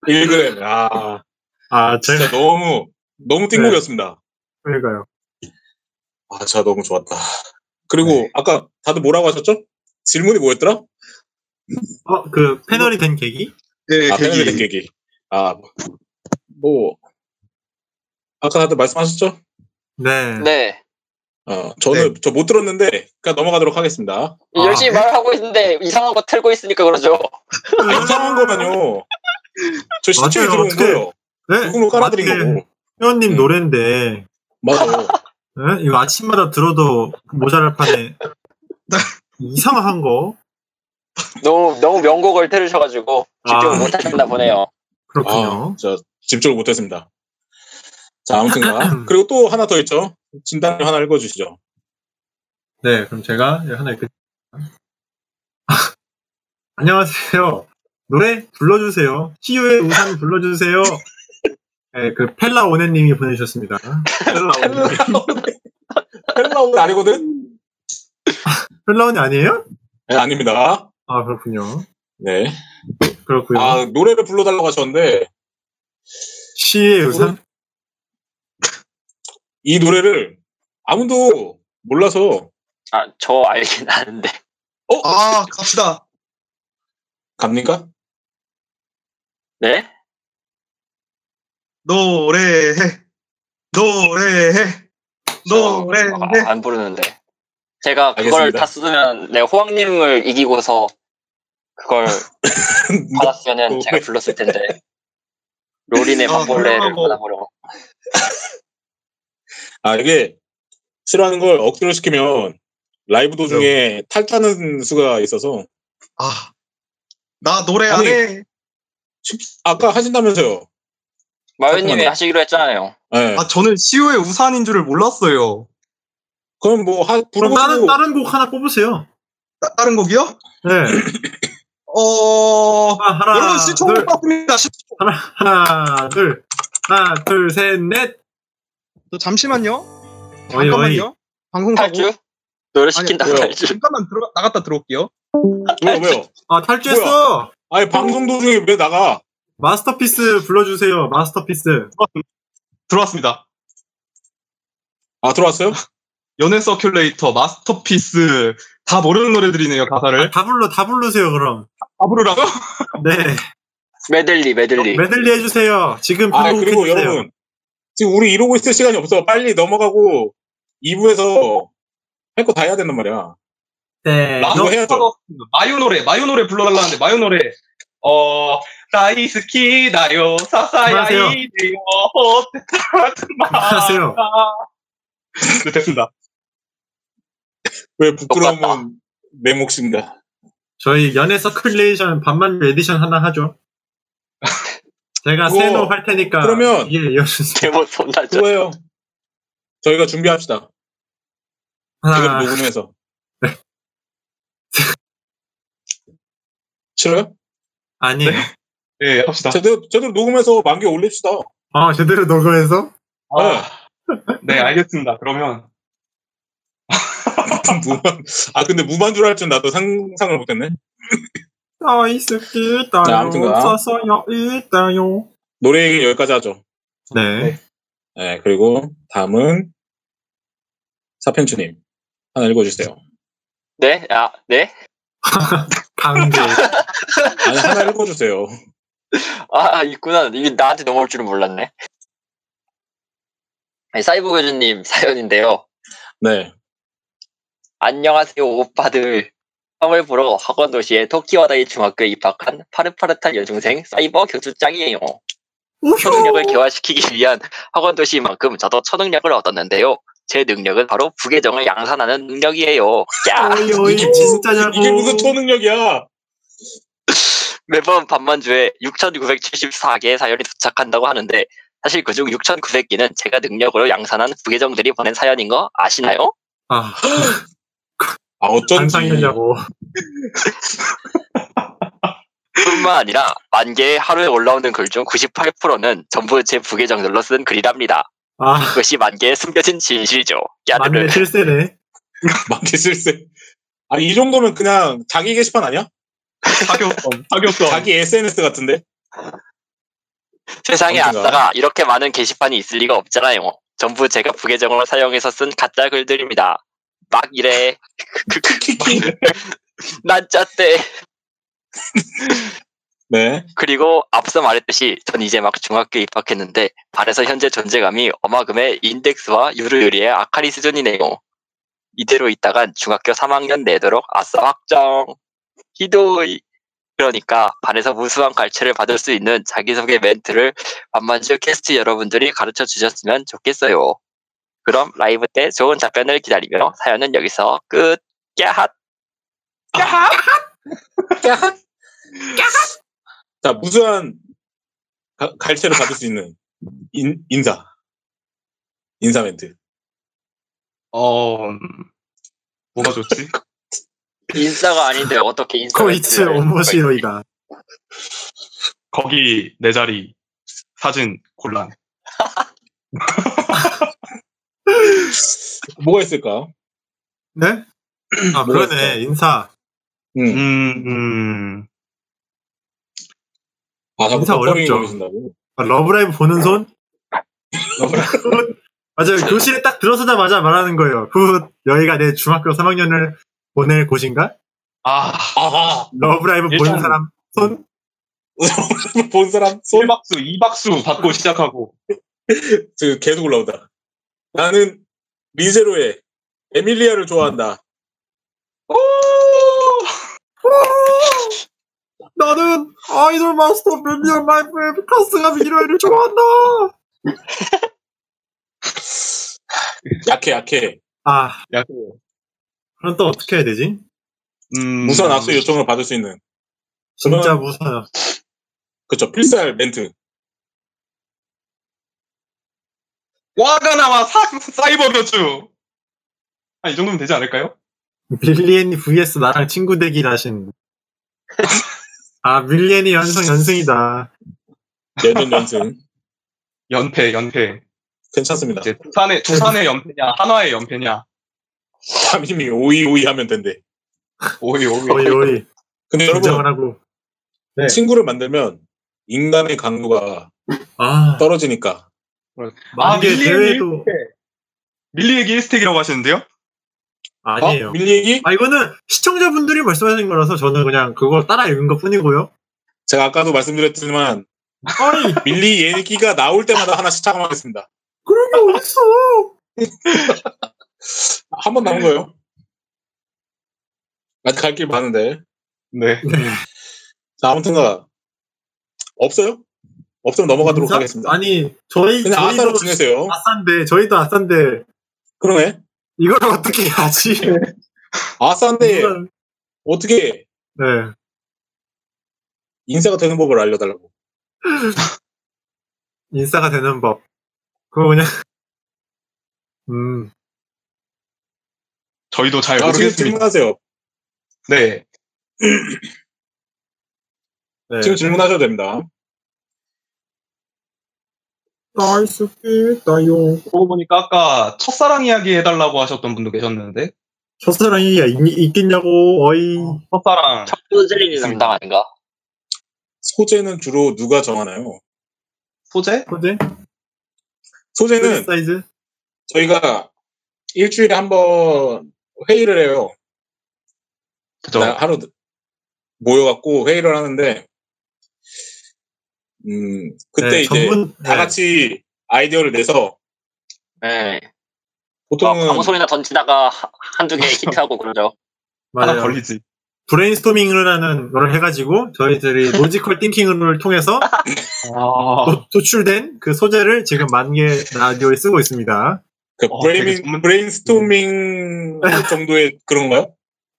[0.07, 0.61] 1g.
[0.61, 1.21] 아,
[1.69, 2.87] 아, 진짜 제가, 너무,
[3.17, 4.21] 너무 띵곡이었습니다.
[4.63, 5.05] 그러니까요.
[6.29, 7.15] 아, 진짜 너무 좋았다.
[7.87, 8.29] 그리고, 네.
[8.33, 9.63] 아까 다들 뭐라고 하셨죠?
[10.03, 10.81] 질문이 뭐였더라?
[12.05, 13.53] 어, 그, 패널이 된 계기?
[13.87, 14.37] 네, 아, 계기.
[14.43, 14.87] 패널 계기.
[15.29, 15.55] 아,
[16.61, 16.95] 뭐,
[18.39, 19.39] 아까 다들 말씀하셨죠?
[19.97, 20.39] 네.
[20.39, 20.81] 네.
[21.47, 24.37] 어, 저는, 저못 들었는데, 그냥 넘어가도록 하겠습니다.
[24.55, 24.99] 아, 열심히 네?
[24.99, 27.19] 말하고 있는데 이상한 거 틀고 있으니까 그러죠.
[27.79, 29.03] 아, 이상한 거면요.
[30.03, 30.51] 저 시청에 맞아요.
[30.51, 31.11] 들어온 어떻게- 거예요.
[31.47, 31.65] 네.
[31.67, 32.67] 누구로 깔아드린 맞게 거고.
[33.01, 33.35] 회원님 음.
[33.37, 34.25] 노래인데,
[34.61, 34.85] 맞아.
[34.97, 35.81] 네?
[35.83, 38.15] 이거 아침마다 들어도 모자랄 판에
[39.39, 40.35] 이상한 거?
[41.43, 43.79] 너무 너무 명곡을 들으셔가지고 집중을 아.
[43.79, 44.63] 못 하셨나 보네요.
[44.63, 44.65] 아,
[45.07, 45.75] 그렇군요.
[45.77, 47.09] 저 집중을 못했습니다.
[48.25, 49.05] 자, 아무튼가.
[49.07, 50.15] 그리고 또 하나 더 있죠.
[50.43, 51.57] 진단을 하나 읽어주시죠.
[52.83, 54.11] 네, 그럼 제가 하나 읽겠습니다.
[56.75, 57.67] 안녕하세요.
[58.07, 59.33] 노래 불러주세요.
[59.41, 60.83] CU의 우산 불러주세요.
[61.93, 63.77] 네, 그 펠라 오네님이 보내주셨습니다.
[66.35, 67.57] 펠라운 아니거든?
[68.85, 69.65] 펠라 오네 아니에요?
[70.07, 70.91] 네, 아닙니다.
[71.07, 71.83] 아 그렇군요.
[72.17, 72.45] 네.
[73.25, 73.59] 그렇고요.
[73.59, 75.27] 아, 노래를 불러달라고 하셨는데,
[76.57, 77.37] CU의 우산?
[79.63, 80.37] 이 노래를
[80.83, 82.49] 아무도 몰라서
[82.91, 84.29] 아 저 알긴 아는데.
[85.03, 86.07] 아, 갑시다.
[87.37, 87.87] 갑니까?
[89.59, 89.89] 네?
[91.83, 92.75] 노래해.
[93.71, 94.89] 노래해.
[95.49, 96.11] 노래해.
[96.45, 97.01] 아, 안 부르는데.
[97.85, 98.59] 제가 그걸 알겠습니다.
[98.59, 100.87] 다 쓰면 내 호황님을 이기고서
[101.75, 102.07] 그걸
[103.21, 104.01] 받았으면 어, 제가 왜?
[104.01, 104.79] 불렀을 텐데.
[105.87, 107.03] 로린의 아, 밤벌레를 그러고.
[107.03, 107.47] 받아보려고.
[109.83, 110.35] 아, 이게
[111.05, 112.57] 싫어하는 걸 억지로 시키면
[113.05, 115.63] 라이브 도중에 탈타는 수가 있어서
[116.17, 116.51] 아,
[117.39, 118.07] 나 노래 안 아니.
[118.09, 118.43] 해.
[119.63, 120.65] 아까 하신다면서요.
[121.59, 122.09] 마요님이 잠깐만요.
[122.09, 122.95] 하시기로 했잖아요.
[123.11, 123.35] 네.
[123.37, 125.67] 아, 저는 시우의 우산인 줄을 몰랐어요.
[126.65, 129.05] 그럼 뭐 하, 그럼 다른 다른 곡 하나 뽑으세요.
[129.61, 130.19] 따, 다른 곡이요?
[130.63, 130.83] 네.
[131.85, 134.55] 어, 아, 하나, 여러분 시청 둘, 받습니다.
[134.97, 136.43] 하나, 하나, 둘,
[136.89, 138.17] 하나, 둘, 셋, 넷.
[139.11, 139.75] 저 잠시만요.
[139.75, 140.69] 어이, 어이.
[140.71, 141.15] 잠깐만요.
[141.51, 141.87] 방송 가고.
[141.93, 142.13] 탈주?
[142.73, 143.45] 노래 시킨다고 뭐야?
[143.45, 143.67] 탈주.
[143.67, 145.09] 잠깐만 들어 나갔다 들어올게요.
[145.85, 146.25] 왜요, 왜요?
[146.47, 147.51] 아 탈주했어.
[147.69, 149.21] 아니, 방송 도중에 왜 나가?
[149.57, 151.09] Masterpiece 불러주세요.
[151.09, 151.89] Masterpiece.
[152.87, 153.45] 들어왔습니다.
[155.21, 155.71] 아, 들어왔어요?
[156.39, 158.55] 연애 circulator, masterpiece
[158.85, 160.31] 다 모르는 노래들이네요 가사를.
[160.31, 161.31] 다 불러, 다 부르세요.
[161.31, 161.65] 그럼.
[161.79, 162.41] 다 부르라고?
[163.03, 163.11] 네.
[164.11, 164.95] 메들리 메들리.
[164.97, 165.97] 메들리 해주세요.
[166.01, 166.89] 지금 아, 그리고 해주세요.
[167.05, 167.31] 여러분.
[167.95, 169.25] 지금 우리 이러고 있을 시간이 없어.
[169.25, 170.33] 빨리 넘어가고
[170.85, 171.67] 2부에서
[172.35, 173.33] 할 거 다 해야 된단 말이야.
[174.03, 174.41] 네.
[174.55, 175.13] 이거 해야죠.
[175.53, 177.39] 마유 노래, 마유 노래 불러달라는데 마유 노래.
[178.07, 178.59] 어,
[178.91, 181.73] 다이스키다요, 사사야이 데요,
[183.51, 184.15] 안녕하세요.
[185.65, 186.11] 네, 됐습니다.
[187.97, 188.89] 왜 부끄러움은 똑같다.
[189.43, 190.21] 내 몫입니다.
[190.77, 193.57] 저희 연애 서큘레이션 반만 에디션 하나 하죠.
[195.23, 196.41] 제가 세노 할 테니까.
[196.41, 197.53] 그러면- 예, 이어주세요.
[197.71, 198.71] 제목 존나 죠 그거예요.
[199.81, 200.55] 저희가 준비합시다.
[200.59, 202.91] 지금 하나, 녹음해서.
[206.95, 207.33] 싫어요?
[207.99, 208.31] 아니에요.
[209.03, 209.49] 예, 합시다.
[209.49, 211.29] 제대로, 제대로 녹음해서 만개 올립시다.
[211.73, 212.93] 아, 제대로 녹음해서?
[213.37, 213.63] 아,
[214.43, 215.17] 네, 알겠습니다.
[215.19, 215.67] 그러면
[217.83, 220.69] 무만, 아, 근데 무반주를 할 줄 나도 상상을 못했네.
[222.85, 223.15] 있다요.
[223.15, 223.61] 아무튼가.
[223.61, 223.99] 사사야
[224.29, 225.27] 있다요.
[225.59, 226.63] 노래 얘기 여기까지 하죠.
[227.13, 227.59] 네.
[228.15, 229.71] 네, 그리고 다음은
[231.19, 231.75] 사펜추님
[232.33, 232.95] 하나 읽어주세요.
[233.77, 234.05] 네?
[234.09, 234.71] 아, 네?
[235.97, 236.39] 강제.
[236.39, 238.47] 아니 하나 읽어주세요.
[239.51, 240.29] 아, 있구나.
[240.33, 241.71] 이게 나한테 넘어올 줄은 몰랐네.
[243.91, 245.65] 아니, 사이버 교주님 사연인데요.
[246.21, 246.51] 네.
[247.87, 249.29] 안녕하세요, 오빠들.
[249.79, 254.97] 형을 보러 학원 도시의 토키와다이 중학교에 입학한 파릇파릇한 여중생 사이버 교주짱이에요.
[256.01, 257.39] 초능력을 개화시키기 위한
[257.73, 259.97] 학원 도시인 만큼 저도 초능력을 얻었는데요.
[260.25, 263.05] 제 능력은 바로 부계정을 양산하는 능력이에요.
[263.29, 263.49] 야!
[263.55, 264.79] 어이 이게 진짜냐고.
[264.79, 266.05] 이게 무슨 초능력이야?
[267.67, 271.45] 매번 밤만주에 6,974개의 사연이 도착한다고 하는데
[271.83, 276.33] 사실 그중 6,900개는 제가 능력으로 양산한 부계정들이 보낸 사연인 거 아시나요?
[276.69, 276.91] 아
[278.45, 279.55] 아 어쩐지 상상이냐고.
[282.63, 288.09] 뿐만 아니라 만 개의 하루에 올라오는 글 중 98%는 전부 제 부계정들로 쓴 글이랍니다.
[288.37, 290.41] 아 그것이 만 개의 숨겨진 진실이죠.
[290.79, 291.09] 맞네 야르르.
[291.09, 291.75] 실세네.
[292.49, 293.25] 많게 쓸쓸.
[293.89, 295.87] 아이 정도면 그냥 자기 게시판 아니야?
[296.41, 297.69] 사교성, 사교성.
[297.69, 298.81] 자기 SNS 같은데?
[300.63, 301.19] 세상에 언젠가.
[301.27, 303.51] 아싸가 이렇게 많은 게시판이 있을 리가 없잖아요.
[303.77, 306.64] 전부 제가 부계정으로 사용해서 쓴 가짜 글들입니다.
[307.09, 307.77] 막 이래.
[310.03, 310.77] 난 짰대.
[313.09, 313.45] 네.
[313.55, 320.49] 그리고 앞서 말했듯이 전 이제 막 중학교에 입학했는데 반에서 현재 존재감이 어마금의 인덱스와 유르유리의 아카리
[320.51, 321.19] 수준이네요.
[321.97, 325.05] 이대로 있다간 중학교 3학년 내도록 아싸 확정.
[325.75, 326.41] 히도이.
[326.97, 330.53] 그러니까 반에서 무수한 갈채를 받을 수 있는 자기소개 멘트를
[330.91, 333.95] 반만주 캐스트 여러분들이 가르쳐 주셨으면 좋겠어요.
[334.65, 337.97] 그럼 라이브 때 좋은 답변을 기다리며 사연은 여기서 끝.
[338.39, 338.71] 야핫.
[343.41, 344.15] 자, 무수한
[345.17, 346.35] 가- 갈채를 받을 수 있는
[346.91, 347.63] 인, 인사.
[348.99, 349.55] 인사 멘트.
[350.91, 351.59] 어, 음,
[352.73, 353.27] 뭐가 좋지?
[354.35, 357.21] 인싸가 아닌데 어떻게 인싸 코이츠 오모시로이다.
[358.91, 360.15] 거기 내 자리
[360.77, 361.69] 사진 곤란.
[365.83, 366.47] 뭐가 있을까?
[367.33, 367.63] 네?
[368.35, 369.01] 아 그러네?
[369.01, 369.49] 인사.
[370.17, 370.25] 음.
[370.25, 371.67] 음, 음.
[373.97, 374.83] 아, 자꾸 인사 어렵죠.
[375.57, 376.65] 아, 러브라이브 보는 손?
[376.67, 376.71] Good.
[378.97, 379.17] 맞아요.
[379.29, 381.09] 교실에 딱 들어서자마자 말하는 거예요.
[381.09, 381.49] Good.
[381.65, 383.15] 여기가 내 중학교 3학년을
[383.53, 384.35] 보낼 곳인가?
[384.83, 385.89] 아, 아하!
[385.99, 387.65] 러브라이브 보는 일단- 사람 손?
[389.11, 389.81] 본 사람 손?
[389.87, 391.73] 1박수, 2박수 받고 시작하고.
[392.75, 393.69] 지금 계속 올라온다.
[394.35, 394.83] 나는
[395.33, 396.01] 리제로의
[396.53, 397.63] 에밀리아를 좋아한다.
[402.17, 406.21] 나는 아이돌 마스터 밀리언 라이브의 카스가 미라이를 좋아한다.
[410.09, 410.79] 약해, 약해.
[411.03, 411.63] 아, 야,
[412.75, 413.77] 그럼 또 어떻게 해야 되지?
[414.57, 416.17] 음, 무수한 악수 요청을 받을 수 있는.
[416.97, 417.85] 진짜 무서워.
[418.87, 419.91] 그쵸, 필살 멘트.
[423.37, 425.49] 와가 나와 사, 사이버 교주.
[426.61, 427.55] 아, 이 정도면 되지 않을까요?
[428.07, 430.51] 밀리엔이 vs 나랑 친구 되기를 하신.
[432.21, 434.11] 아, 밀리엔이 연승 연승이다.
[435.03, 435.75] 내년 연승.
[436.71, 437.61] 연패, 연패.
[438.13, 438.61] 괜찮습니다.
[438.61, 441.03] 이제 두산의, 두산의 연패냐, 한화의 연패냐.
[441.81, 443.59] 삼심이 오이 오이 하면 된대.
[444.39, 444.89] 오이, 오이.
[444.89, 445.45] 오이 오이.
[445.89, 446.79] 근데 여러분, 하고.
[447.57, 447.67] 네.
[447.67, 448.59] 친구를 만들면
[449.07, 450.29] 인간의 강도가
[450.77, 451.89] 아, 떨어지니까.
[452.75, 453.85] 만개 밀리의 대회도
[454.91, 456.21] 밀리에게 1스택이라고 하시는데요?
[457.23, 457.69] 아니에요.
[457.69, 457.71] 어?
[457.71, 458.21] 밀리 얘기?
[458.23, 462.31] 아, 이거는 시청자분들이 말씀하신 거라서 저는 그냥 그걸 따라 읽은 것 뿐이고요.
[462.85, 464.25] 제가 아까도 말씀드렸지만,
[464.79, 467.67] 아니, 밀리 얘기가 나올 때마다 하나씩 착함하겠습니다.
[468.05, 469.35] 그런 게 어딨어.
[471.43, 472.13] 한번 남은 거예요.
[474.23, 475.19] 아직 갈길 많은데.
[475.71, 476.01] 네.
[477.17, 477.87] 자, 아무튼가
[478.97, 479.43] 없어요?
[480.05, 480.75] 없으면 넘어가도록 인사?
[480.75, 481.11] 하겠습니다.
[481.11, 483.07] 아니, 저희, 그냥 아싸로 저희도 지내세요.
[483.11, 484.63] 아싼데, 저희도 아싼데,
[485.17, 485.59] 그러네.
[485.97, 487.15] 이걸 어떻게 하지?
[488.19, 489.09] 아싸인데 이건-
[489.63, 490.25] 어떻게
[490.55, 490.65] 네.
[492.67, 493.91] 인싸가 되는 법을 알려달라고.
[496.11, 497.01] 인싸가 되는 법.
[497.71, 498.05] 그거 그냥,
[499.69, 500.11] 음,
[502.11, 502.95] 저희도 잘 아, 모르겠습니다.
[502.97, 503.55] 질문하세요.
[504.49, 504.85] 네.
[507.69, 507.81] 네.
[507.81, 508.81] 지금 질문하셔도 됩니다.
[511.75, 516.91] 나이스 겠다요 그러고 보니까 아까 첫사랑 이야기 해달라고 하셨던 분도 계셨는데,
[517.39, 519.55] 첫사랑이 있- 있겠냐고, 어이.
[519.91, 520.45] 첫사랑.
[520.45, 521.85] 첩부질리는 담당 아닌가?
[523.01, 524.79] 소재는 주로 누가 정하나요?
[525.65, 526.05] 소재?
[526.09, 526.37] 소재?
[527.73, 528.61] 소재는 사이즈?
[529.27, 529.91] 저희가
[530.53, 531.91] 일주일에 한 번
[532.29, 532.89] 회의를 해요.
[534.41, 534.59] 그죠?
[534.59, 534.97] 나 하루
[535.99, 537.45] 모여갖고 회의를 하는데,
[539.47, 541.15] 음, 그때 네, 이제 전문- 다 네.
[541.17, 542.95] 같이 아이디어를 내서
[543.81, 544.19] 네.
[544.23, 544.31] 막
[545.09, 548.13] 보통은 아무 소리나 던지다가 하- 한두 개 히트하고 그러죠.
[548.75, 549.01] 하나 맞아요.
[549.03, 549.39] 걸리지.
[549.87, 553.99] 브레인스토밍을 하는 걸 해가지고 저희들이 logical thinking을 통해서
[554.75, 557.45] 아, 도, 도출된 그 소재를 지금 만개
[557.77, 559.03] 라디오에 쓰고 있습니다.
[559.37, 563.13] 그 어, 브레인, 되게 브레인스토밍 할 정도의 그런가요?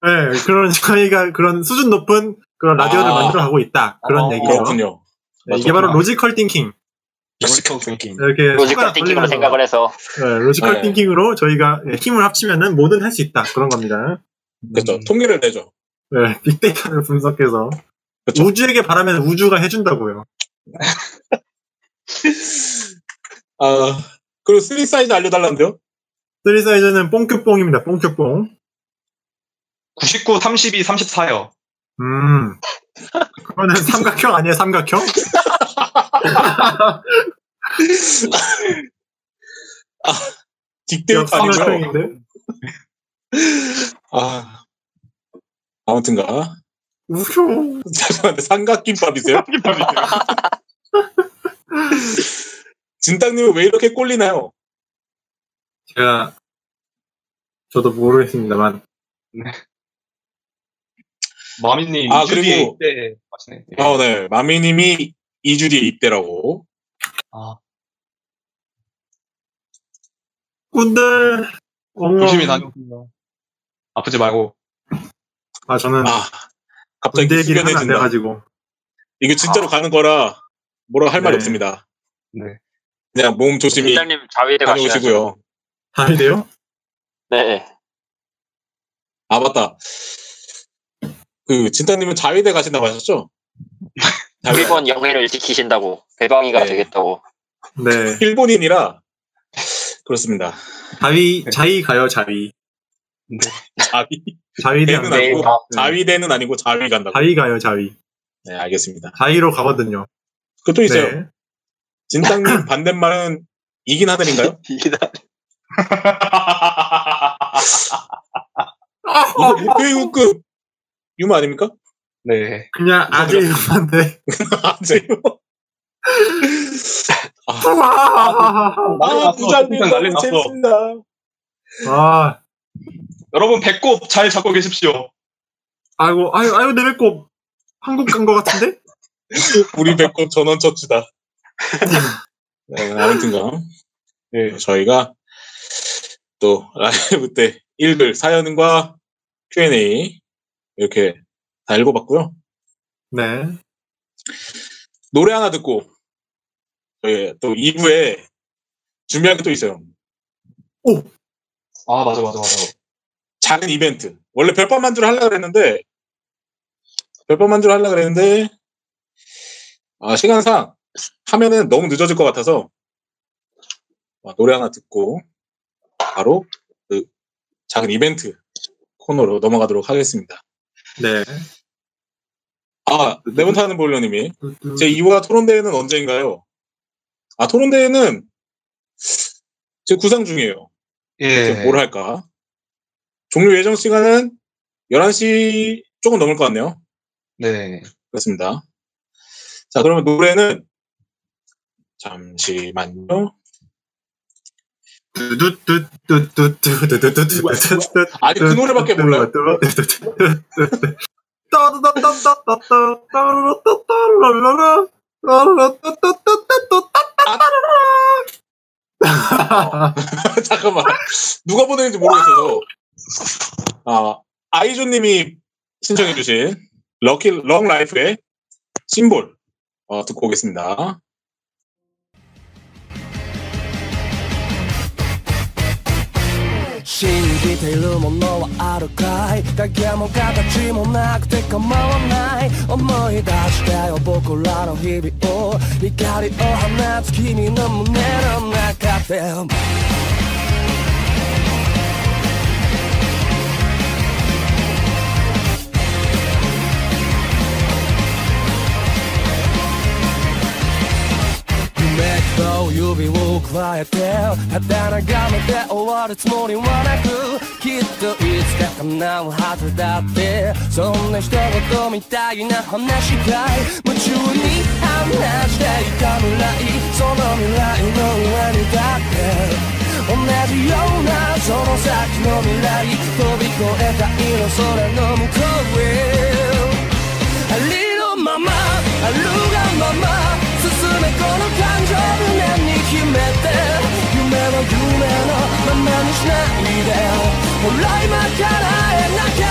[0.05, 3.15] 네, 그런 저희가 그런 수준 높은 그런 라디오를 아.
[3.15, 4.51] 만들어 가고 있다 그런 어, 얘기죠.
[4.51, 5.01] 그렇군요.
[5.47, 6.73] 네, 이게 바로 logical thinking.
[7.43, 8.17] Logical thinking.
[8.19, 10.83] 이렇게 logical thinking으로 생각을 해서 네, logical 네.
[10.83, 14.23] thinking으로 저희가 예, 힘을 합치면은 뭐든 할 수 있다 그런 겁니다.
[14.75, 14.95] 그렇죠.
[14.95, 15.01] 음.
[15.07, 15.73] 통계를 내죠.
[16.11, 17.71] 네, 빅데이터를 분석해서
[18.25, 18.43] 그렇죠.
[18.45, 20.25] 우주에게 바라면 우주가 해준다고요.
[23.59, 23.99] 아,
[24.45, 25.79] 그리고 3 사이즈 알려달라는데요?
[26.45, 27.85] 3 사이즈는 뽕큐뽕입니다.
[27.85, 28.51] 뽕큐뽕.
[29.97, 31.51] 99, 32, 34요.
[32.01, 32.59] 음.
[33.45, 35.01] 그거는 삼각형 아니에요, 삼각형?
[40.89, 41.53] 빅데이터 아니고요.
[41.53, 42.19] 삼각형인데?
[44.13, 44.65] 아,
[45.87, 46.55] 아무튼가.
[47.09, 47.83] 우효.
[47.93, 49.45] 죄송한데 삼각김밥이세요?
[53.01, 54.53] 진땅님은 왜 이렇게 꼴리나요?
[55.95, 56.35] 제가,
[57.71, 58.83] 저도 모르겠습니다만.
[61.63, 63.65] 마미님, 아, 2주 뒤에 그리고- 입대 하시네.
[63.79, 63.83] 예.
[63.83, 64.29] 아, 네.
[64.29, 65.15] 마미님이
[65.45, 66.67] 2주 뒤에 입대라고.
[67.33, 67.57] 아,
[70.71, 71.01] 꾼데,
[71.95, 72.21] 엉엉.
[72.21, 73.09] 조심히 다녀오세요.
[73.95, 74.55] 아프지 말고.
[75.69, 76.23] 아, 저는 아,
[77.01, 77.87] 갑자기 군대 얘기를 하면 안.
[77.89, 78.43] 돼가지고.
[79.21, 80.39] 이게 진짜로 가는 거라
[80.89, 81.37] 뭐라 할말 네.
[81.37, 81.89] 없습니다.
[82.33, 82.59] 네.
[83.15, 84.65] 그냥 몸 조심히 팀장님 자위대.
[84.67, 85.37] 다녀오시고요.
[85.95, 86.47] 다이돼요?
[87.31, 87.67] 네.
[89.29, 89.79] 아, 맞다.
[91.47, 93.31] 그, 진땅님은 자위대 가신다고 하셨죠?
[94.43, 94.63] 자위대.
[94.63, 96.67] 일본 영해를 지키신다고 배방이가 네.
[96.67, 97.23] 되겠다고.
[97.85, 98.17] 네.
[98.21, 99.01] 일본인이라
[100.05, 100.55] 그렇습니다.
[101.01, 102.53] 자위, 자위 가요, 자위.
[103.77, 104.07] 자위
[104.63, 105.67] 자위대 대는 안 네, 아니고 가고.
[105.75, 107.13] 자위대는 아니고 자위 간다고.
[107.13, 107.93] 자위 가요, 자위.
[108.45, 109.13] 네, 알겠습니다.
[109.19, 110.07] 자위로 가거든요.
[110.65, 111.13] 그것도 있어요.
[111.13, 111.27] 네.
[112.09, 113.45] 진땅님 반대말은
[113.85, 114.59] 이긴 하늘인가요?
[114.69, 115.11] 이기다.
[119.35, 120.43] 이거 목표유급
[121.19, 121.71] 유머 아닙니까?
[122.25, 122.69] 네.
[122.73, 124.21] 그냥 아재 이름인데.
[124.63, 125.01] 아세요?
[127.47, 129.33] 난리 아, 났어.
[129.37, 130.21] 부장님 진짜 난리 났어.
[130.27, 130.69] 재밌습니다.
[131.89, 132.41] 아,
[133.35, 135.11] 여러분, 배꼽 잘 잡고 계십시오.
[135.99, 137.29] 아이고, 아유, 아유, 내 배꼽.
[137.81, 138.79] 한국 간 것 같은데?
[139.79, 141.05] 우리 배꼽 전원 처치다.
[142.69, 143.61] 네, 아무튼가
[144.33, 145.13] 네, 저희가
[146.41, 148.97] 또 라이브 때 읽을 사연과
[149.51, 150.21] Q&A
[150.77, 151.21] 이렇게
[151.67, 152.35] 다 읽어봤고요.
[153.11, 153.23] 네.
[155.13, 155.83] 노래 하나 듣고
[157.03, 158.25] 저희 또 2부에
[159.09, 159.81] 준비한 게 또 있어요.
[161.87, 162.73] 아, 맞아, 맞아, 맞아.
[163.41, 164.19] 작은 이벤트.
[164.35, 165.83] 원래 별밤 만주를 하려고 그랬는데,
[167.29, 168.49] 별밤 만주를 하려고 그랬는데,
[170.01, 170.75] 아, 시간상
[171.27, 172.71] 하면은 너무 늦어질 것 같아서,
[174.25, 175.21] 아, 노래 하나 듣고,
[175.99, 176.45] 바로
[176.89, 177.05] 그
[177.69, 178.37] 작은 이벤트
[178.99, 180.43] 코너로 넘어가도록 하겠습니다.
[181.03, 181.25] 네.
[182.87, 184.31] 아, 네몬타는 볼러님이,
[184.79, 186.45] 제 2화 토론대회는 언제인가요?
[187.37, 188.23] 아, 토론대회는
[189.85, 190.71] 지금 구상 중이에요.
[191.21, 191.65] 예.
[191.65, 192.25] 뭘 할까?
[193.29, 194.33] 종료 예정 시간은
[194.91, 196.81] 11시 조금 넘을 것 같네요.
[197.39, 197.83] 네.
[198.11, 198.63] 그렇습니다.
[199.71, 200.65] 자, 그러면 노래는
[201.99, 203.35] 잠시만요.
[208.21, 209.31] 아니, 그 노래밖에 몰라요.
[220.45, 220.85] 잠깐만.
[221.45, 222.61] 누가 보내는지 모르겠어서.
[223.85, 224.19] 아,
[224.51, 225.37] 아이존님이
[225.83, 226.57] 신청해주신
[227.01, 228.19] 럭키 long 라이프의
[228.89, 229.37] 심볼
[229.89, 231.01] 어, 듣고 오겠습니다.
[236.87, 237.09] 信
[237.43, 239.43] じているものはあるかい？
[239.43, 242.51] 影も形もなくて構わない。
[242.69, 245.59] 思い出してよ僕らの日々を。
[245.81, 249.96] 光を放つ君の胸の中で。
[261.97, 263.97] 夢と指を比加えて
[264.53, 271.41] ただ眺めて終わるつもりはなくきっといつか叶うはずだってそんな一言
[271.91, 276.45] みたいな話かい夢中に話していた未来
[276.93, 279.17] その未来の上にだって
[280.05, 280.13] 同
[280.53, 285.41] じようなその先の未来飛び越えたいの空の向こ
[285.77, 285.97] うへ
[287.49, 290.26] ありのままあるがまま
[292.87, 293.51] 胸に秘めて
[294.15, 295.35] 夢の夢の
[295.67, 296.91] ままにしないで
[297.63, 299.47] ほら今からえなきゃ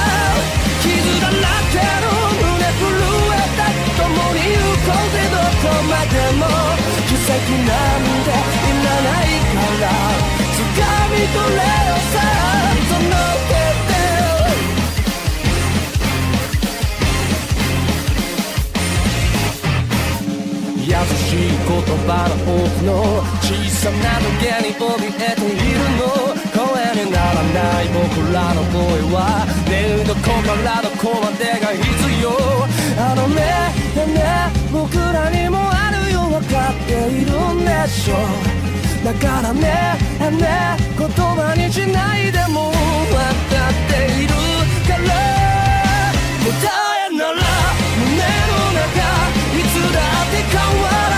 [0.82, 0.88] 傷
[1.20, 2.07] だらけの
[2.40, 3.68] 胸震えた
[4.02, 6.48] 共に行こうぜどこまでも
[7.07, 9.88] 奇跡なんていらないから
[10.56, 10.64] 掴
[11.12, 12.16] み取れよさ
[12.88, 13.14] その
[13.49, 13.55] 手
[21.81, 22.93] 葉の多くの
[23.41, 28.80] 小さな時に怯えているの声にならない僕らの声
[29.11, 31.84] はねえどこからどこまでが必
[32.22, 32.30] 要
[32.97, 33.41] あのね
[33.95, 34.23] ねね
[34.72, 38.15] 僕らにもあるよ分かっているんでしょ
[39.03, 39.60] だからね
[40.31, 43.19] ね言葉にしないでも分
[43.52, 44.34] かっている
[44.88, 45.03] から
[46.41, 46.56] 答
[47.06, 47.38] えなら
[47.99, 48.95] 胸の中
[49.53, 51.15] いつだって変わら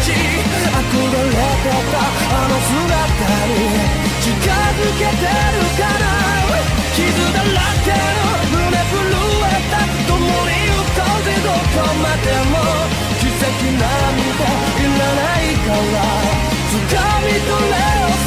[0.00, 3.68] ち憧れてたあの姿に
[4.20, 6.04] 近づけてるかな
[6.94, 7.02] 傷
[7.32, 12.56] だらけの胸震えた共に行こうぜどこまでも
[13.20, 13.44] 奇跡
[13.74, 15.96] なんていらないから
[16.70, 16.88] 掴
[17.20, 18.23] み取れよ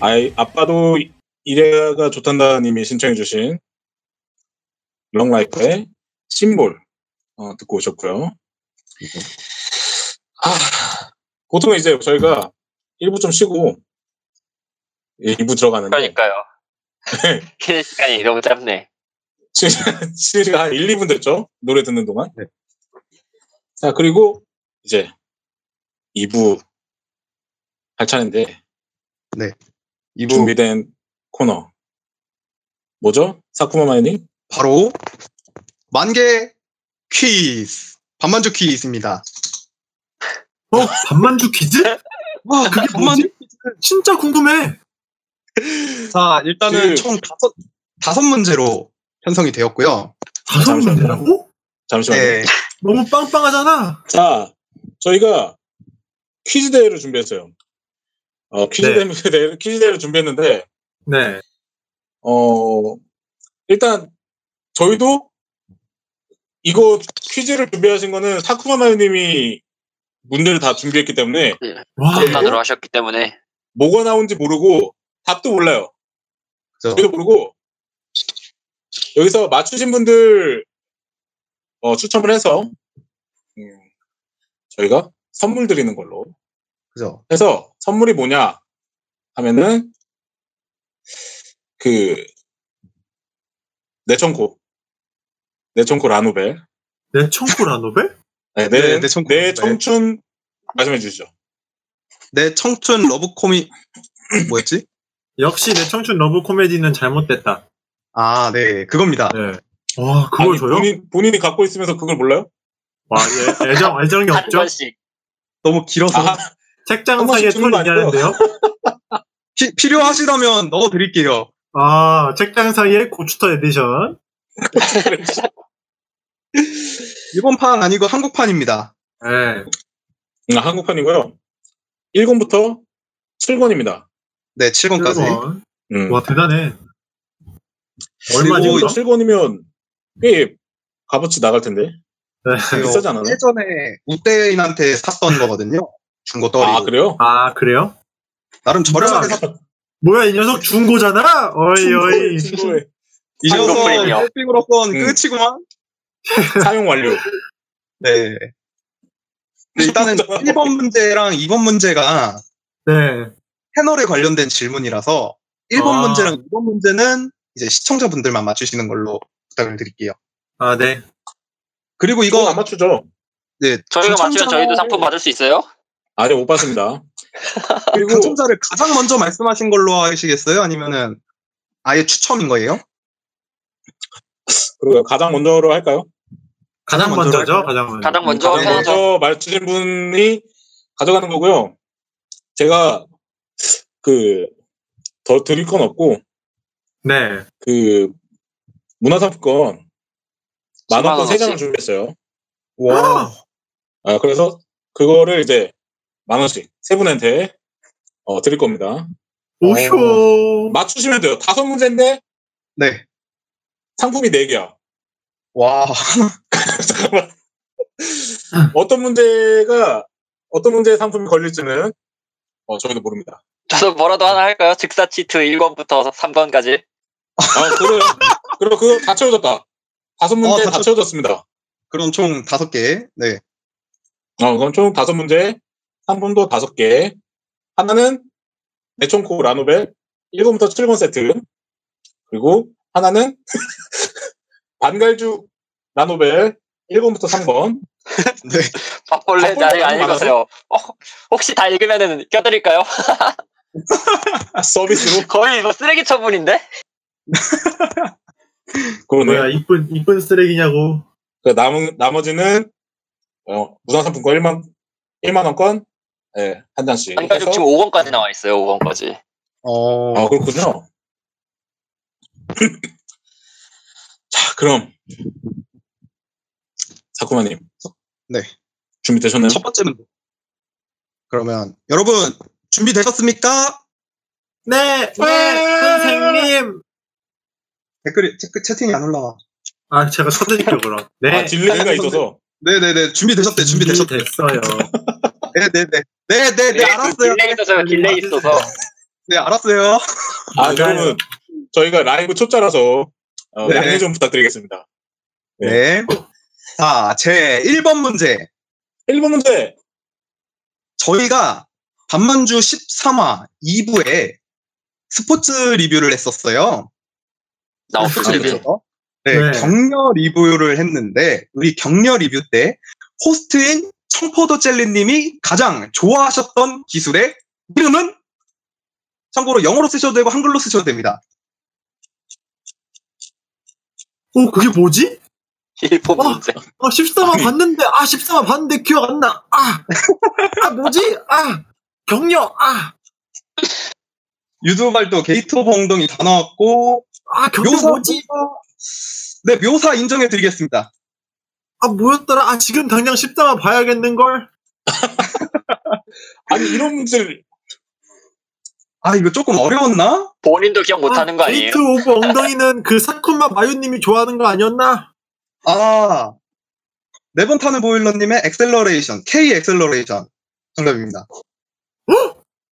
[0.00, 0.98] 아이, 아빠도
[1.44, 3.58] 이래가 좋단다님이 신청해주신
[5.12, 5.88] Long Life의
[6.28, 6.80] symbol
[7.36, 8.32] 어, 듣고 오셨고요.
[10.44, 10.50] 아,
[11.48, 12.50] 보통 이제 저희가
[13.00, 13.76] 1부 좀 쉬고
[15.20, 16.32] 2부 들어가는데 그러니까요.
[17.60, 18.88] 쉬는 시간이 너무 짧네.
[19.52, 21.48] 시간 한 1, 2분 됐죠?
[21.60, 22.30] 노래 듣는 동안.
[22.36, 22.44] 네.
[23.76, 24.42] 자, 그리고
[24.84, 25.10] 이제
[26.16, 26.62] 2부
[27.96, 28.62] 할 차례인데
[30.14, 30.92] 이부 준비된
[31.30, 31.70] 코너.
[33.00, 33.40] 뭐죠?
[33.52, 34.26] 사쿠마 마이닝?
[34.48, 34.92] 바로
[35.90, 36.52] 만개
[37.10, 39.22] 퀴즈 반만주 퀴즈입니다.
[40.70, 40.78] 어?
[41.08, 41.82] 반만주 퀴즈?
[42.44, 43.80] 와 그게 반만주 뭐지?
[43.80, 44.78] 진짜 궁금해.
[46.12, 47.52] 자 일단은 그- 총 다섯
[48.00, 48.90] 다섯 문제로
[49.24, 50.14] 편성이 되었고요.
[50.46, 50.74] 다섯.
[50.76, 51.50] 문제라고?
[51.86, 52.20] 잠시만요.
[52.22, 52.42] 네,
[52.82, 54.04] 너무 빵빵하잖아.
[54.08, 54.52] 자,
[54.98, 55.56] 저희가
[56.44, 57.48] 퀴즈 대회를 준비했어요.
[58.50, 59.30] 어, 퀴즈 네.
[59.30, 60.64] 대회, 퀴즈 대회를 준비했는데,
[61.06, 61.40] 네.
[62.22, 62.96] 어,
[63.68, 64.10] 일단,
[64.74, 65.30] 저희도
[66.64, 69.60] 이거 퀴즈를 준비하신 거는 사쿠마 마유님이
[70.22, 71.54] 문제를 다 준비했기 때문에
[71.96, 73.38] 와, 판단으로 하셨기 때문에
[73.74, 75.92] 뭐가 나온지 모르고 답도 몰라요.
[76.74, 76.94] 그죠?
[76.94, 77.54] 저희도 모르고
[79.16, 80.64] 여기서 맞추신 분들
[81.80, 82.62] 어, 추첨을 해서
[83.58, 83.90] 음,
[84.70, 86.24] 저희가 선물 드리는 걸로
[86.90, 87.24] 그죠?
[87.32, 88.58] 해서 선물이 뭐냐
[89.34, 89.92] 하면은
[91.78, 92.24] 그
[94.06, 94.58] 내청코
[95.74, 96.62] 내청코 라노벨
[97.12, 98.16] 내 청구라 노벨?
[98.54, 99.54] 네, 네, 내, 내청코 내 라노벨.
[99.54, 100.22] 청춘
[100.74, 101.24] 말씀해 주시죠.
[102.32, 103.68] 내 청춘 러브 코미
[104.48, 104.86] 뭐였지?
[105.38, 107.66] 역시 내 청춘 러브 코미디는 잘못됐다.
[108.14, 109.28] 아, 네, 그겁니다.
[109.32, 109.58] 네.
[109.98, 110.70] 와, 그걸 아니, 줘요?
[110.76, 112.46] 본인, 본인이 갖고 있으면서 그걸 몰라요?
[113.08, 113.20] 와,
[113.66, 114.58] 예, 애정, 애정이 한 없죠?
[114.58, 114.96] 번씩
[115.62, 116.36] 너무 길어서 아,
[116.88, 118.32] 책장 사이에 주는 거털 얘기하는데요?
[119.58, 121.50] 피- 필요하시다면 넣어드릴게요.
[121.74, 124.18] 아, 책장 사이에 고추터 에디션.
[127.34, 128.94] 일본 판 아니고 한국 판입니다.
[129.22, 129.28] 네.
[130.50, 131.34] 음, 한국판이고요.
[132.14, 132.80] 1권부터
[133.40, 134.04] 7권입니다.
[134.54, 135.26] 네, 7권까지.
[135.26, 135.62] 일본.
[135.92, 136.12] 음.
[136.12, 136.72] 와, 대단해.
[138.36, 138.68] 얼마지?
[138.68, 138.86] 그리고 이거?
[138.86, 139.60] 7권이면
[140.20, 140.54] 꽤
[141.08, 141.82] 값어치 나갈 텐데.
[142.44, 142.54] 네.
[142.82, 143.30] 비싸지 않았나?
[143.30, 145.78] 예전에 우대인한테 샀던 거거든요.
[146.24, 146.72] 중고 떠리고.
[146.72, 147.16] 아, 그래요?
[147.18, 147.96] 아, 그래요?
[148.64, 149.54] 나름 저렴하게 샀
[150.04, 151.52] 뭐야, 이 녀석 중고잖아?
[151.54, 152.38] 어이, 어이.
[152.38, 152.86] 친구의
[153.44, 154.20] 이 한국 녀석 프리미엄.
[154.26, 155.06] 쇼핑으로선 음.
[155.06, 155.64] 끝이구만.
[156.62, 157.10] 사용 완료.
[158.00, 158.36] 네.
[159.74, 162.36] 네, 일단은 1번 문제랑 2번 문제가
[162.86, 163.30] 네.
[163.76, 165.36] 패널에 관련된 질문이라서
[165.72, 166.00] 1번 아.
[166.02, 169.20] 문제랑 2번 문제는 이제 시청자분들만 맞추시는 걸로
[169.50, 170.12] 부탁을 드릴게요.
[170.58, 171.02] 아, 네.
[171.98, 173.04] 그리고 이거 이거 안 맞추죠?
[173.60, 175.62] 네, 저희가 맞추면 저희도 상품 받을 수 있어요?
[176.16, 177.02] 아직 못 봤습니다.
[177.94, 180.60] 그리고 당첨자를 가장 먼저 말씀하신 걸로 하시겠어요?
[180.62, 181.18] 아니면은
[181.82, 182.78] 아예 추첨인 거예요?
[184.80, 186.04] 그리고 가장 먼저로 할까요?
[186.84, 187.64] 가장 가장 먼저 먼저죠?
[187.64, 188.08] 가장 먼저.
[188.08, 188.74] 가장 먼저 가장.
[188.74, 190.42] 먼저 맞추신 분이
[190.96, 191.76] 가져가는 거고요.
[192.54, 193.06] 제가
[194.02, 194.46] 그
[195.24, 196.18] 더 드릴 건 없고
[197.04, 197.44] 네.
[197.60, 198.12] 그
[198.98, 199.88] 문화상품권
[200.90, 201.56] 만 10만 원권 세 장을?
[201.56, 202.14] 준비했어요.
[202.76, 203.32] 와.
[204.04, 204.58] 아, 그래서
[204.94, 205.72] 그거를 이제
[206.24, 207.54] 만 원씩 세 분한테
[208.24, 209.08] 어, 드릴 겁니다.
[209.60, 210.70] 오쇼.
[210.72, 211.38] 맞추시면 돼요.
[211.38, 212.20] 다섯 문제인데
[212.76, 213.04] 네.
[213.96, 214.74] 상품이 네 개야.
[215.54, 215.86] 와.
[216.88, 217.30] 잠깐만.
[218.74, 220.04] 어떤 문제가
[220.50, 221.92] 어떤 문제의 상품이 걸릴지는
[222.66, 223.42] 어, 저희도 모릅니다.
[223.80, 224.74] 저도 뭐라도 하나 할까요?
[224.74, 226.82] 즉사 치트 1번부터 3번까지.
[227.36, 228.00] 아, 그래요?
[228.58, 229.64] 그리고 그거 다 채워졌다.
[230.18, 231.44] 다섯 문제 어, 다다 채워- 채워졌습니다.
[231.88, 233.06] 그럼 총 다섯 개.
[233.16, 233.38] 네.
[234.42, 235.58] 어, 그럼 총 다섯 문제,
[236.06, 237.14] 상품도 다섯 개.
[237.76, 238.22] 하나는
[238.96, 239.92] 네촌코 라노벨
[240.34, 241.32] 1번부터 7번 세트.
[242.26, 243.36] 그리고 하나는
[244.78, 245.46] 반갈죽
[245.94, 246.56] 라노벨
[246.90, 247.80] 1번부터 3번.
[248.44, 248.58] 네.
[249.08, 250.40] 밥벌레 아직 안 읽었어요.
[250.68, 250.76] 어,
[251.30, 252.82] 혹시 다 읽으면은 껴드릴까요?
[254.62, 255.26] 서비스로.
[255.28, 256.60] 거의 뭐 쓰레기 처분인데?
[259.08, 259.24] 그러네.
[259.32, 261.02] 뭐야, 이쁜, 이쁜 쓰레기냐고.
[261.42, 262.70] 그 남은, 나머지는,
[263.50, 264.62] 어, 무상상품권 1만,
[265.22, 265.84] 1만 원권,
[266.38, 267.18] 예, 한 잔씩.
[267.18, 268.56] 한가족 해서- 지금 5번까지 나와 있어요.
[268.56, 269.20] 5번까지.
[269.62, 270.14] 어.
[270.18, 270.86] 아, 그렇군요.
[274.30, 274.92] 자, 그럼.
[277.14, 277.58] 사쿠마님.
[278.28, 278.40] 네.
[279.02, 279.48] 준비되셨나요?
[279.50, 280.02] 첫 번째 문제.
[281.28, 282.14] 그러면 여러분
[282.72, 283.78] 준비되셨습니까?
[284.66, 286.82] 네, 네, 선생님.
[288.04, 289.36] 댓글이 댓글 채팅이 안 올라와.
[289.90, 291.06] 아, 제가 쳐드릴게요, 그럼.
[291.20, 291.30] 네.
[291.30, 292.38] 아, delay가 있어서.
[292.64, 294.18] 네네네 준비되셨대 준비되셨대.
[294.18, 294.60] 됐어요.
[295.54, 296.02] 네네네.
[296.28, 297.34] 네네네 delay- 알았어요.
[297.36, 298.50] delay 있어서 delay 있어서.
[299.28, 299.98] 네 알았어요.
[300.58, 300.74] 아.
[300.78, 301.16] 여러분.
[301.72, 303.10] 저희가 라이브 초짜라서,
[303.52, 303.76] 어, 네.
[303.76, 304.86] 양해 좀 부탁드리겠습니다.
[305.58, 306.04] 네.
[306.78, 308.48] 자, 제 1번 문제.
[309.08, 309.74] 1번 문제.
[310.98, 311.66] 저희가
[312.12, 314.36] 밤만주 13화 2부에
[315.08, 316.90] 스포츠 리뷰를 했었어요.
[317.88, 318.38] 나 그쵸, 없지.
[318.38, 318.82] 그쵸.
[319.24, 319.50] 네, 네.
[319.52, 322.76] 격려 리뷰를 했는데 우리 격려 리뷰 때
[323.24, 327.34] 호스트인 청포도 젤리님이 가장 좋아하셨던 기술의
[327.76, 328.14] 이름은
[329.30, 331.22] 참고로 영어로 쓰셔도 되고 한글로 쓰셔도 됩니다.
[334.34, 335.18] 오, 그게 뭐지?
[335.82, 336.28] 1번 어.
[336.28, 336.52] 문제.
[336.78, 339.42] 아, 13화 봤는데, 아, 13화 봤는데 기억 안 나.
[339.50, 339.84] 아,
[340.62, 341.16] 아, 뭐지?
[341.28, 341.71] 아,
[342.06, 342.54] 격려.
[342.60, 342.92] 아,
[344.64, 347.04] 유두발도 gate of 엉덩이 다 나왔고
[347.34, 348.22] 아, 격려 묘사 뭐지?
[349.44, 350.92] 네 묘사 인정해 드리겠습니다.
[351.80, 352.48] 아, 뭐였더라?
[352.48, 354.48] 아, 지금 당장 13화 봐야겠는걸?
[356.46, 357.42] 아니, 이런 문제를,
[359.00, 360.32] 아 이거 조금 어려웠나?
[360.42, 361.72] 본인도 기억 못하는 거 아, 아니에요?
[361.72, 365.12] gate of 엉덩이는 그 사쿠마 마유님이 좋아하는 거 아니었나?
[365.66, 366.32] 아
[367.34, 370.26] 네번 타는 보일러님의 acceleration K acceleration
[370.76, 371.26] 정답입니다.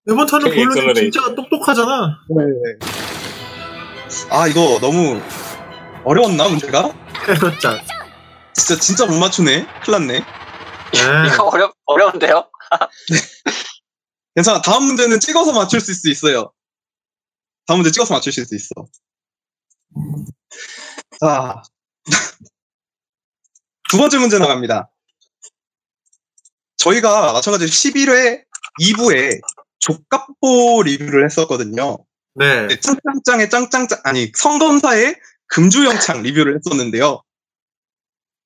[0.08, 0.94] 이번 턴은 acceleration.
[1.12, 2.18] 진짜 똑똑하잖아.
[2.30, 2.44] 네.
[4.30, 5.20] 아 이거 너무
[6.04, 6.92] 어려웠나 문제가?
[7.24, 7.70] 그렇죠.
[8.54, 9.66] 진짜 진짜 못 맞추네.
[9.84, 10.20] 큰일났네.
[10.20, 10.24] 네.
[11.34, 12.50] 이거 어려, 어려운데요?
[14.34, 14.60] 괜찮아.
[14.62, 16.52] 다음 문제는 찍어서 맞출 수 있어요.
[17.66, 18.68] 다음 문제 찍어서 맞추실 수 있어.
[21.20, 21.62] 자.
[23.90, 24.90] 두 번째 문제 나갑니다.
[26.76, 28.44] 저희가 마찬가지로 11회
[28.80, 29.40] 2부에
[29.80, 31.98] 족갑보 리뷰를 했었거든요.
[32.34, 32.66] 네.
[32.68, 35.16] 네, 짱짱짱의 짱짱짱, 아니, 성검사의
[35.48, 37.22] 금주영창 리뷰를 했었는데요.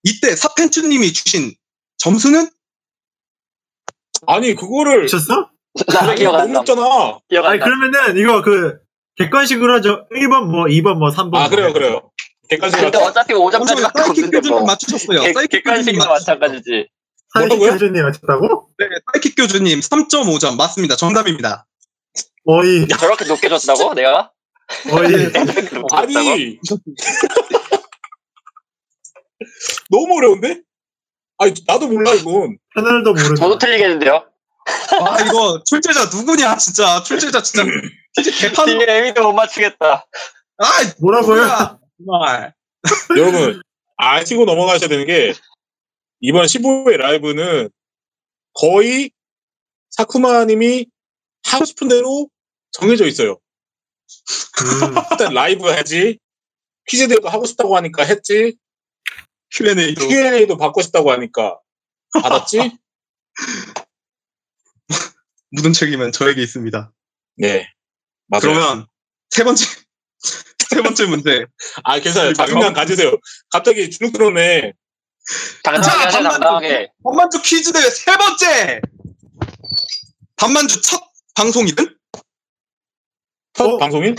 [0.04, 1.52] 이때 사펜추님이 주신
[1.98, 2.48] 점수는?
[4.26, 5.50] 아니, 그거를, 미쳤어?
[5.88, 6.60] 나 기억 안 나.
[6.62, 7.58] 아니.
[7.60, 8.78] 그러면은 이거 그
[9.16, 10.06] 객관식으로 하죠.
[10.14, 11.34] 1번 뭐, 2번 뭐, 3번.
[11.36, 12.10] 아, 그래요, 그래요.
[12.48, 13.06] 객관식 근데 같아.
[13.10, 14.66] 어차피 5점짜리밖에 사이킥 없는데 교주님 뭐.
[14.66, 15.20] 맞추셨어요.
[15.22, 16.38] 객- 사이킥 교주님 객관식이나 맞추셨어요.
[16.38, 16.88] 마찬가지지.
[17.34, 17.70] 뭐라고요?
[17.70, 18.68] 사이킥 교주님 맞췄다고?
[18.78, 20.96] 네, 사이킥 교주님 3.5점 맞습니다.
[20.96, 21.66] 정답입니다.
[22.46, 23.94] 어이, 저렇게 높게 줬다고?
[23.94, 24.30] 내가?
[24.90, 25.32] 어이.
[25.92, 26.58] 아니.
[29.90, 30.60] 너무 어려운데?
[31.38, 32.56] 아니, 나도 몰라, 이건.
[32.74, 33.34] 패널도 모르는.
[33.34, 34.24] 저도 틀리겠는데요?
[35.00, 37.02] 아, 이거 출제자 누구냐, 진짜.
[37.02, 37.64] 출제자 진짜.
[38.40, 38.66] 개판.
[38.66, 40.06] 뒤에 에미도 못 맞추겠다.
[40.58, 40.66] 아,
[41.00, 41.78] 뭐라고요?
[41.98, 42.54] 정말.
[43.16, 43.60] 여러분,
[43.96, 45.34] 아시고 넘어가셔야 되는 게
[46.26, 47.68] 이번 15회 라이브는
[48.54, 49.10] 거의
[49.90, 50.86] 사쿠마님이
[51.44, 52.30] 하고 싶은 대로
[52.72, 53.32] 정해져 있어요.
[53.32, 53.38] 음,
[55.12, 56.18] 일단 라이브 하지.
[56.88, 58.56] 퀴즈 대회도 하고 싶다고 하니까 했지.
[59.50, 61.60] Q&A도 Q&A도 받고 싶다고 하니까
[62.14, 62.78] 받았지.
[65.50, 66.90] 묻은 책임은 저에게 있습니다.
[67.36, 67.68] 네.
[68.28, 68.40] 맞아요.
[68.40, 68.86] 그러면
[69.28, 69.66] 세 번째
[70.70, 71.44] 세 번째 문제.
[71.84, 72.32] 아, 괜찮아요.
[72.32, 73.12] 자신감 가지세요.
[73.50, 74.72] 갑자기 주눅 들어오네.
[75.62, 76.92] 당당하게 자, 하세요, 반만 당당하게.
[77.02, 78.80] 반만주 퀴즈 대회 세 번째.
[80.36, 81.00] 반만주 첫
[81.34, 81.96] 방송일은?
[83.54, 83.78] 첫 어?
[83.78, 84.14] 방송인?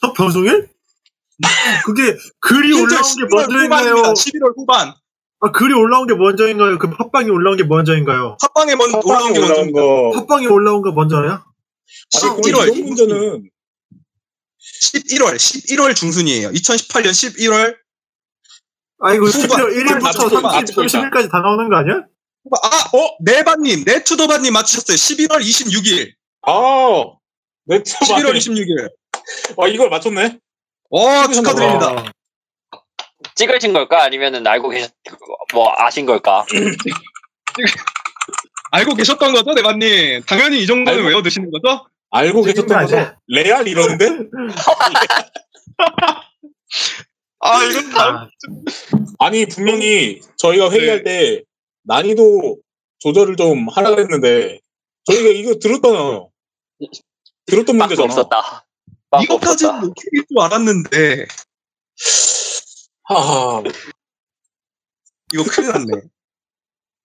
[0.00, 0.68] 첫 방송일?
[1.84, 3.94] 그게 글이 올라온 게 11월 먼저인가요?
[3.94, 4.12] 후반입니다.
[4.12, 4.94] 11월 후반.
[5.40, 6.78] 아, 글이 올라온 게 먼저인가요?
[6.78, 8.36] 그 팟빵이 올라온 게 먼저인가요?
[8.40, 9.72] 팟빵에 먼 올라온 게 올라온 먼저.
[9.72, 10.12] 거.
[10.20, 11.44] 팟빵이 올라온 거 먼저야?
[12.14, 13.50] 아니, 그럼 11월 이런 문제는
[14.82, 16.50] 11월 11월 중순이에요.
[16.50, 17.76] 2018년 11월.
[19.06, 20.82] 아, 이거 후반, 11월 1일부터 맞췄다, 30, 맞췄다.
[20.82, 21.94] 30일까지 다 나오는 거 아니야?
[22.50, 24.96] 아, 어, 네바님, 네투더바님 맞추셨어요.
[24.96, 26.12] 11월 26일.
[26.42, 27.04] 아,
[27.66, 28.90] 네, 11월 26일.
[29.62, 30.38] 아, 이걸 맞췄네.
[30.90, 31.92] 어, 축하드립니다.
[31.92, 32.04] 와.
[33.34, 34.04] 찍으신 걸까?
[34.04, 34.92] 아니면은 알고 계셨,
[35.52, 36.46] 뭐, 아신 걸까?
[38.72, 40.22] 알고 계셨던 거죠, 네바님?
[40.26, 41.86] 당연히 이 정도는 알고- 외워두시는 거죠?
[42.10, 42.78] 알고 계셨던.
[42.80, 43.14] 거죠?
[43.28, 44.08] 레알 이러는데?
[47.40, 48.08] 아, 이건 다.
[48.08, 48.28] 아,
[49.18, 51.42] 아니, 분명히 저희가 회의할 때
[51.82, 52.58] 난이도
[53.00, 54.60] 조절을 좀 하려고 했는데,
[55.04, 56.30] 저희가 이거 들었잖아요.
[57.46, 58.04] 들었던 문제잖아.
[58.06, 58.66] 없었다.
[59.22, 59.80] 이것까지는.
[59.80, 61.26] 못해줄 줄 알았는데,
[63.04, 63.62] 하하.
[65.32, 65.86] 이거 큰일 났네.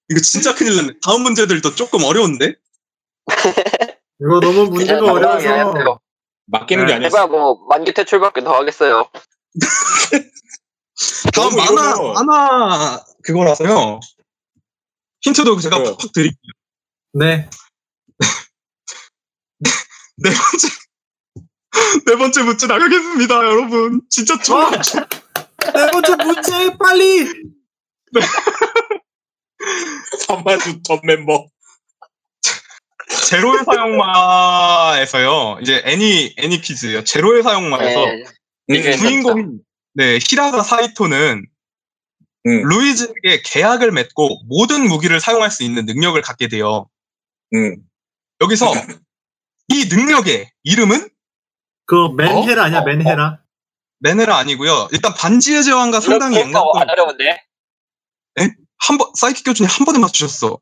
[0.09, 0.93] 이거 진짜 큰일 났네.
[1.03, 2.55] 다음 문제들도 조금 어려운데?
[4.19, 5.99] 이거 너무 문제가 그냥 당당하게 어려워서.
[6.47, 6.91] 맡기는 네.
[6.91, 7.17] 게 아니었어.
[7.17, 9.09] 해봐, 뭐, 만기 퇴출밖에 더 하겠어요.
[11.33, 13.99] 다음 만화, 이거는- 만화 그거라서요.
[15.21, 15.91] 힌트도 제가 그래요.
[15.97, 16.51] 팍팍 드릴게요.
[17.13, 17.49] 네.
[20.17, 20.67] 네 번째,
[22.05, 24.01] 네 번째 문제 나가겠습니다, 여러분.
[24.09, 24.67] 진짜 좋아.
[24.67, 24.71] 어?
[24.71, 27.27] 네 번째 문제, 빨리!
[30.27, 31.47] 삼만주 전 멤버.
[33.29, 35.59] 제로의 사용마에서요.
[35.61, 37.03] 이제 애니, 애니 퀴즈예요.
[37.03, 38.23] 제로의 사용마에서 네.
[38.69, 39.59] 음, 이게 주인공인
[39.93, 41.45] 네, 히라가 사이토는
[42.47, 42.63] 음.
[42.63, 46.89] 루이즈에게 계약을 맺고 모든 무기를 사용할 수 있는 능력을 갖게 돼요.
[47.53, 47.77] 음.
[48.41, 48.71] 여기서
[49.67, 51.09] 이 능력의 이름은
[51.85, 52.83] 그 맨헤라 아니야, 어?
[52.83, 53.41] 맨헤라?
[53.99, 54.89] 메네라 아니고요.
[54.91, 57.43] 일단 반지의 제왕과 상당히 연관성 어려운데?
[58.77, 60.59] 한 번, 사이키 교수님 한 번에 맞추셨어.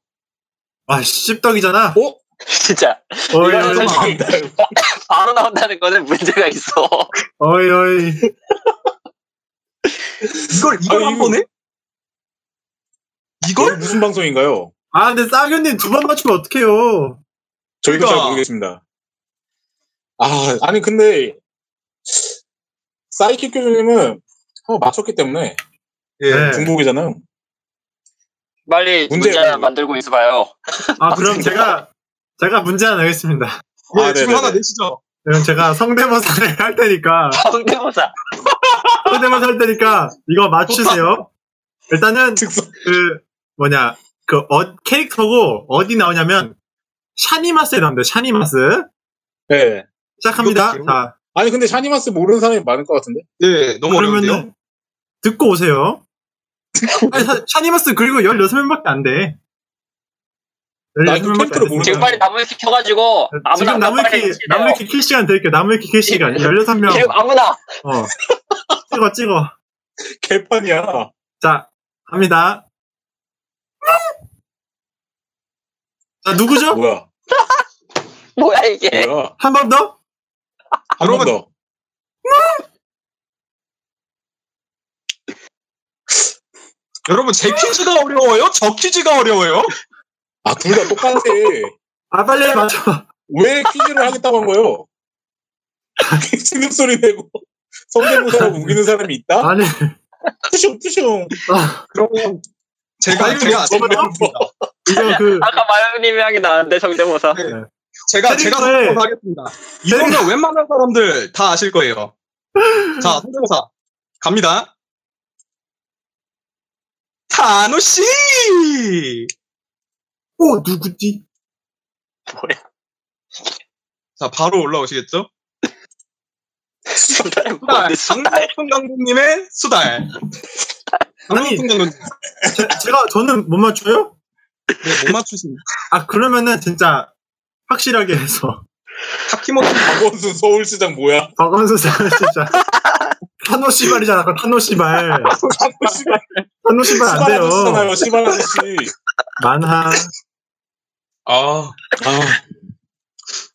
[0.88, 1.90] 아, 씹덕이잖아.
[1.92, 2.20] 어?
[2.48, 3.02] 진짜.
[3.34, 4.18] 어이, 이거는 어이, 솔직히
[5.10, 6.72] 바로 나온다는 거는 문제가 있어.
[7.40, 8.12] 어이, 어이.
[10.58, 11.44] 이걸, 이걸 한 번에?
[13.50, 13.78] 이걸?
[13.78, 14.72] 무슨 방송인가요?
[14.92, 17.20] 아, 근데 싸견님 두 번 맞추면 어떡해요.
[17.82, 18.08] 저희도 그러니까.
[18.08, 18.84] 잘 모르겠습니다.
[20.18, 21.36] 아, 아니, 근데,
[23.12, 24.22] 사이킥 교수님은
[24.66, 25.56] 한번 맞췄기 때문에
[26.22, 26.32] 예.
[26.36, 26.52] 네.
[26.54, 27.16] 중복이잖아요.
[28.70, 30.52] 빨리 문제- 문제, 만들고 있어봐요.
[31.00, 31.90] 아, 그럼 제가,
[32.40, 33.62] 제가 문제 하나 내겠습니다.
[34.00, 34.36] 예, 아, 지금 네네네.
[34.36, 35.02] 하나 내시죠.
[35.24, 38.14] 그럼 제가 성대모사를 할 테니까, 성대모사.
[39.12, 41.30] 성대모사 할 테니까, 이거 맞추세요.
[41.92, 42.36] 일단은.
[42.36, 43.20] 그,
[43.58, 43.96] 뭐냐,
[44.26, 46.56] 그, 어, 캐릭터고, 어디 나오냐면,
[47.18, 48.56] 샤니마스에 나옵니다, 샤니마스.
[49.50, 49.86] 네.
[50.20, 50.74] 시작합니다.
[50.88, 53.22] 자, 아니, 근데 샤니마스 모르는 사람이 많을 것 같은데?
[53.42, 54.22] 예, 너무 어려운데요?
[54.22, 54.54] 그러면은,
[55.22, 56.06] 듣고 오세요.
[57.12, 59.38] 아니, 샤, 샤니마스 그리고 16명밖에 안 돼.
[61.06, 61.84] 나 이거 16명밖에 캐릭터를 안 돼.
[61.84, 64.40] 지금 빨리 나무위키 켜가지고 아무나 지금 아무나 빨리 나무위키, 해주세요.
[64.50, 65.52] 나무위키 킬 시간 드릴게요.
[65.52, 66.34] 나무위키 킬 시간.
[66.36, 66.92] 16명.
[66.94, 68.06] 지금 아무나 어.
[68.92, 69.52] 찍어, 찍어.
[70.22, 71.12] 개판이야.
[71.42, 71.70] 자,
[72.10, 72.66] 갑니다.
[76.26, 76.76] 자, 누구죠?
[76.76, 77.06] 뭐야?
[78.36, 79.36] 뭐야 이게 뭐야?
[79.40, 80.00] 한 번 더?
[81.00, 81.26] 한번 여러분.
[81.26, 81.50] 더.
[87.10, 88.52] 여러분, 제 퀴즈가 어려워요?
[88.54, 89.64] 저 퀴즈가 어려워요?
[90.50, 91.22] 아, 둘 다 똑같아.
[92.12, 93.06] 아, 빨리 맞춰.
[93.30, 94.86] 왜 퀴즈를 하겠다고 한 거예요?
[96.46, 97.30] 신음소리 내고
[97.90, 99.48] 성대모사라고 우기는 사람이 있다?
[99.50, 99.64] 아니,
[100.52, 101.28] 푸슝 푸슝.
[101.54, 102.42] 아, 그러면
[103.00, 107.68] 제가, 아니, 제가, 제가, 이거 그, 아까 마영님이 하게 나왔는데 성대모사 제가,
[108.12, 109.44] 제가 캐릭터에- 성대모사 하겠습니다.
[109.86, 112.16] 이거는 웬만한 사람들 다 아실 거예요.
[113.04, 113.68] 자, 성대모사.
[114.22, 114.76] 갑니다.
[117.30, 118.02] 타노 씨!
[120.40, 121.24] 오, 누구지?
[122.34, 122.64] 뭐야
[124.20, 125.30] 자, 바로 올라오시겠죠?
[126.86, 127.60] 수달 수달.
[127.60, 128.24] 뭔데 수달
[128.56, 130.08] 장동건 감독님의 수달.
[131.30, 131.40] 아니.
[131.40, 131.92] 한국분들은
[132.56, 134.16] 제, 제가 저는 못 맞춰요?
[135.06, 135.56] 못 맞추신
[135.92, 137.12] 아 그러면은 진짜
[137.68, 138.64] 확실하게 해서
[139.32, 141.30] 타키모토 박원순 서울시장 뭐야?
[141.38, 142.46] 박원순 쌤은 진짜
[143.46, 144.26] 타노 시발이잖아.
[144.26, 145.10] 그 타노 시발.
[145.92, 146.24] 씨발
[146.68, 147.44] 타노 시발 안 씨발 돼요.
[147.46, 147.96] 아저씨잖아요.
[147.96, 148.46] 씨발 아저씨.
[149.44, 149.92] 만하.
[151.30, 151.72] 아,
[152.06, 152.20] 아.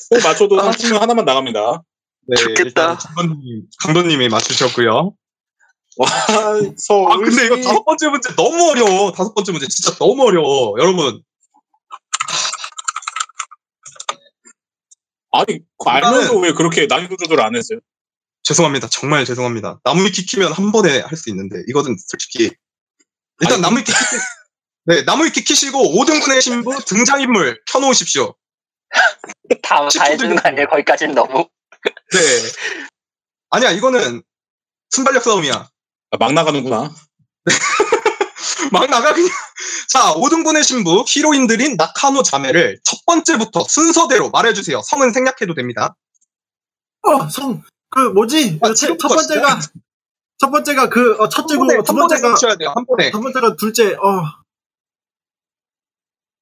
[0.08, 1.82] 꼭 맞춰도 상품은 하나만 나갑니다.
[2.28, 2.62] 네, 좋겠다.
[2.62, 5.12] 일단 강도님, 강도님이 맞추셨고요.
[5.96, 6.08] 와,
[6.78, 7.12] 서울.
[7.12, 9.10] 아, 근데 이거 다섯 번째 문제 너무 어려워.
[9.12, 10.76] 다섯 번째 문제 진짜 너무 어려워.
[10.78, 11.20] 여러분,
[15.32, 17.80] 아니, 알면서 왜 그렇게 난이도 조절 안 했어요?
[18.44, 18.88] 죄송합니다.
[18.88, 19.80] 정말 죄송합니다.
[19.82, 22.52] 나무위키 키면 한 번에 할 수 있는데, 이거는 솔직히.
[23.40, 23.98] 일단 나무위키 키,
[24.86, 28.34] 네, 나무위키 키시고 5등분의 신부 등장인물 켜놓으십시오.
[29.62, 30.66] 다, 다 십초 해주는 거 아니에요?
[30.68, 31.48] 거기까지는 너무.
[32.12, 32.18] 네.
[33.50, 34.22] 아니야, 이거는
[34.90, 35.54] 순발력 싸움이야.
[36.10, 36.90] 아, 막 나가는구나.
[38.72, 39.30] 막 나가 그냥.
[39.88, 44.82] 자, 5등분의 신부 히로인들인 나카노 자매를 첫 번째부터 순서대로 말해주세요.
[44.82, 45.96] 성은 생략해도 됩니다.
[47.02, 48.58] 어, 성, 그, 뭐지?
[48.62, 49.60] 아, 첫, 첫 지금부터 번째가,
[50.38, 52.34] 첫 번째가 그, 어, 첫째고, 두 번째가.
[52.74, 53.10] 한 번에.
[53.10, 54.43] 두 번째가 둘째, 어.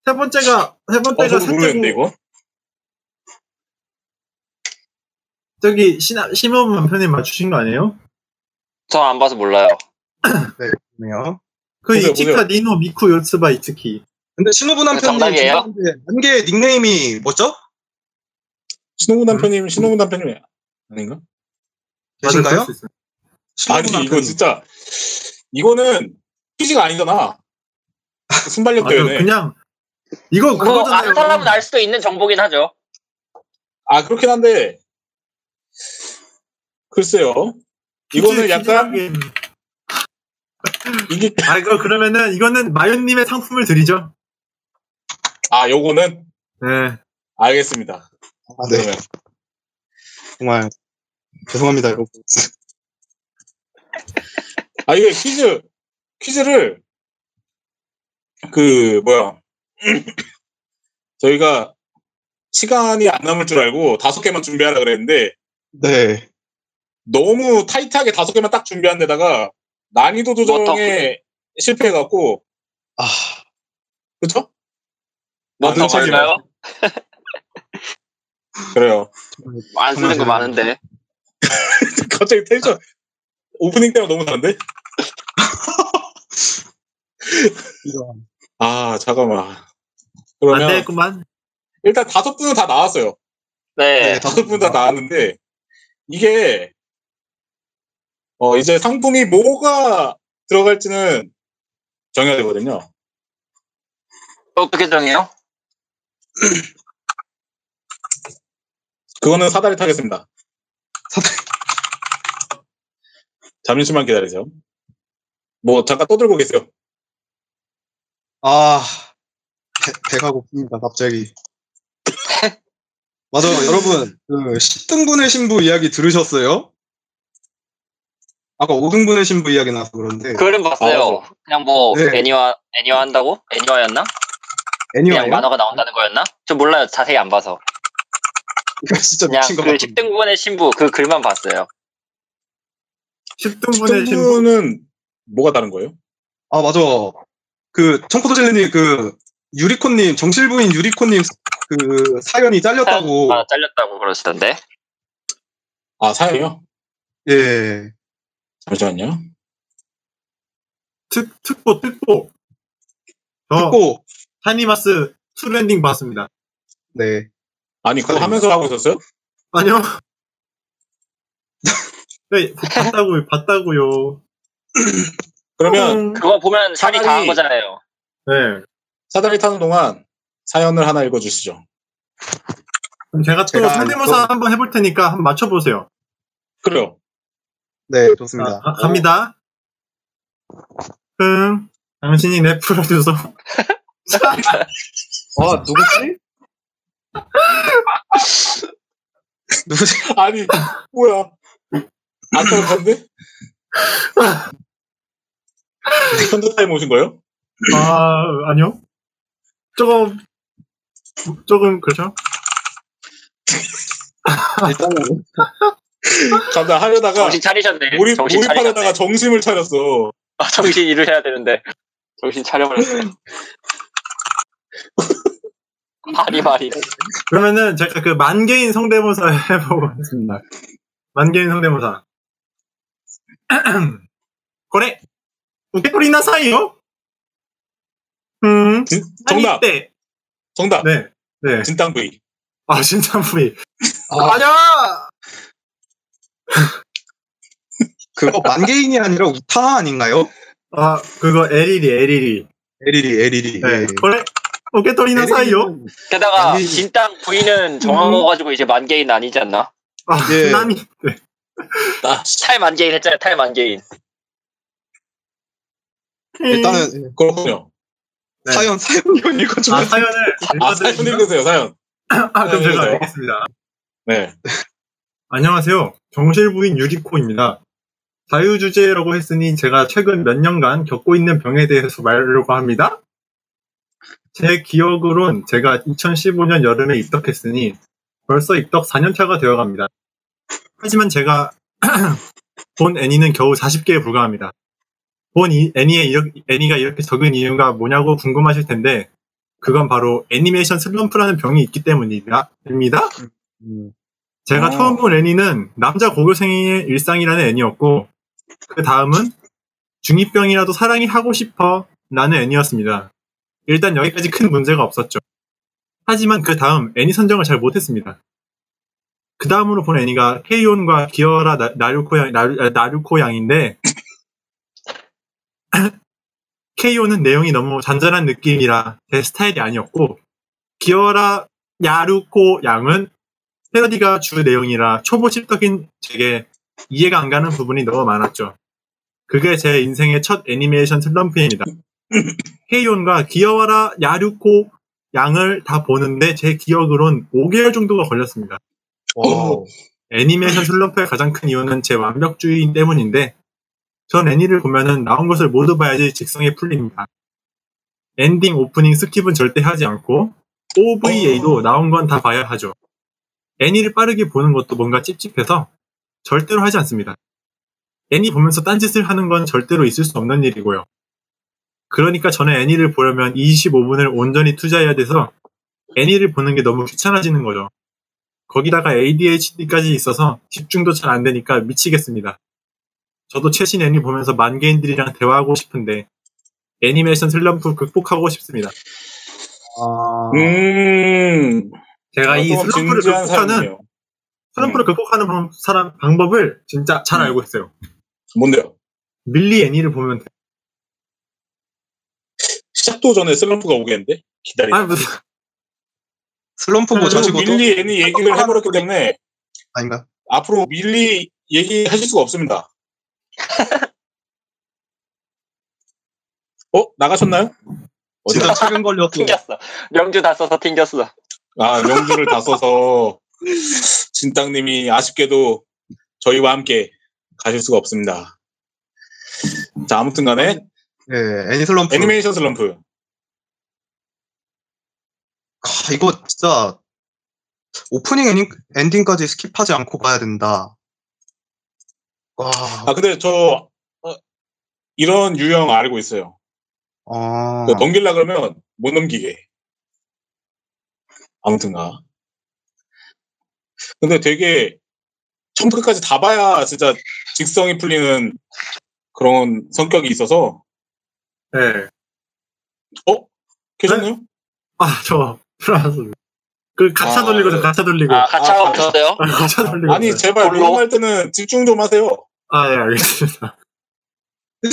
[0.05, 2.15] 세 번째가, 세 어, 번째가 모르겠는데, 셋째고, 이거?
[5.61, 7.97] 저기, 시나, 심호흡 편님 맞추신 거 아니에요?
[8.89, 9.69] 저 안 봐서 몰라요.
[10.99, 11.41] 네요.
[11.83, 12.47] 그 보세요, 이치카, 보세요.
[12.49, 14.05] 니노, 미쿠, 요츠바, 이츠키.
[14.37, 15.73] 근데 신호부 남편님 정답이에요?
[16.09, 17.55] 한개 닉네임이 뭐죠?
[18.97, 20.37] 신호군 남편님, 신호군 남편님
[20.91, 21.21] 아닌가?
[22.23, 22.67] 되신가요?
[23.71, 24.21] 아니, 신호부 이거.
[24.21, 24.63] 진짜,
[25.53, 26.17] 이거는
[26.59, 27.39] 퀴즈가 아니잖아.
[28.51, 29.19] 순발력 맞아, 대회네.
[29.19, 29.55] 그냥,
[30.31, 30.99] 이거 뭐, 그거잖아요.
[30.99, 32.75] 아는 사람은 알 수도 있는 정보긴 하죠.
[33.87, 34.79] 아, 그렇긴 한데,
[36.91, 37.55] 글쎄요.
[38.15, 38.95] 이거는 약간.
[41.11, 44.15] 이게, 아, 이거 그러면은, 이거는 마연님의 상품을 드리죠.
[45.51, 46.27] 아, 요거는,
[46.61, 46.99] 네.
[47.37, 47.95] 알겠습니다.
[47.95, 48.77] 아, 네.
[48.79, 48.97] 그러면.
[50.39, 50.69] 정말
[51.51, 52.07] 죄송합니다, 여러분.
[54.87, 55.63] 아, 이게 퀴즈,
[56.21, 56.83] 퀴즈를,
[58.53, 59.42] 그, 뭐야.
[61.19, 61.75] 저희가
[62.53, 65.33] 시간이 안 남을 줄 알고 다섯 개만 준비하라 그랬는데,
[65.73, 66.29] 네.
[67.05, 69.51] 너무 타이트하게 다섯 개만 딱 준비한 데다가
[69.91, 71.21] 난이도 조정에
[71.59, 72.45] 실패해갖고,
[72.97, 73.05] 아,
[75.59, 76.13] 나도 책임져.
[76.13, 76.37] 걸까요?
[78.75, 79.11] 그래요.
[79.77, 80.79] 안 쓰는 거 많은데.
[82.11, 82.79] 갑자기 텐션,
[83.59, 84.57] 오프닝 때랑 너무 다른데?
[88.59, 89.57] 아, 잠깐만.
[90.43, 91.25] 안 그러면, 되겠구만.
[91.85, 93.15] 일단 다섯 분은 다 나왔어요.
[93.77, 94.15] 네.
[94.15, 95.37] 네, 다섯 분 다 나왔는데,
[96.09, 96.73] 이게,
[98.39, 100.17] 어, 이제 상품이 뭐가
[100.49, 101.33] 들어갈지는
[102.13, 102.81] 정해야 되거든요.
[104.57, 105.29] 어떻게 정해요?
[109.21, 110.27] 그거는 사다리 타겠습니다.
[113.65, 114.47] 잠시만 기다리세요.
[115.63, 116.67] 뭐, 잠깐 떠들고 계세요.
[118.43, 118.83] 아,
[119.85, 121.33] 배, 배가 고픕니다, 갑자기.
[123.31, 126.71] 맞아, 여러분, 그, 10등분의 신부 이야기 들으셨어요?
[128.59, 131.25] 아까 5등분의 신부 이야기 나와서 그런데, 그거는 봤어요.
[131.45, 132.19] 그냥 뭐, 네.
[132.19, 133.39] 애니화, 애니화 한다고?
[133.53, 134.05] 애니화였나?
[134.93, 135.31] 그냥 애니와요?
[135.31, 136.25] 만화가 나온다는 거였나?
[136.47, 136.87] 저 몰라요.
[136.87, 137.59] 자세히 안 봐서.
[138.85, 140.03] 이거 진짜 그냥 미친 것그 같은데.
[140.03, 141.67] 10등분의 신부 그 글만 봤어요.
[143.41, 144.07] 10등분의 신부.
[144.07, 144.81] 신부는
[145.35, 145.95] 뭐가 다른 거예요?
[146.51, 146.81] 아, 맞아.
[147.73, 149.17] 그, 청코도젤리님, 그,
[149.57, 151.23] 유리코님, 정실부인 유리코님,
[151.69, 153.33] 그, 사연이 잘렸다고.
[153.33, 154.57] 아, 잘렸다고 그러시던데.
[155.99, 156.63] 아, 사연이요?
[157.31, 157.93] 예.
[158.67, 159.19] 잠시만요.
[161.11, 162.31] 특, 특보, 특보.
[163.51, 164.05] 저, 듣고,
[164.45, 166.29] 타니마스 투랜딩 봤습니다.
[166.95, 167.29] 네.
[167.83, 168.25] 아니, 그거 사연이요?
[168.25, 168.97] 하면서 하고 있었어요?
[169.53, 169.83] 아니요.
[172.31, 174.23] 네, 봤다고요, 봤다고요.
[175.59, 177.79] 그러면 음, 그거 보면 살이 차라리- 다한 거잖아요.
[178.27, 178.35] 네.
[179.13, 180.05] 사다리 타는 동안
[180.47, 181.63] 사연을 하나 읽어주시죠.
[183.11, 185.89] 그럼 제가 또 제가 상대모사 또- 한번 해볼 테니까 한번 맞춰보세요.
[186.63, 186.97] 그래요.
[187.89, 188.61] 네, 자, 좋습니다.
[188.61, 189.39] 가- 갑니다.
[191.21, 191.69] 응,
[192.01, 193.13] 당신이 내 프로듀서.
[195.41, 196.19] 아, 누구지?
[199.67, 199.95] 누구지?
[200.17, 200.47] 아니,
[200.93, 201.31] 뭐야.
[201.75, 203.05] 안 떨어졌는데?
[206.31, 207.21] 현대 타임 오신 거예요?
[207.75, 208.81] 아, 아니요.
[209.77, 210.19] 조금
[211.47, 212.15] 조금 그렇죠?
[216.53, 217.97] 잠깐 하려다가 정신 차리셨네.
[217.97, 220.11] 몰입, 정신 몰입하려다가 정신을 차렸어.
[220.39, 221.63] 아, 정신 일을 해야 되는데
[222.21, 223.03] 정신 차려버렸어요.
[226.15, 226.71] 말이 말이.
[227.31, 230.41] 그러면은 제가 그 만개인 성대모사 해보겠습니다.
[231.15, 232.05] 만개인 성대모사.
[234.71, 235.01] 그래
[235.73, 236.77] 우케코리나 사이요?
[238.45, 238.85] 음.
[238.85, 239.61] 진, 정답.
[239.61, 239.91] 때.
[240.55, 240.85] 정답.
[240.85, 241.07] 네.
[241.43, 241.63] 네.
[241.63, 242.21] 진땅부이.
[242.67, 243.55] 아, 진땅부이.
[244.11, 244.35] 아.
[244.35, 245.09] 아니야!
[248.15, 250.29] 그거 만개인이 아니라 우타 아닌가요?
[250.73, 252.47] 아, 그거 에리리, 에리리.
[252.87, 253.61] 에리리, 에리리.
[253.61, 253.87] 네.
[254.01, 254.25] 그래?
[254.73, 255.85] 어깨 돌리나 사이요?
[256.11, 258.13] 게다가 진땅 부인은 정한 음.
[258.13, 259.71] 거 가지고 이제 만개인 아니지 않나?
[260.07, 260.51] 아, 예.
[260.51, 260.77] 남이.
[261.03, 261.17] 네.
[262.47, 263.81] 탈만개인 했잖아요, 탈만개인.
[266.41, 266.47] 음.
[266.47, 267.72] 일단은 그렇군요.
[268.45, 268.53] 네.
[268.53, 269.81] 사연, 사연 좀 읽어주면.
[269.81, 271.75] 아, 사연을 아, 사연 읽으세요, 사연.
[272.09, 272.95] 아, 그럼 제가 읽어주세요.
[272.95, 273.45] 읽겠습니다.
[274.07, 274.35] 네.
[275.29, 275.95] 안녕하세요.
[276.11, 277.61] 정실부인 유리코입니다.
[278.31, 283.01] 자유주제라고 했으니 제가 최근 몇 년간 겪고 있는 병에 대해서 말하려고 합니다.
[284.33, 287.75] 제 기억으론 제가 2015년 여름에 입덕했으니
[288.27, 289.87] 벌써 입덕 4년차가 되어갑니다.
[290.79, 291.51] 하지만 제가
[292.79, 294.51] 본 애니는 겨우 40개에 불과합니다.
[295.35, 299.09] 본 이- 애니에 이렇- 애니가 이렇게 적은 이유가 뭐냐고 궁금하실 텐데
[299.61, 302.51] 그건 바로 애니메이션 슬럼프라는 병이 있기 때문입니다.
[302.69, 303.09] 입니다.
[303.63, 303.93] 음.
[304.45, 304.71] 제가 어.
[304.71, 308.09] 처음 본 애니는 남자 고교생의 일상이라는 애니였고
[308.69, 309.31] 그 다음은
[310.05, 313.11] 중2병이라도 사랑이 하고 싶어 라는 애니였습니다.
[313.69, 315.21] 일단 여기까지 큰 문제가 없었죠.
[316.05, 318.19] 하지만 그 다음 애니 선정을 잘 못했습니다.
[319.39, 323.79] 그 다음으로 본 애니가 케이온과 기어라 나- 나루코 양, 나루, 아, 나루코 양인데
[326.77, 330.19] 케이온은 내용이 너무 잔잔한 느낌이라 제 스타일이 아니었고
[330.79, 331.47] 기어라
[331.83, 333.09] 야루코 양은
[333.73, 336.47] 패러디가 주 내용이라 초보 씹덕인 제게
[336.89, 338.55] 이해가 안 가는 부분이 너무 많았죠.
[339.27, 341.65] 그게 제 인생의 첫 애니메이션 슬럼프입니다.
[342.73, 344.71] 헤이온과 기어와라 야루코
[345.15, 348.59] 양을 다 보는데 제 기억으론 5개월 정도가 걸렸습니다.
[349.15, 349.67] 오.
[350.11, 353.35] 애니메이션 슬럼프의 가장 큰 이유는 제 완벽주의 때문인데
[354.13, 357.07] 전 애니를 보면은 나온 것을 모두 봐야지 직성에 풀립니다.
[358.19, 360.35] 엔딩, 오프닝 skip은 절대 하지 않고
[360.77, 362.75] OVA도 나온 건 다 봐야 하죠.
[363.59, 365.71] 애니를 빠르게 보는 것도 뭔가 찝찝해서
[366.25, 367.15] 절대로 하지 않습니다.
[368.11, 370.85] 애니 보면서 딴짓을 하는 건 절대로 있을 수 없는 일이고요.
[371.89, 375.33] 그러니까 저는 애니를 보려면 25분을 온전히 투자해야 돼서
[375.97, 377.71] 애니를 보는 게 너무 귀찮아지는 거죠.
[378.49, 382.39] 거기다가 ADHD까지 있어서 집중도 잘 안 되니까 미치겠습니다.
[383.33, 386.07] 저도 최신 애니 보면서 만개인들이랑 대화하고 싶은데
[386.83, 388.69] 애니메이션 슬럼프 극복하고 싶습니다.
[389.81, 390.31] 아.
[390.37, 391.71] 음.
[392.13, 393.79] 제가 이 아, 또 슬럼프를 극복하는 사람이네요.
[394.55, 397.25] 슬럼프를 극복하는 방- 사람 방법을 진짜 잘 음.
[397.27, 397.73] 알고 있어요.
[398.37, 398.77] 뭔데요?
[399.25, 400.25] 밀리 애니를 보면 돼.
[402.75, 404.21] 시작도 전에 슬럼프가 오겠는데?
[404.43, 404.75] 기다리.
[404.75, 405.07] 아 무슨
[406.57, 409.17] 슬럼프 뭐 그리고 가지고도 밀리 애니 얘기를 해버렸기 때문에
[409.73, 410.05] 아닌가?
[410.29, 412.69] 앞으로 밀리 얘기하실 수가 없습니다.
[416.75, 416.87] 어?
[416.97, 417.51] 나가셨나요?
[418.31, 419.11] 진짜 최근 걸렸어.
[419.13, 419.59] 튕겼어.
[419.91, 421.11] 명주 다 써서 튕겼어.
[421.59, 423.19] 아, 명주를 다 써서
[424.13, 425.65] 진땅님이 아쉽게도
[426.21, 426.91] 저희와 함께
[427.37, 428.39] 가실 수가 없습니다.
[429.89, 430.65] 자, 아무튼 간에
[431.13, 431.95] 예, 애니 슬럼프.
[431.95, 432.77] 애니메이션 슬럼프.
[435.63, 436.79] 아, 이거 진짜
[437.91, 440.77] 오프닝 엔딩, 엔딩까지 skip하지 않고 봐야 된다.
[442.37, 442.51] 와,
[442.87, 443.69] 아, 근데 저
[444.03, 444.15] 어,
[444.97, 446.39] 이런 유형 알고 있어요.
[447.07, 449.47] 아, 그 넘길라 그러면 못 넘기게.
[451.43, 452.01] 아무튼가.
[454.01, 454.77] 근데 되게
[455.55, 456.95] 처음부터 끝까지 다 봐야 진짜
[457.37, 458.33] 직성이 풀리는
[459.13, 460.63] 그런 성격이 있어서
[461.53, 461.89] 네.
[463.07, 463.27] 어?
[463.79, 464.21] 계셨나요?
[464.79, 466.13] 아저 들어왔어요.
[466.75, 467.63] 그 가차 아, 돌리고 저 네.
[467.63, 469.17] 가차 돌리고 아, 가차가 아, 없었어요?
[469.19, 470.17] 아, 가차 돌리고 아니.
[470.17, 470.47] 제발?
[470.47, 472.09] 녹음할 때는 집중 좀 하세요.
[472.49, 473.57] 아, 예, 알겠습니다.
[474.63, 474.71] 그,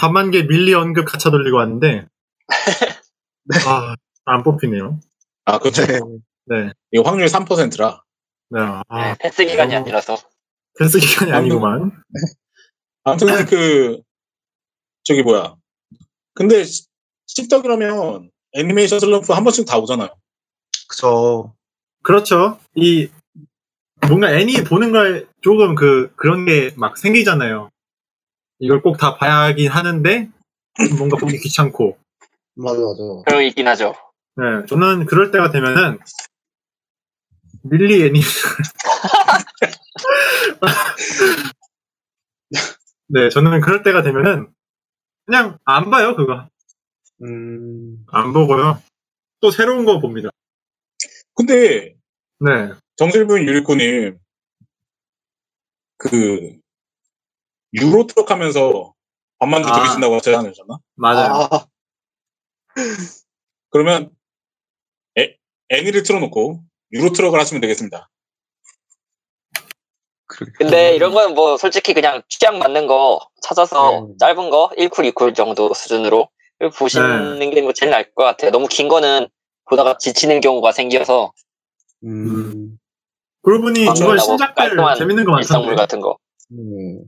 [0.00, 2.06] 반만개 밀리 언급 가차 돌리고 왔는데,
[3.66, 3.94] 아,
[4.24, 4.98] 안 뽑히네요.
[5.44, 5.86] 아 그렇죠.
[5.86, 6.00] 네.
[6.46, 6.72] 네.
[6.90, 8.02] 이거 확률 3%라.
[8.50, 10.16] 네, 아, 네, 패스 기간이 너무- 아니라서.
[10.78, 11.92] 패스 기간이 아니구만.
[13.04, 14.00] 아무튼 그
[15.04, 15.54] 저기 뭐야.
[16.34, 16.86] 근데 시-
[17.26, 20.08] 십덕이라면 애니메이션 슬럼프 한 번씩 다 오잖아요.
[20.88, 21.54] 그죠.
[22.02, 22.58] 그렇죠.
[22.74, 23.08] 이,
[24.08, 27.70] 뭔가 애니 보는 거에 조금 그, 그런 게 막 생기잖아요.
[28.58, 30.30] 이걸 꼭 다 봐야 하긴 하는데,
[30.98, 31.98] 뭔가 보기 귀찮고.
[32.54, 33.02] 맞아, 맞아.
[33.26, 33.94] 그런 거 있긴 하죠.
[34.36, 35.98] 네, 저는 그럴 때가 되면은,
[37.64, 38.20] 밀리 애니.
[43.08, 44.48] 네, 저는 그럴 때가 되면은
[45.26, 46.48] 그냥 안 봐요, 그거.
[47.22, 48.82] 음, 안 보고요.
[49.40, 50.30] 또 새로운 거 봅니다.
[51.36, 51.94] 근데
[52.40, 52.72] 네.
[52.96, 54.18] 정실분 유리코님
[55.98, 56.58] 그
[57.74, 58.94] 유로 트럭 하면서
[59.38, 59.74] 밥만두 아.
[59.74, 60.78] 들으신다고 하지 않으셨나?
[60.94, 61.48] 맞아요.
[61.50, 61.66] 아,
[63.70, 64.10] 그러면
[65.18, 65.36] 애,
[65.68, 68.08] 애니를 틀어놓고 유로 트럭을 하시면 되겠습니다.
[70.58, 74.14] 근데 이런 건 뭐 솔직히 그냥 취향 맞는 거 찾아서 네.
[74.18, 76.28] 짧은 거 1쿨, 2쿨 정도 수준으로
[76.78, 78.50] 보시는 게뭐 제일 나을 것 같아요.
[78.50, 79.28] 너무 긴 거는
[79.68, 81.32] 보다가 지치는 경우가 생겨서
[82.04, 82.78] 음,
[83.42, 85.82] 그러고 보니 이번 신작들 재밌는 거 일상물 많던데.
[85.82, 86.18] 같은 거.
[86.52, 87.04] 음.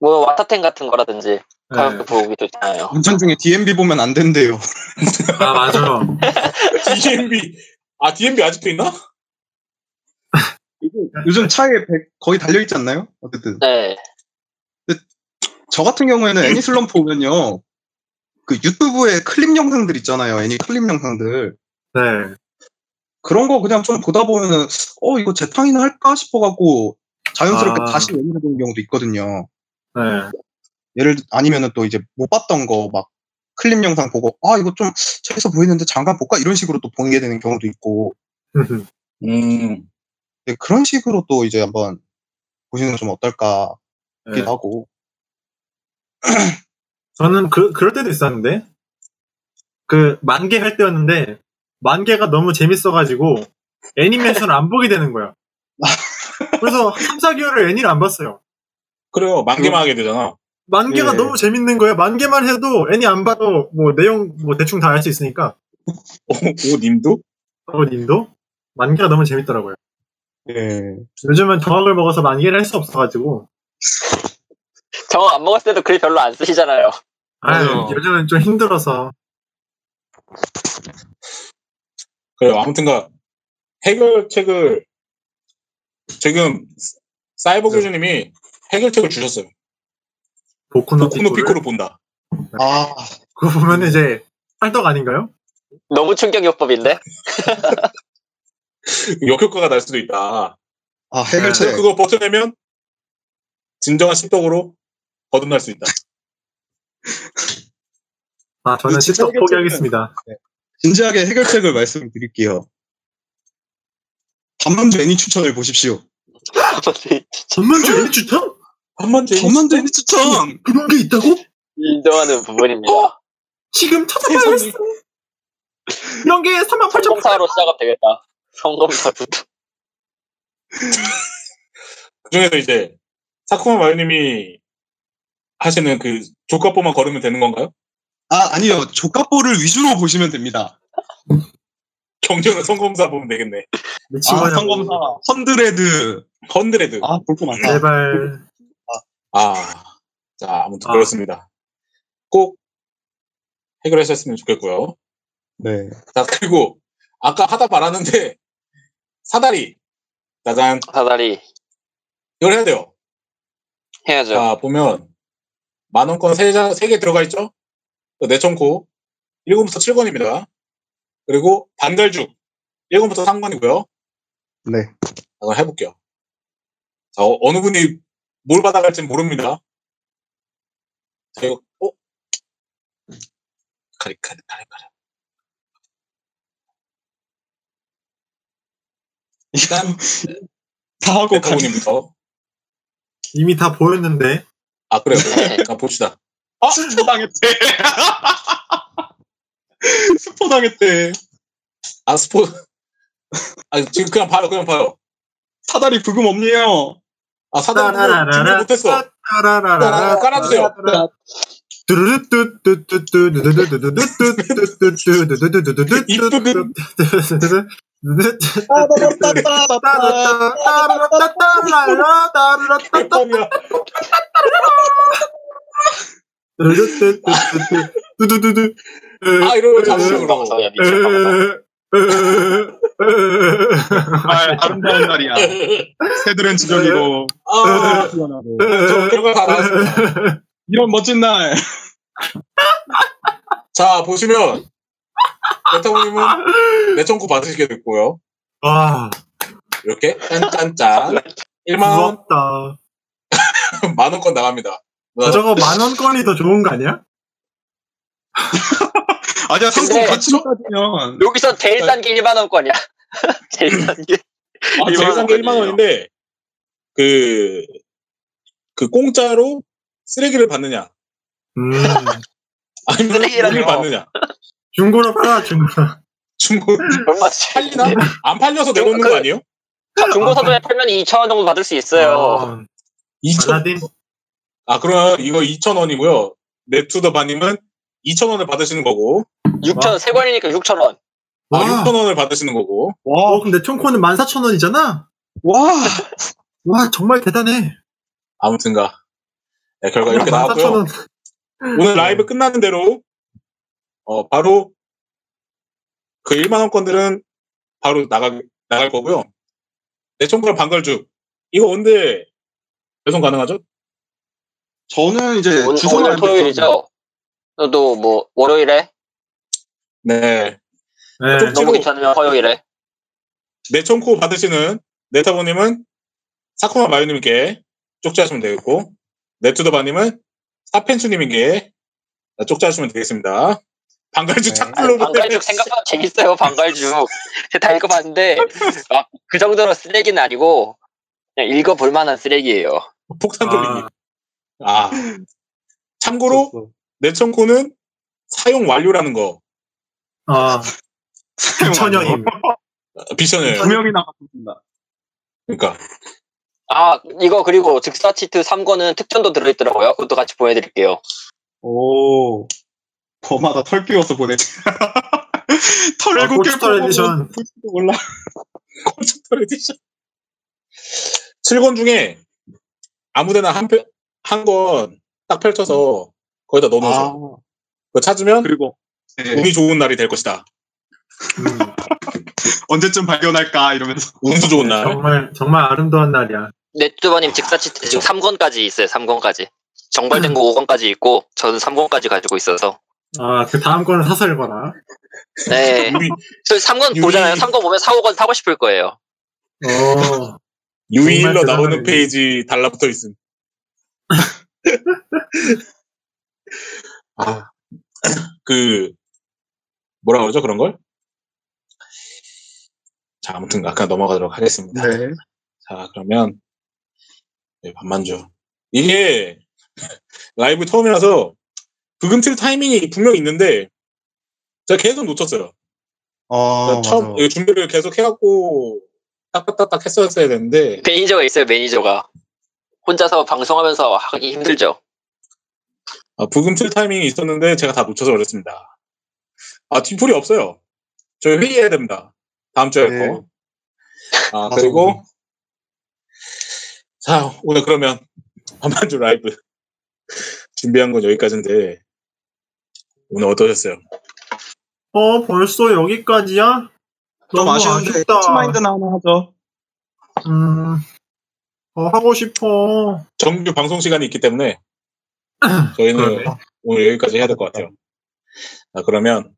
[0.00, 1.28] 뭐 와타텐 같은 거라든지
[1.70, 1.76] 네.
[1.76, 2.90] 가볍게 보기 좋잖아요.
[2.92, 4.58] 운전 중에 DMB 보면 안 된대요.
[5.40, 6.00] 아, 맞아.
[7.02, 7.56] DMB
[8.00, 8.92] 아 DMB 아직도 있나?
[11.26, 13.08] 요즘 차에 백- 거의 달려 있지 않나요?
[13.20, 13.58] 어쨌든.
[13.60, 13.96] 네.
[15.70, 17.60] 저 같은 경우에는 애니슬럼프 보면요.
[18.46, 20.40] 그 유튜브에 클립 영상들 있잖아요.
[20.42, 21.56] 애니 클립 영상들.
[21.94, 22.00] 네.
[23.22, 24.66] 그런 거 그냥 좀 보다 보면은,
[25.00, 26.96] 어, 이거 재탕이나 할까 싶어갖고
[27.34, 27.84] 자연스럽게 아.
[27.86, 29.48] 다시 애니를 보는 경우도 있거든요.
[29.94, 30.02] 네.
[30.96, 33.08] 예를 들- 아니면은 또 이제 못 봤던 거 막
[33.56, 34.90] 클립 영상 보고, 아, 이거 좀
[35.22, 36.36] 재밌어 보이는데 잠깐 볼까?
[36.38, 38.12] 이런 식으로 또 보게 되는 경우도 있고,
[39.24, 39.88] 음
[40.46, 41.98] 네, 그런 식으로 또 이제 한번
[42.70, 43.74] 보시는 건 좀 어떨까
[44.26, 44.32] 네.
[44.34, 44.88] 싶기도 하고.
[47.14, 48.66] 저는 그, 그럴 때도 있었는데,
[49.86, 51.38] 그, 만개 할 때였는데,
[51.80, 53.36] 만개가 너무 재밌어가지고,
[53.96, 55.34] 애니메이션을 안 보게 되는 거야.
[56.60, 58.40] 그래서 3, 4개월을 애니를 안 봤어요.
[59.12, 60.34] 그래요 만개만 하게 되잖아.
[60.66, 61.16] 만개가 예.
[61.16, 61.94] 너무 재밌는 거예요.
[61.94, 65.54] 만개만 해도 애니 안 봐도 뭐 내용 뭐 대충 다 알 수 있으니까.
[66.26, 67.20] 오, 오 님도?
[67.66, 68.28] 어, 님도?
[68.74, 69.74] 만개가 너무 재밌더라고요.
[70.50, 70.96] 예.
[71.28, 73.48] 요즘은 정학을 먹어서 만개를 할 수 없어가지고.
[75.14, 76.90] 저 안 먹었을 때도 글 별로 안 쓰시잖아요.
[77.40, 77.88] 아유, 맞아요.
[77.92, 79.12] 요즘은 좀 힘들어서.
[82.36, 83.08] 그래요 아무튼가
[83.86, 84.84] 해결책을
[86.20, 86.66] 지금
[87.36, 88.32] 사이버 교주님이
[88.72, 89.48] 해결책을 주셨어요.
[90.70, 91.62] 보쿠노 보쿠노 피코를.
[91.62, 92.00] 본다.
[92.60, 92.92] 아,
[93.34, 94.24] 그거 보면 이제
[94.60, 95.30] 찰떡 아닌가요?
[95.90, 96.98] 너무 충격요법인데?
[99.28, 100.56] 역효과가 날 수도 있다.
[101.10, 101.76] 아, 해결책.
[101.76, 102.56] 그거 버텨내면
[103.78, 104.74] 진정한 십덕으로
[105.34, 105.86] 거듭날 수 있다.
[108.62, 110.14] 아, 저는 그 씹덕 해결책은- 포기하겠습니다.
[110.78, 112.68] 진지하게 해결책을 말씀드릴게요.
[114.58, 116.00] 단만주 애니 추천을 보십시오.
[117.48, 118.54] 전만주 애니 추천?
[118.98, 119.34] 단만주
[119.76, 120.62] 애니 추천!
[120.62, 121.36] 그런 게 있다고?
[121.76, 122.92] 인정하는 부분입니다.
[123.72, 124.78] 지금 찾아봐야겠어.
[126.24, 128.00] 이런 게 3만 8천 성검사로 시작하면 되겠다.
[128.52, 129.44] 성검사부터.
[132.22, 132.96] 그 중에서 이제
[133.46, 134.58] 사쿠마 마유님이
[135.64, 137.72] 하시는 그 조카뽀만 걸으면 되는 건가요?
[138.28, 138.86] 아, 아니요.
[138.92, 140.78] 조카뽀를 위주로 보시면 됩니다.
[142.20, 143.64] 경쟁은 성검사 보면 되겠네.
[144.30, 144.50] 아.
[144.50, 144.90] 성검사,
[145.28, 146.26] 헌드레드.
[146.54, 147.00] 헌드레드.
[147.02, 147.72] 아, 볼 거 많다.
[147.72, 148.42] 제발.
[149.32, 149.54] 아,
[150.36, 150.92] 자, 아무튼 아.
[150.92, 151.48] 그렇습니다.
[152.28, 152.58] 꼭
[153.86, 154.94] 해결하셨으면 좋겠고요.
[155.58, 155.88] 네.
[156.14, 156.78] 자, 그리고
[157.20, 158.36] 아까 하다 말았는데
[159.22, 159.76] 사다리.
[160.44, 160.80] 짜잔.
[160.92, 161.40] 사다리
[162.40, 162.92] 이걸 해야 돼요.
[164.06, 164.34] 해야죠.
[164.34, 165.08] 자, 보면
[165.94, 166.50] 만 원권 세
[166.88, 167.52] 개 들어가 있죠?
[168.20, 168.88] 내천코
[169.46, 170.48] 1권부터 7권입니다.
[171.26, 172.34] 그리고 반갈죽
[172.92, 173.88] 1권부터 3권이고요.
[174.72, 174.92] 네.
[175.40, 175.94] 한번 해볼게요.
[177.12, 177.98] 자, 어, 느 분이
[178.42, 179.60] 뭘 받아갈지 모릅니다.
[181.34, 181.90] 자, 이거, 어?
[184.00, 184.84] 가리, 가리, 가리, 가리.
[189.52, 189.96] 일단,
[191.00, 191.40] 다 하고 가.
[191.40, 192.12] 베타곤님부터.
[193.34, 194.44] 이미 다 보였는데.
[194.90, 195.18] 아, 그래요.
[195.64, 196.16] 자, 봅시다.
[196.60, 196.70] 아!
[196.70, 197.32] 스포 당했대.
[200.18, 201.12] 스포 당했대.
[202.06, 202.46] 아, 스포.
[203.70, 204.96] 아, 지금 그냥 봐요, 그냥 봐요.
[205.62, 206.96] 사다리 부금 없네요.
[207.52, 207.94] 아, 사단
[208.32, 209.04] 준비 못했어.
[209.30, 210.18] 따라라라.
[210.18, 210.74] 깔아주세요.
[222.92, 223.48] 백범이야.
[229.42, 230.26] 아, 잡으세요, 그럼.
[230.26, 230.70] 방송이야.
[234.28, 235.34] 아, 아름다운 날이야.
[236.24, 238.58] 새들은 지정이고, 아, 피어나고.
[238.60, 240.42] 저 그런 걸다 나왔습니다.
[240.68, 241.54] 이런 멋진 날.
[243.72, 244.64] 자, 보시면,
[245.72, 248.18] 베타곤님은 내천코 받으시게 됐고요.
[248.62, 249.10] 와,
[249.84, 251.14] 이렇게, 짠짠짠.
[251.68, 252.76] 1만원, 부럽다.
[253.96, 254.82] 만 원권 나갑니다.
[255.20, 257.02] 아, 저거 만 원권이 더 좋은 거 아니야?
[259.48, 261.18] 아니야, 상품 가치로 따지면.
[261.22, 262.72] 여기서 제일 싼 게 1만 원권이야.
[263.50, 264.16] 제일 싼 게.
[264.82, 266.08] 아, 제일 싼 게 1만 원인데
[266.94, 267.64] 그,
[268.74, 269.62] 그 공짜로
[270.06, 270.88] 쓰레기를 받느냐
[271.58, 271.72] 음,
[272.86, 273.22] 아니면.
[273.22, 274.06] 돈을 받느냐
[274.74, 275.88] 중고로 팔아, 중고로.
[276.38, 276.76] 중고
[277.08, 277.54] 얼마지?
[277.54, 277.84] 팔리나?
[278.24, 279.40] 안 팔려서 내놓는 그- 거 아니에요?
[280.12, 282.10] 중고 서점에 팔면 2천 원 정도 받을 수 있어요.
[282.10, 282.64] 어,
[283.24, 283.78] 2천 알라딘.
[284.66, 286.34] 아 그러면 이거 2천 원이고요.
[286.66, 287.56] 네투더 바님은
[288.06, 289.24] 2천 원을 받으시는 거고
[289.62, 290.96] 6천 세 권이니까 6천 원.
[291.50, 291.64] 아, 와.
[291.84, 295.04] 6천 원을 받으시는 거고 어, 근데 총코는 14,000원이잖아?
[295.44, 295.72] 와!
[296.64, 297.70] 와, 정말 대단해.
[298.38, 298.92] 아무튼가
[299.82, 300.84] 네, 결과 이렇게 나왔고요.
[300.84, 301.06] 14,000원.
[301.78, 303.00] 오늘 라이브 끝나는 대로
[304.04, 304.72] 어, 바로
[306.22, 307.22] 그 1만 원권들은
[307.80, 309.24] 바로 나가 나갈 거고요.
[310.18, 311.08] 내총괄 반갈죽
[311.52, 312.24] 이거 언제
[313.04, 313.58] 배송 가능하죠?
[314.88, 316.88] 저는 이제 오늘, 주소는 오늘 안 토요일이죠.
[317.56, 318.90] 너도 뭐 월요일에
[320.02, 320.58] 네.
[321.20, 321.38] 네.
[321.38, 322.62] 좀- 너무 괜찮으면 화요일에.
[323.72, 324.78] 내총코 받으시는
[325.10, 325.84] 네타보님은
[326.56, 327.62] 사쿠마 마유님께
[328.02, 328.92] 쪽지하시면 되겠고
[329.40, 330.20] 네투더바님은
[330.66, 331.72] 사펜수님에게
[332.46, 333.60] 쪽지하시면 되겠습니다.
[334.14, 334.54] 반갈죽 네.
[334.54, 336.36] 착불로 방갈죽 생각보다 재밌어요.
[336.36, 337.08] 방갈죽.
[337.50, 338.38] 제가 다 읽어봤는데
[338.90, 340.78] 아, 그 정도로 쓰레기는 아니고
[341.34, 342.70] 그냥 읽어볼 만한 쓰레기예요.
[343.20, 343.88] 폭탄 돌리기.
[344.64, 344.90] 아, 아.
[345.98, 346.70] 참고로
[347.00, 347.74] 내청코는
[348.28, 349.40] 사용 완료라는 거
[350.26, 350.62] 아,
[351.74, 352.24] 천연임.
[353.18, 353.62] 비션이에요.
[353.62, 354.62] 두 명이 나 갔습니다.
[355.46, 355.76] 그러니까
[356.70, 359.90] 아 이거 그리고 즉사 치트 3권은 특전도 들어있더라고요.
[359.90, 361.02] 그것도 같이 보내드릴게요.
[361.62, 362.46] 오.
[363.24, 364.46] 범하다 털 끼워서 보내지.
[366.00, 367.28] 털 아, 콜스터 에디션.
[367.28, 367.94] 볼지도 몰라.
[368.84, 369.76] 컴퓨터 에디션.
[371.48, 372.18] 7권 중에
[373.12, 373.84] 아무데나 한 편,
[374.22, 374.98] 한권
[375.28, 376.10] 딱 펼쳐서
[376.46, 377.38] 거기다 넣어놓으세요.
[377.38, 377.42] 아,
[377.88, 378.76] 그거 찾으면 그리고
[379.16, 380.44] 네, 운이 좋은 날이 될 것이다.
[381.38, 381.44] 음,
[382.68, 384.84] 언제쯤 발견할까 이러면서 운수 좋은 날.
[384.84, 386.50] 정말, 정말 아름다운 날이야.
[386.74, 388.86] 네뚜버님 즉사 치트 지금 3권까지 있어요.
[388.88, 389.48] 3권까지.
[389.90, 392.80] 정발된 거 5권까지 있고 저는 3권까지 가지고 있어서.
[393.18, 394.72] 아, 그 다음 거는 사서 읽어라.
[395.48, 395.92] 네.
[396.44, 397.34] 저 3권 유리- 보잖아요.
[397.34, 398.98] 3권 보면 4, 5권 사고 싶을 거예요.
[399.66, 400.36] 어,
[400.92, 401.82] 유일러 정말 나오는.
[401.84, 403.14] 페이지 달라붙어 있음.
[407.16, 407.48] 아,
[408.44, 408.92] 그,
[410.00, 410.76] 뭐라 그러죠, 그런 걸?
[413.22, 414.86] 자, 아무튼 아까 넘어가도록 하겠습니다.
[414.86, 415.08] 네.
[415.68, 416.40] 자, 그러면,
[417.62, 418.26] 네, 반만주.
[418.72, 419.38] 이게,
[420.36, 421.36] 라이브 처음이라서, 부
[422.00, 423.68] 금틀 타이밍이 분명히 있는데,
[424.66, 425.52] 제가 계속 놓쳤어요.
[426.28, 427.14] 아, 처음, 맞아.
[427.18, 428.80] 이거 준비를 계속 해갖고,
[429.32, 431.44] 딱딱딱딱 했었어야 되는데, 매니저가 있어요.
[431.44, 432.08] 매니저가.
[432.86, 434.80] 혼자서 방송하면서 하기 힘들죠.
[436.16, 438.76] 아, 부금 틀 타이밍이 있었는데, 제가 다 놓쳐서 그랬습니다.
[439.70, 440.60] 아, 뒤풀이 없어요.
[441.20, 442.14] 저희 회의해야 됩니다.
[442.54, 443.08] 다음 주에 할 네.
[443.08, 443.24] 거.
[444.32, 444.50] 아.
[444.50, 445.02] 그리고,
[447.00, 447.98] 자, 오늘 그러면,
[448.60, 449.36] 밤만주 라이브.
[450.56, 451.83] 준비한 건 여기까지인데,
[453.14, 453.76] 오늘 어떠셨어요?
[454.92, 456.68] 어, 벌써 여기까지야?
[457.30, 458.20] 좀 너무 아쉬운데 아쉽다.
[458.20, 459.34] 치마인드나 하나 하죠.
[460.26, 460.78] 음,
[461.74, 463.04] 더 하고 싶어.
[463.16, 464.58] 정규 방송 시간이 있기 때문에
[465.76, 466.24] 저희는 그러네.
[466.64, 467.70] 오늘 여기까지 해야 될 것 같아요.
[468.76, 469.32] 자, 그러면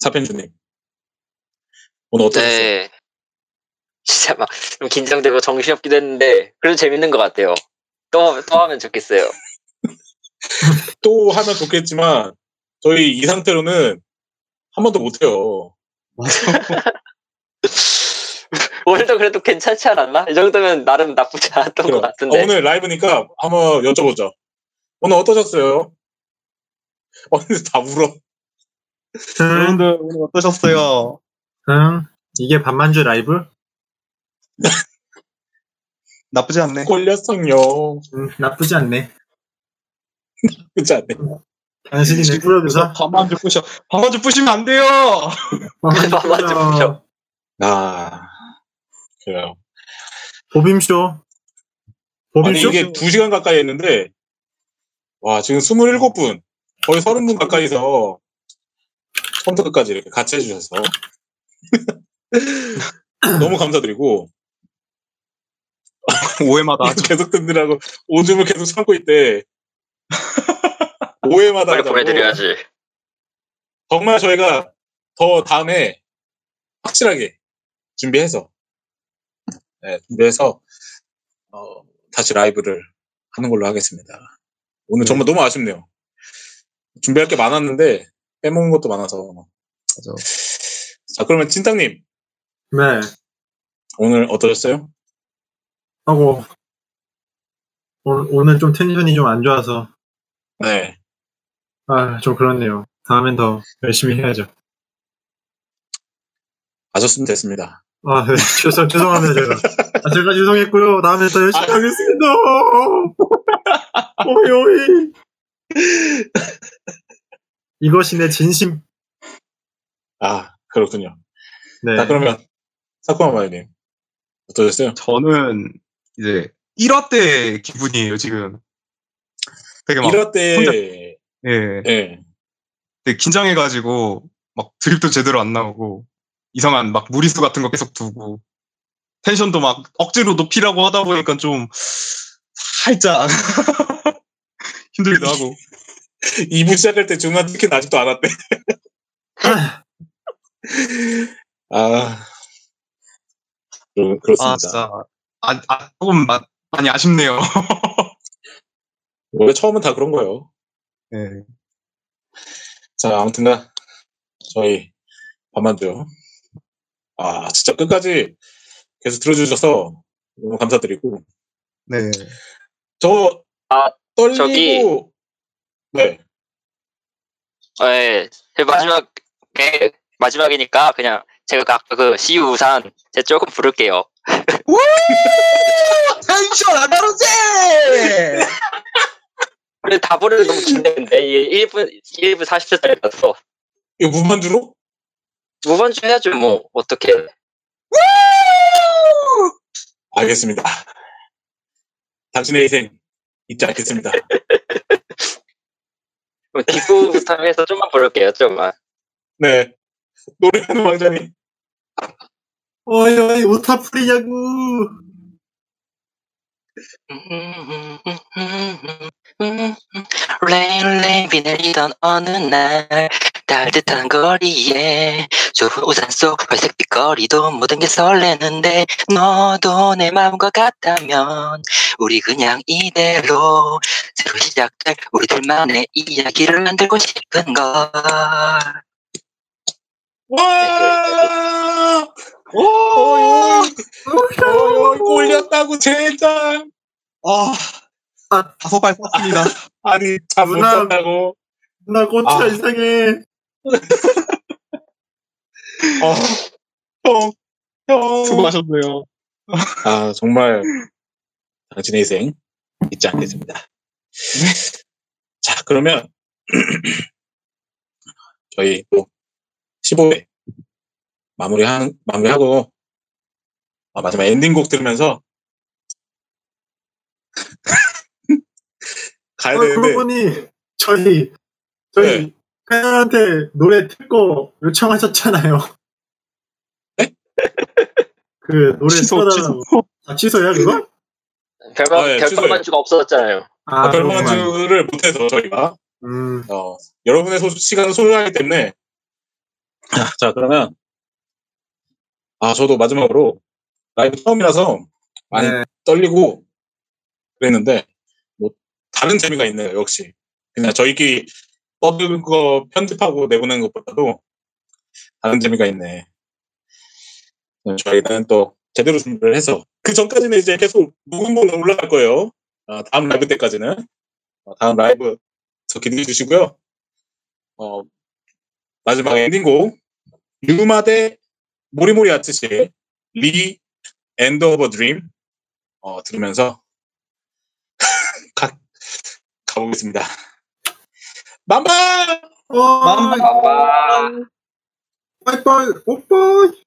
[0.00, 0.50] 사펜주님
[2.10, 2.58] 오늘 어떠셨어요?
[2.58, 2.90] 네.
[4.04, 4.48] 진짜 막
[4.78, 7.54] 좀 긴장되고 정신없기도 했는데 그래도 재밌는 것 같아요.
[8.10, 9.30] 또, 또 하면 좋겠어요.
[11.00, 12.34] 또 하면 좋겠지만
[12.84, 13.98] 저희 이 상태로는
[14.72, 15.74] 한 번도 못해요.
[18.84, 20.26] 오늘도 그래도 괜찮지 않았나?
[20.28, 22.42] 이 정도면 나름 나쁘지 않았던 것 어, 같은데.
[22.42, 24.34] 오늘 라이브니까 한번 여쭤보죠.
[25.00, 25.94] 오늘 어떠셨어요?
[27.30, 28.14] 어, 근데 다 울어.
[29.40, 31.20] 응, 여러분들 오늘 어떠셨어요?
[31.70, 32.02] 응.
[32.38, 33.46] 이게 반만주 라이브?
[36.32, 36.84] 나쁘지 않네.
[36.84, 38.00] 꼴렸어요.
[38.14, 39.10] 음, 나쁘지 않네.
[40.74, 41.14] 그렇지 않네.
[41.90, 42.92] 당신이 내 프로듀서?
[42.92, 43.62] 밤만주 부셔.
[43.90, 44.82] 밤만주 부시면 안 돼요.
[45.82, 47.04] 반만주 부셔.
[47.60, 48.22] 아,
[49.24, 49.54] 그래요.
[50.52, 51.20] 보빔쇼.
[52.32, 52.68] 보빔쇼?
[52.68, 54.08] 이게 2시간 가까이 했는데,
[55.20, 56.40] 와, 지금 27분,
[56.86, 58.18] 거의 30분 가까이서,
[59.44, 60.68] 처음부터 끝까지 이렇게 같이 해주셔서,
[63.40, 64.28] 너무 감사드리고,
[66.46, 66.84] 오해마다.
[67.06, 67.78] 계속 듣느라고
[68.08, 69.42] 오줌을 계속 참고 있대.
[71.30, 71.82] 오해마다 빨리.
[71.84, 72.56] 보내드려야지.
[73.88, 74.72] 정말 저희가
[75.16, 76.00] 더 다음에
[76.82, 77.38] 확실하게
[77.96, 78.50] 준비해서,
[79.82, 80.60] 네, 준비해서,
[81.52, 81.82] 어,
[82.12, 82.82] 다시 라이브를
[83.36, 84.18] 하는 걸로 하겠습니다.
[84.88, 85.88] 오늘 정말 너무 아쉽네요.
[87.02, 88.06] 준비할 게 많았는데
[88.42, 89.16] 빼먹은 것도 많아서.
[89.32, 90.14] 맞아.
[91.16, 92.02] 자, 그러면 찐땅님
[92.72, 93.00] 네.
[93.98, 94.90] 오늘 어떠셨어요?
[96.06, 96.44] 하고,
[98.04, 99.88] 오, 오늘 좀 텐션이 좀 안 좋아서,
[100.58, 100.98] 네.
[101.86, 102.86] 아, 좀 그렇네요.
[103.06, 104.46] 다음엔 더 열심히 해야죠.
[106.92, 107.84] 아셨으면 됐습니다.
[108.06, 108.34] 아, 네.
[108.62, 109.54] 죄송, 죄송합니다, 제가.
[109.54, 111.02] 아, 제가 죄송했고요.
[111.02, 111.74] 다음에 더 열심히 아.
[111.74, 112.26] 하겠습니다.
[114.26, 115.12] 오이, 오이.
[117.80, 118.80] 이것이 내 진심.
[120.20, 121.16] 아, 그렇군요.
[121.82, 121.96] 네.
[121.96, 122.38] 자, 그러면
[123.02, 123.66] 사쿠마 마이님
[124.50, 124.94] 어떠셨어요?
[124.94, 125.72] 저는
[126.18, 126.50] 이제
[126.80, 128.58] 1화 때 기분이에요, 지금.
[129.86, 130.72] 되게 막, 1화 때, 혼자-
[131.46, 132.20] 예, 예,
[133.04, 136.06] 되게 긴장해가지고, 막 드립도 제대로 안 나오고,
[136.52, 138.40] 이상한 막 무리수 같은 거 계속 두고,
[139.22, 141.68] 텐션도 막 억지로 높이라고 하다 보니까 좀,
[142.54, 143.28] 살짝,
[144.94, 145.54] 힘들기도 하고.
[146.50, 148.28] 2부 시작할 때 중간 치킨 아직도 안 왔대.
[151.70, 152.24] 아,
[153.94, 154.56] 그렇, 아, 그렇습니다.
[154.56, 154.90] 진짜.
[155.42, 156.40] 아, 아, 조금 마-
[156.70, 157.38] 많이 아쉽네요.
[159.32, 160.50] 원래 처음은 다 그런 거예요.
[161.14, 161.44] 예.
[162.96, 163.68] 자, 아무튼간
[164.54, 164.92] 저희
[165.54, 166.06] 밤만두요.
[167.16, 168.34] 아, 진짜 끝까지
[169.00, 169.92] 계속 들어주셔서
[170.36, 171.22] 너무 감사드리고
[171.86, 172.10] 네.
[172.98, 174.82] 저 아, 떨리고 저기-
[175.92, 176.18] 네,
[177.82, 184.04] 예, 제 마지막에 마지막이니까 그냥 제가 아까 그 시우 우산 제 조금 부를게요.
[186.26, 187.24] 텐션 안 다르지!
[189.84, 193.36] 근데 다 부르는 너무 긴데 이게 1분 1분 40초짜리라서
[193.98, 194.74] 이거 무반주로?
[195.66, 197.12] 무반주 해야죠 뭐 어떻게
[200.16, 200.62] 알겠습니다.
[202.32, 202.96] 당신의 희생
[203.48, 204.10] 잊지 않겠습니다.
[206.66, 208.72] 뒷부부터 해서 좀만 부를게요 좀만.
[209.38, 209.70] 네,
[210.38, 211.32] 노래하는 왕자님.
[212.86, 214.30] 어이, 어이, 오타 풀이냐고.
[220.46, 223.08] Rain 비 내리던 어느 날
[223.46, 231.62] 따뜻한 거리에 좁은 우산 속 회색 빛거리도 모든 게 설레는데 너도 내 마음과 같다면
[231.98, 233.80] 우리 그냥 이대로
[234.14, 237.90] 새로 시작될 우리 둘만의 이야기를 만들고 싶은 걸
[240.28, 242.04] 와!
[242.54, 242.60] 오!
[244.10, 246.70] 오, 꼴렸다고 젠장!
[247.26, 247.52] 아,
[248.30, 248.54] 아.
[248.58, 249.44] 다섯 발 쐈습니다.
[249.82, 250.82] 아니 잠못 누나.
[250.82, 251.36] 잤다고.
[251.86, 252.46] 나 꼬치가 아.
[252.46, 253.22] 이상해.
[256.02, 256.14] 아,
[257.04, 257.32] 형,
[257.88, 258.24] 형.
[258.24, 259.04] 수고하셨네요.
[259.84, 260.62] 아 정말
[261.74, 262.32] 당신의 희생
[262.90, 263.54] 잊지 않겠습니다.
[265.42, 266.08] 자 그러면
[268.56, 269.06] 저희 또
[269.82, 270.26] 15회
[271.36, 272.72] 마무리한 마무리하고
[273.94, 275.22] 아, 마지막 엔딩곡 들으면서
[279.36, 281.32] 가야 아, 그러고 되는데 보니, 저희,
[281.92, 282.34] 저희, 네.
[282.70, 285.58] 팬한테 노래 틀거 요청하셨잖아요.
[286.96, 287.14] 네?
[288.40, 289.62] 그, 노래 취소, 틀어달라고.
[290.06, 290.88] 아, 취소야, 그거?
[291.76, 292.48] 별반 아, 예, 별반 취소해요.
[292.48, 293.46] 반주가 없어졌잖아요.
[293.66, 294.24] 아, 그렇구만.
[294.24, 298.72] 별만주를 못해서 저희가 음, 어, 여러분의 소, 시간은 소중하기 때문에
[300.18, 300.74] 자 그러면
[302.44, 303.40] 아 저도 마지막으로
[303.96, 304.86] 라이브 처음이라서
[305.30, 305.64] 많이 네.
[305.82, 306.44] 떨리고
[307.38, 307.86] 그랬는데
[308.36, 308.50] 뭐
[308.92, 310.12] 다른 재미가 있네요 역시.
[310.52, 311.24] 그냥 저희끼리
[311.80, 314.20] 떠드는 거 편집하고 내보내는 것보다도
[315.22, 316.06] 다른 재미가 있네.
[317.64, 322.30] 네, 저희는 또 제대로 준비를 해서 그 전까지는 이제 계속 무근무근 올라갈 거예요.
[322.66, 323.86] 아, 다음 라이브 때까지는.
[324.44, 325.16] 어, 다음 라이브
[325.66, 326.58] 저 기대해 주시고요.
[327.56, 327.82] 어,
[328.84, 329.78] 마지막 엔딩곡.
[330.46, 331.16] 유마 대
[331.76, 332.70] 모리모리 아츠시의
[333.14, 335.08] Re:End of Dream
[335.80, 336.62] 어, 들으면서
[338.36, 338.56] 가,
[339.46, 340.00] 가보겠습니다.
[341.46, 341.70] 맘마!
[342.48, 342.62] 어.
[342.62, 343.16] 아,
[345.24, 346.63] 빠이빠이, 오빠이.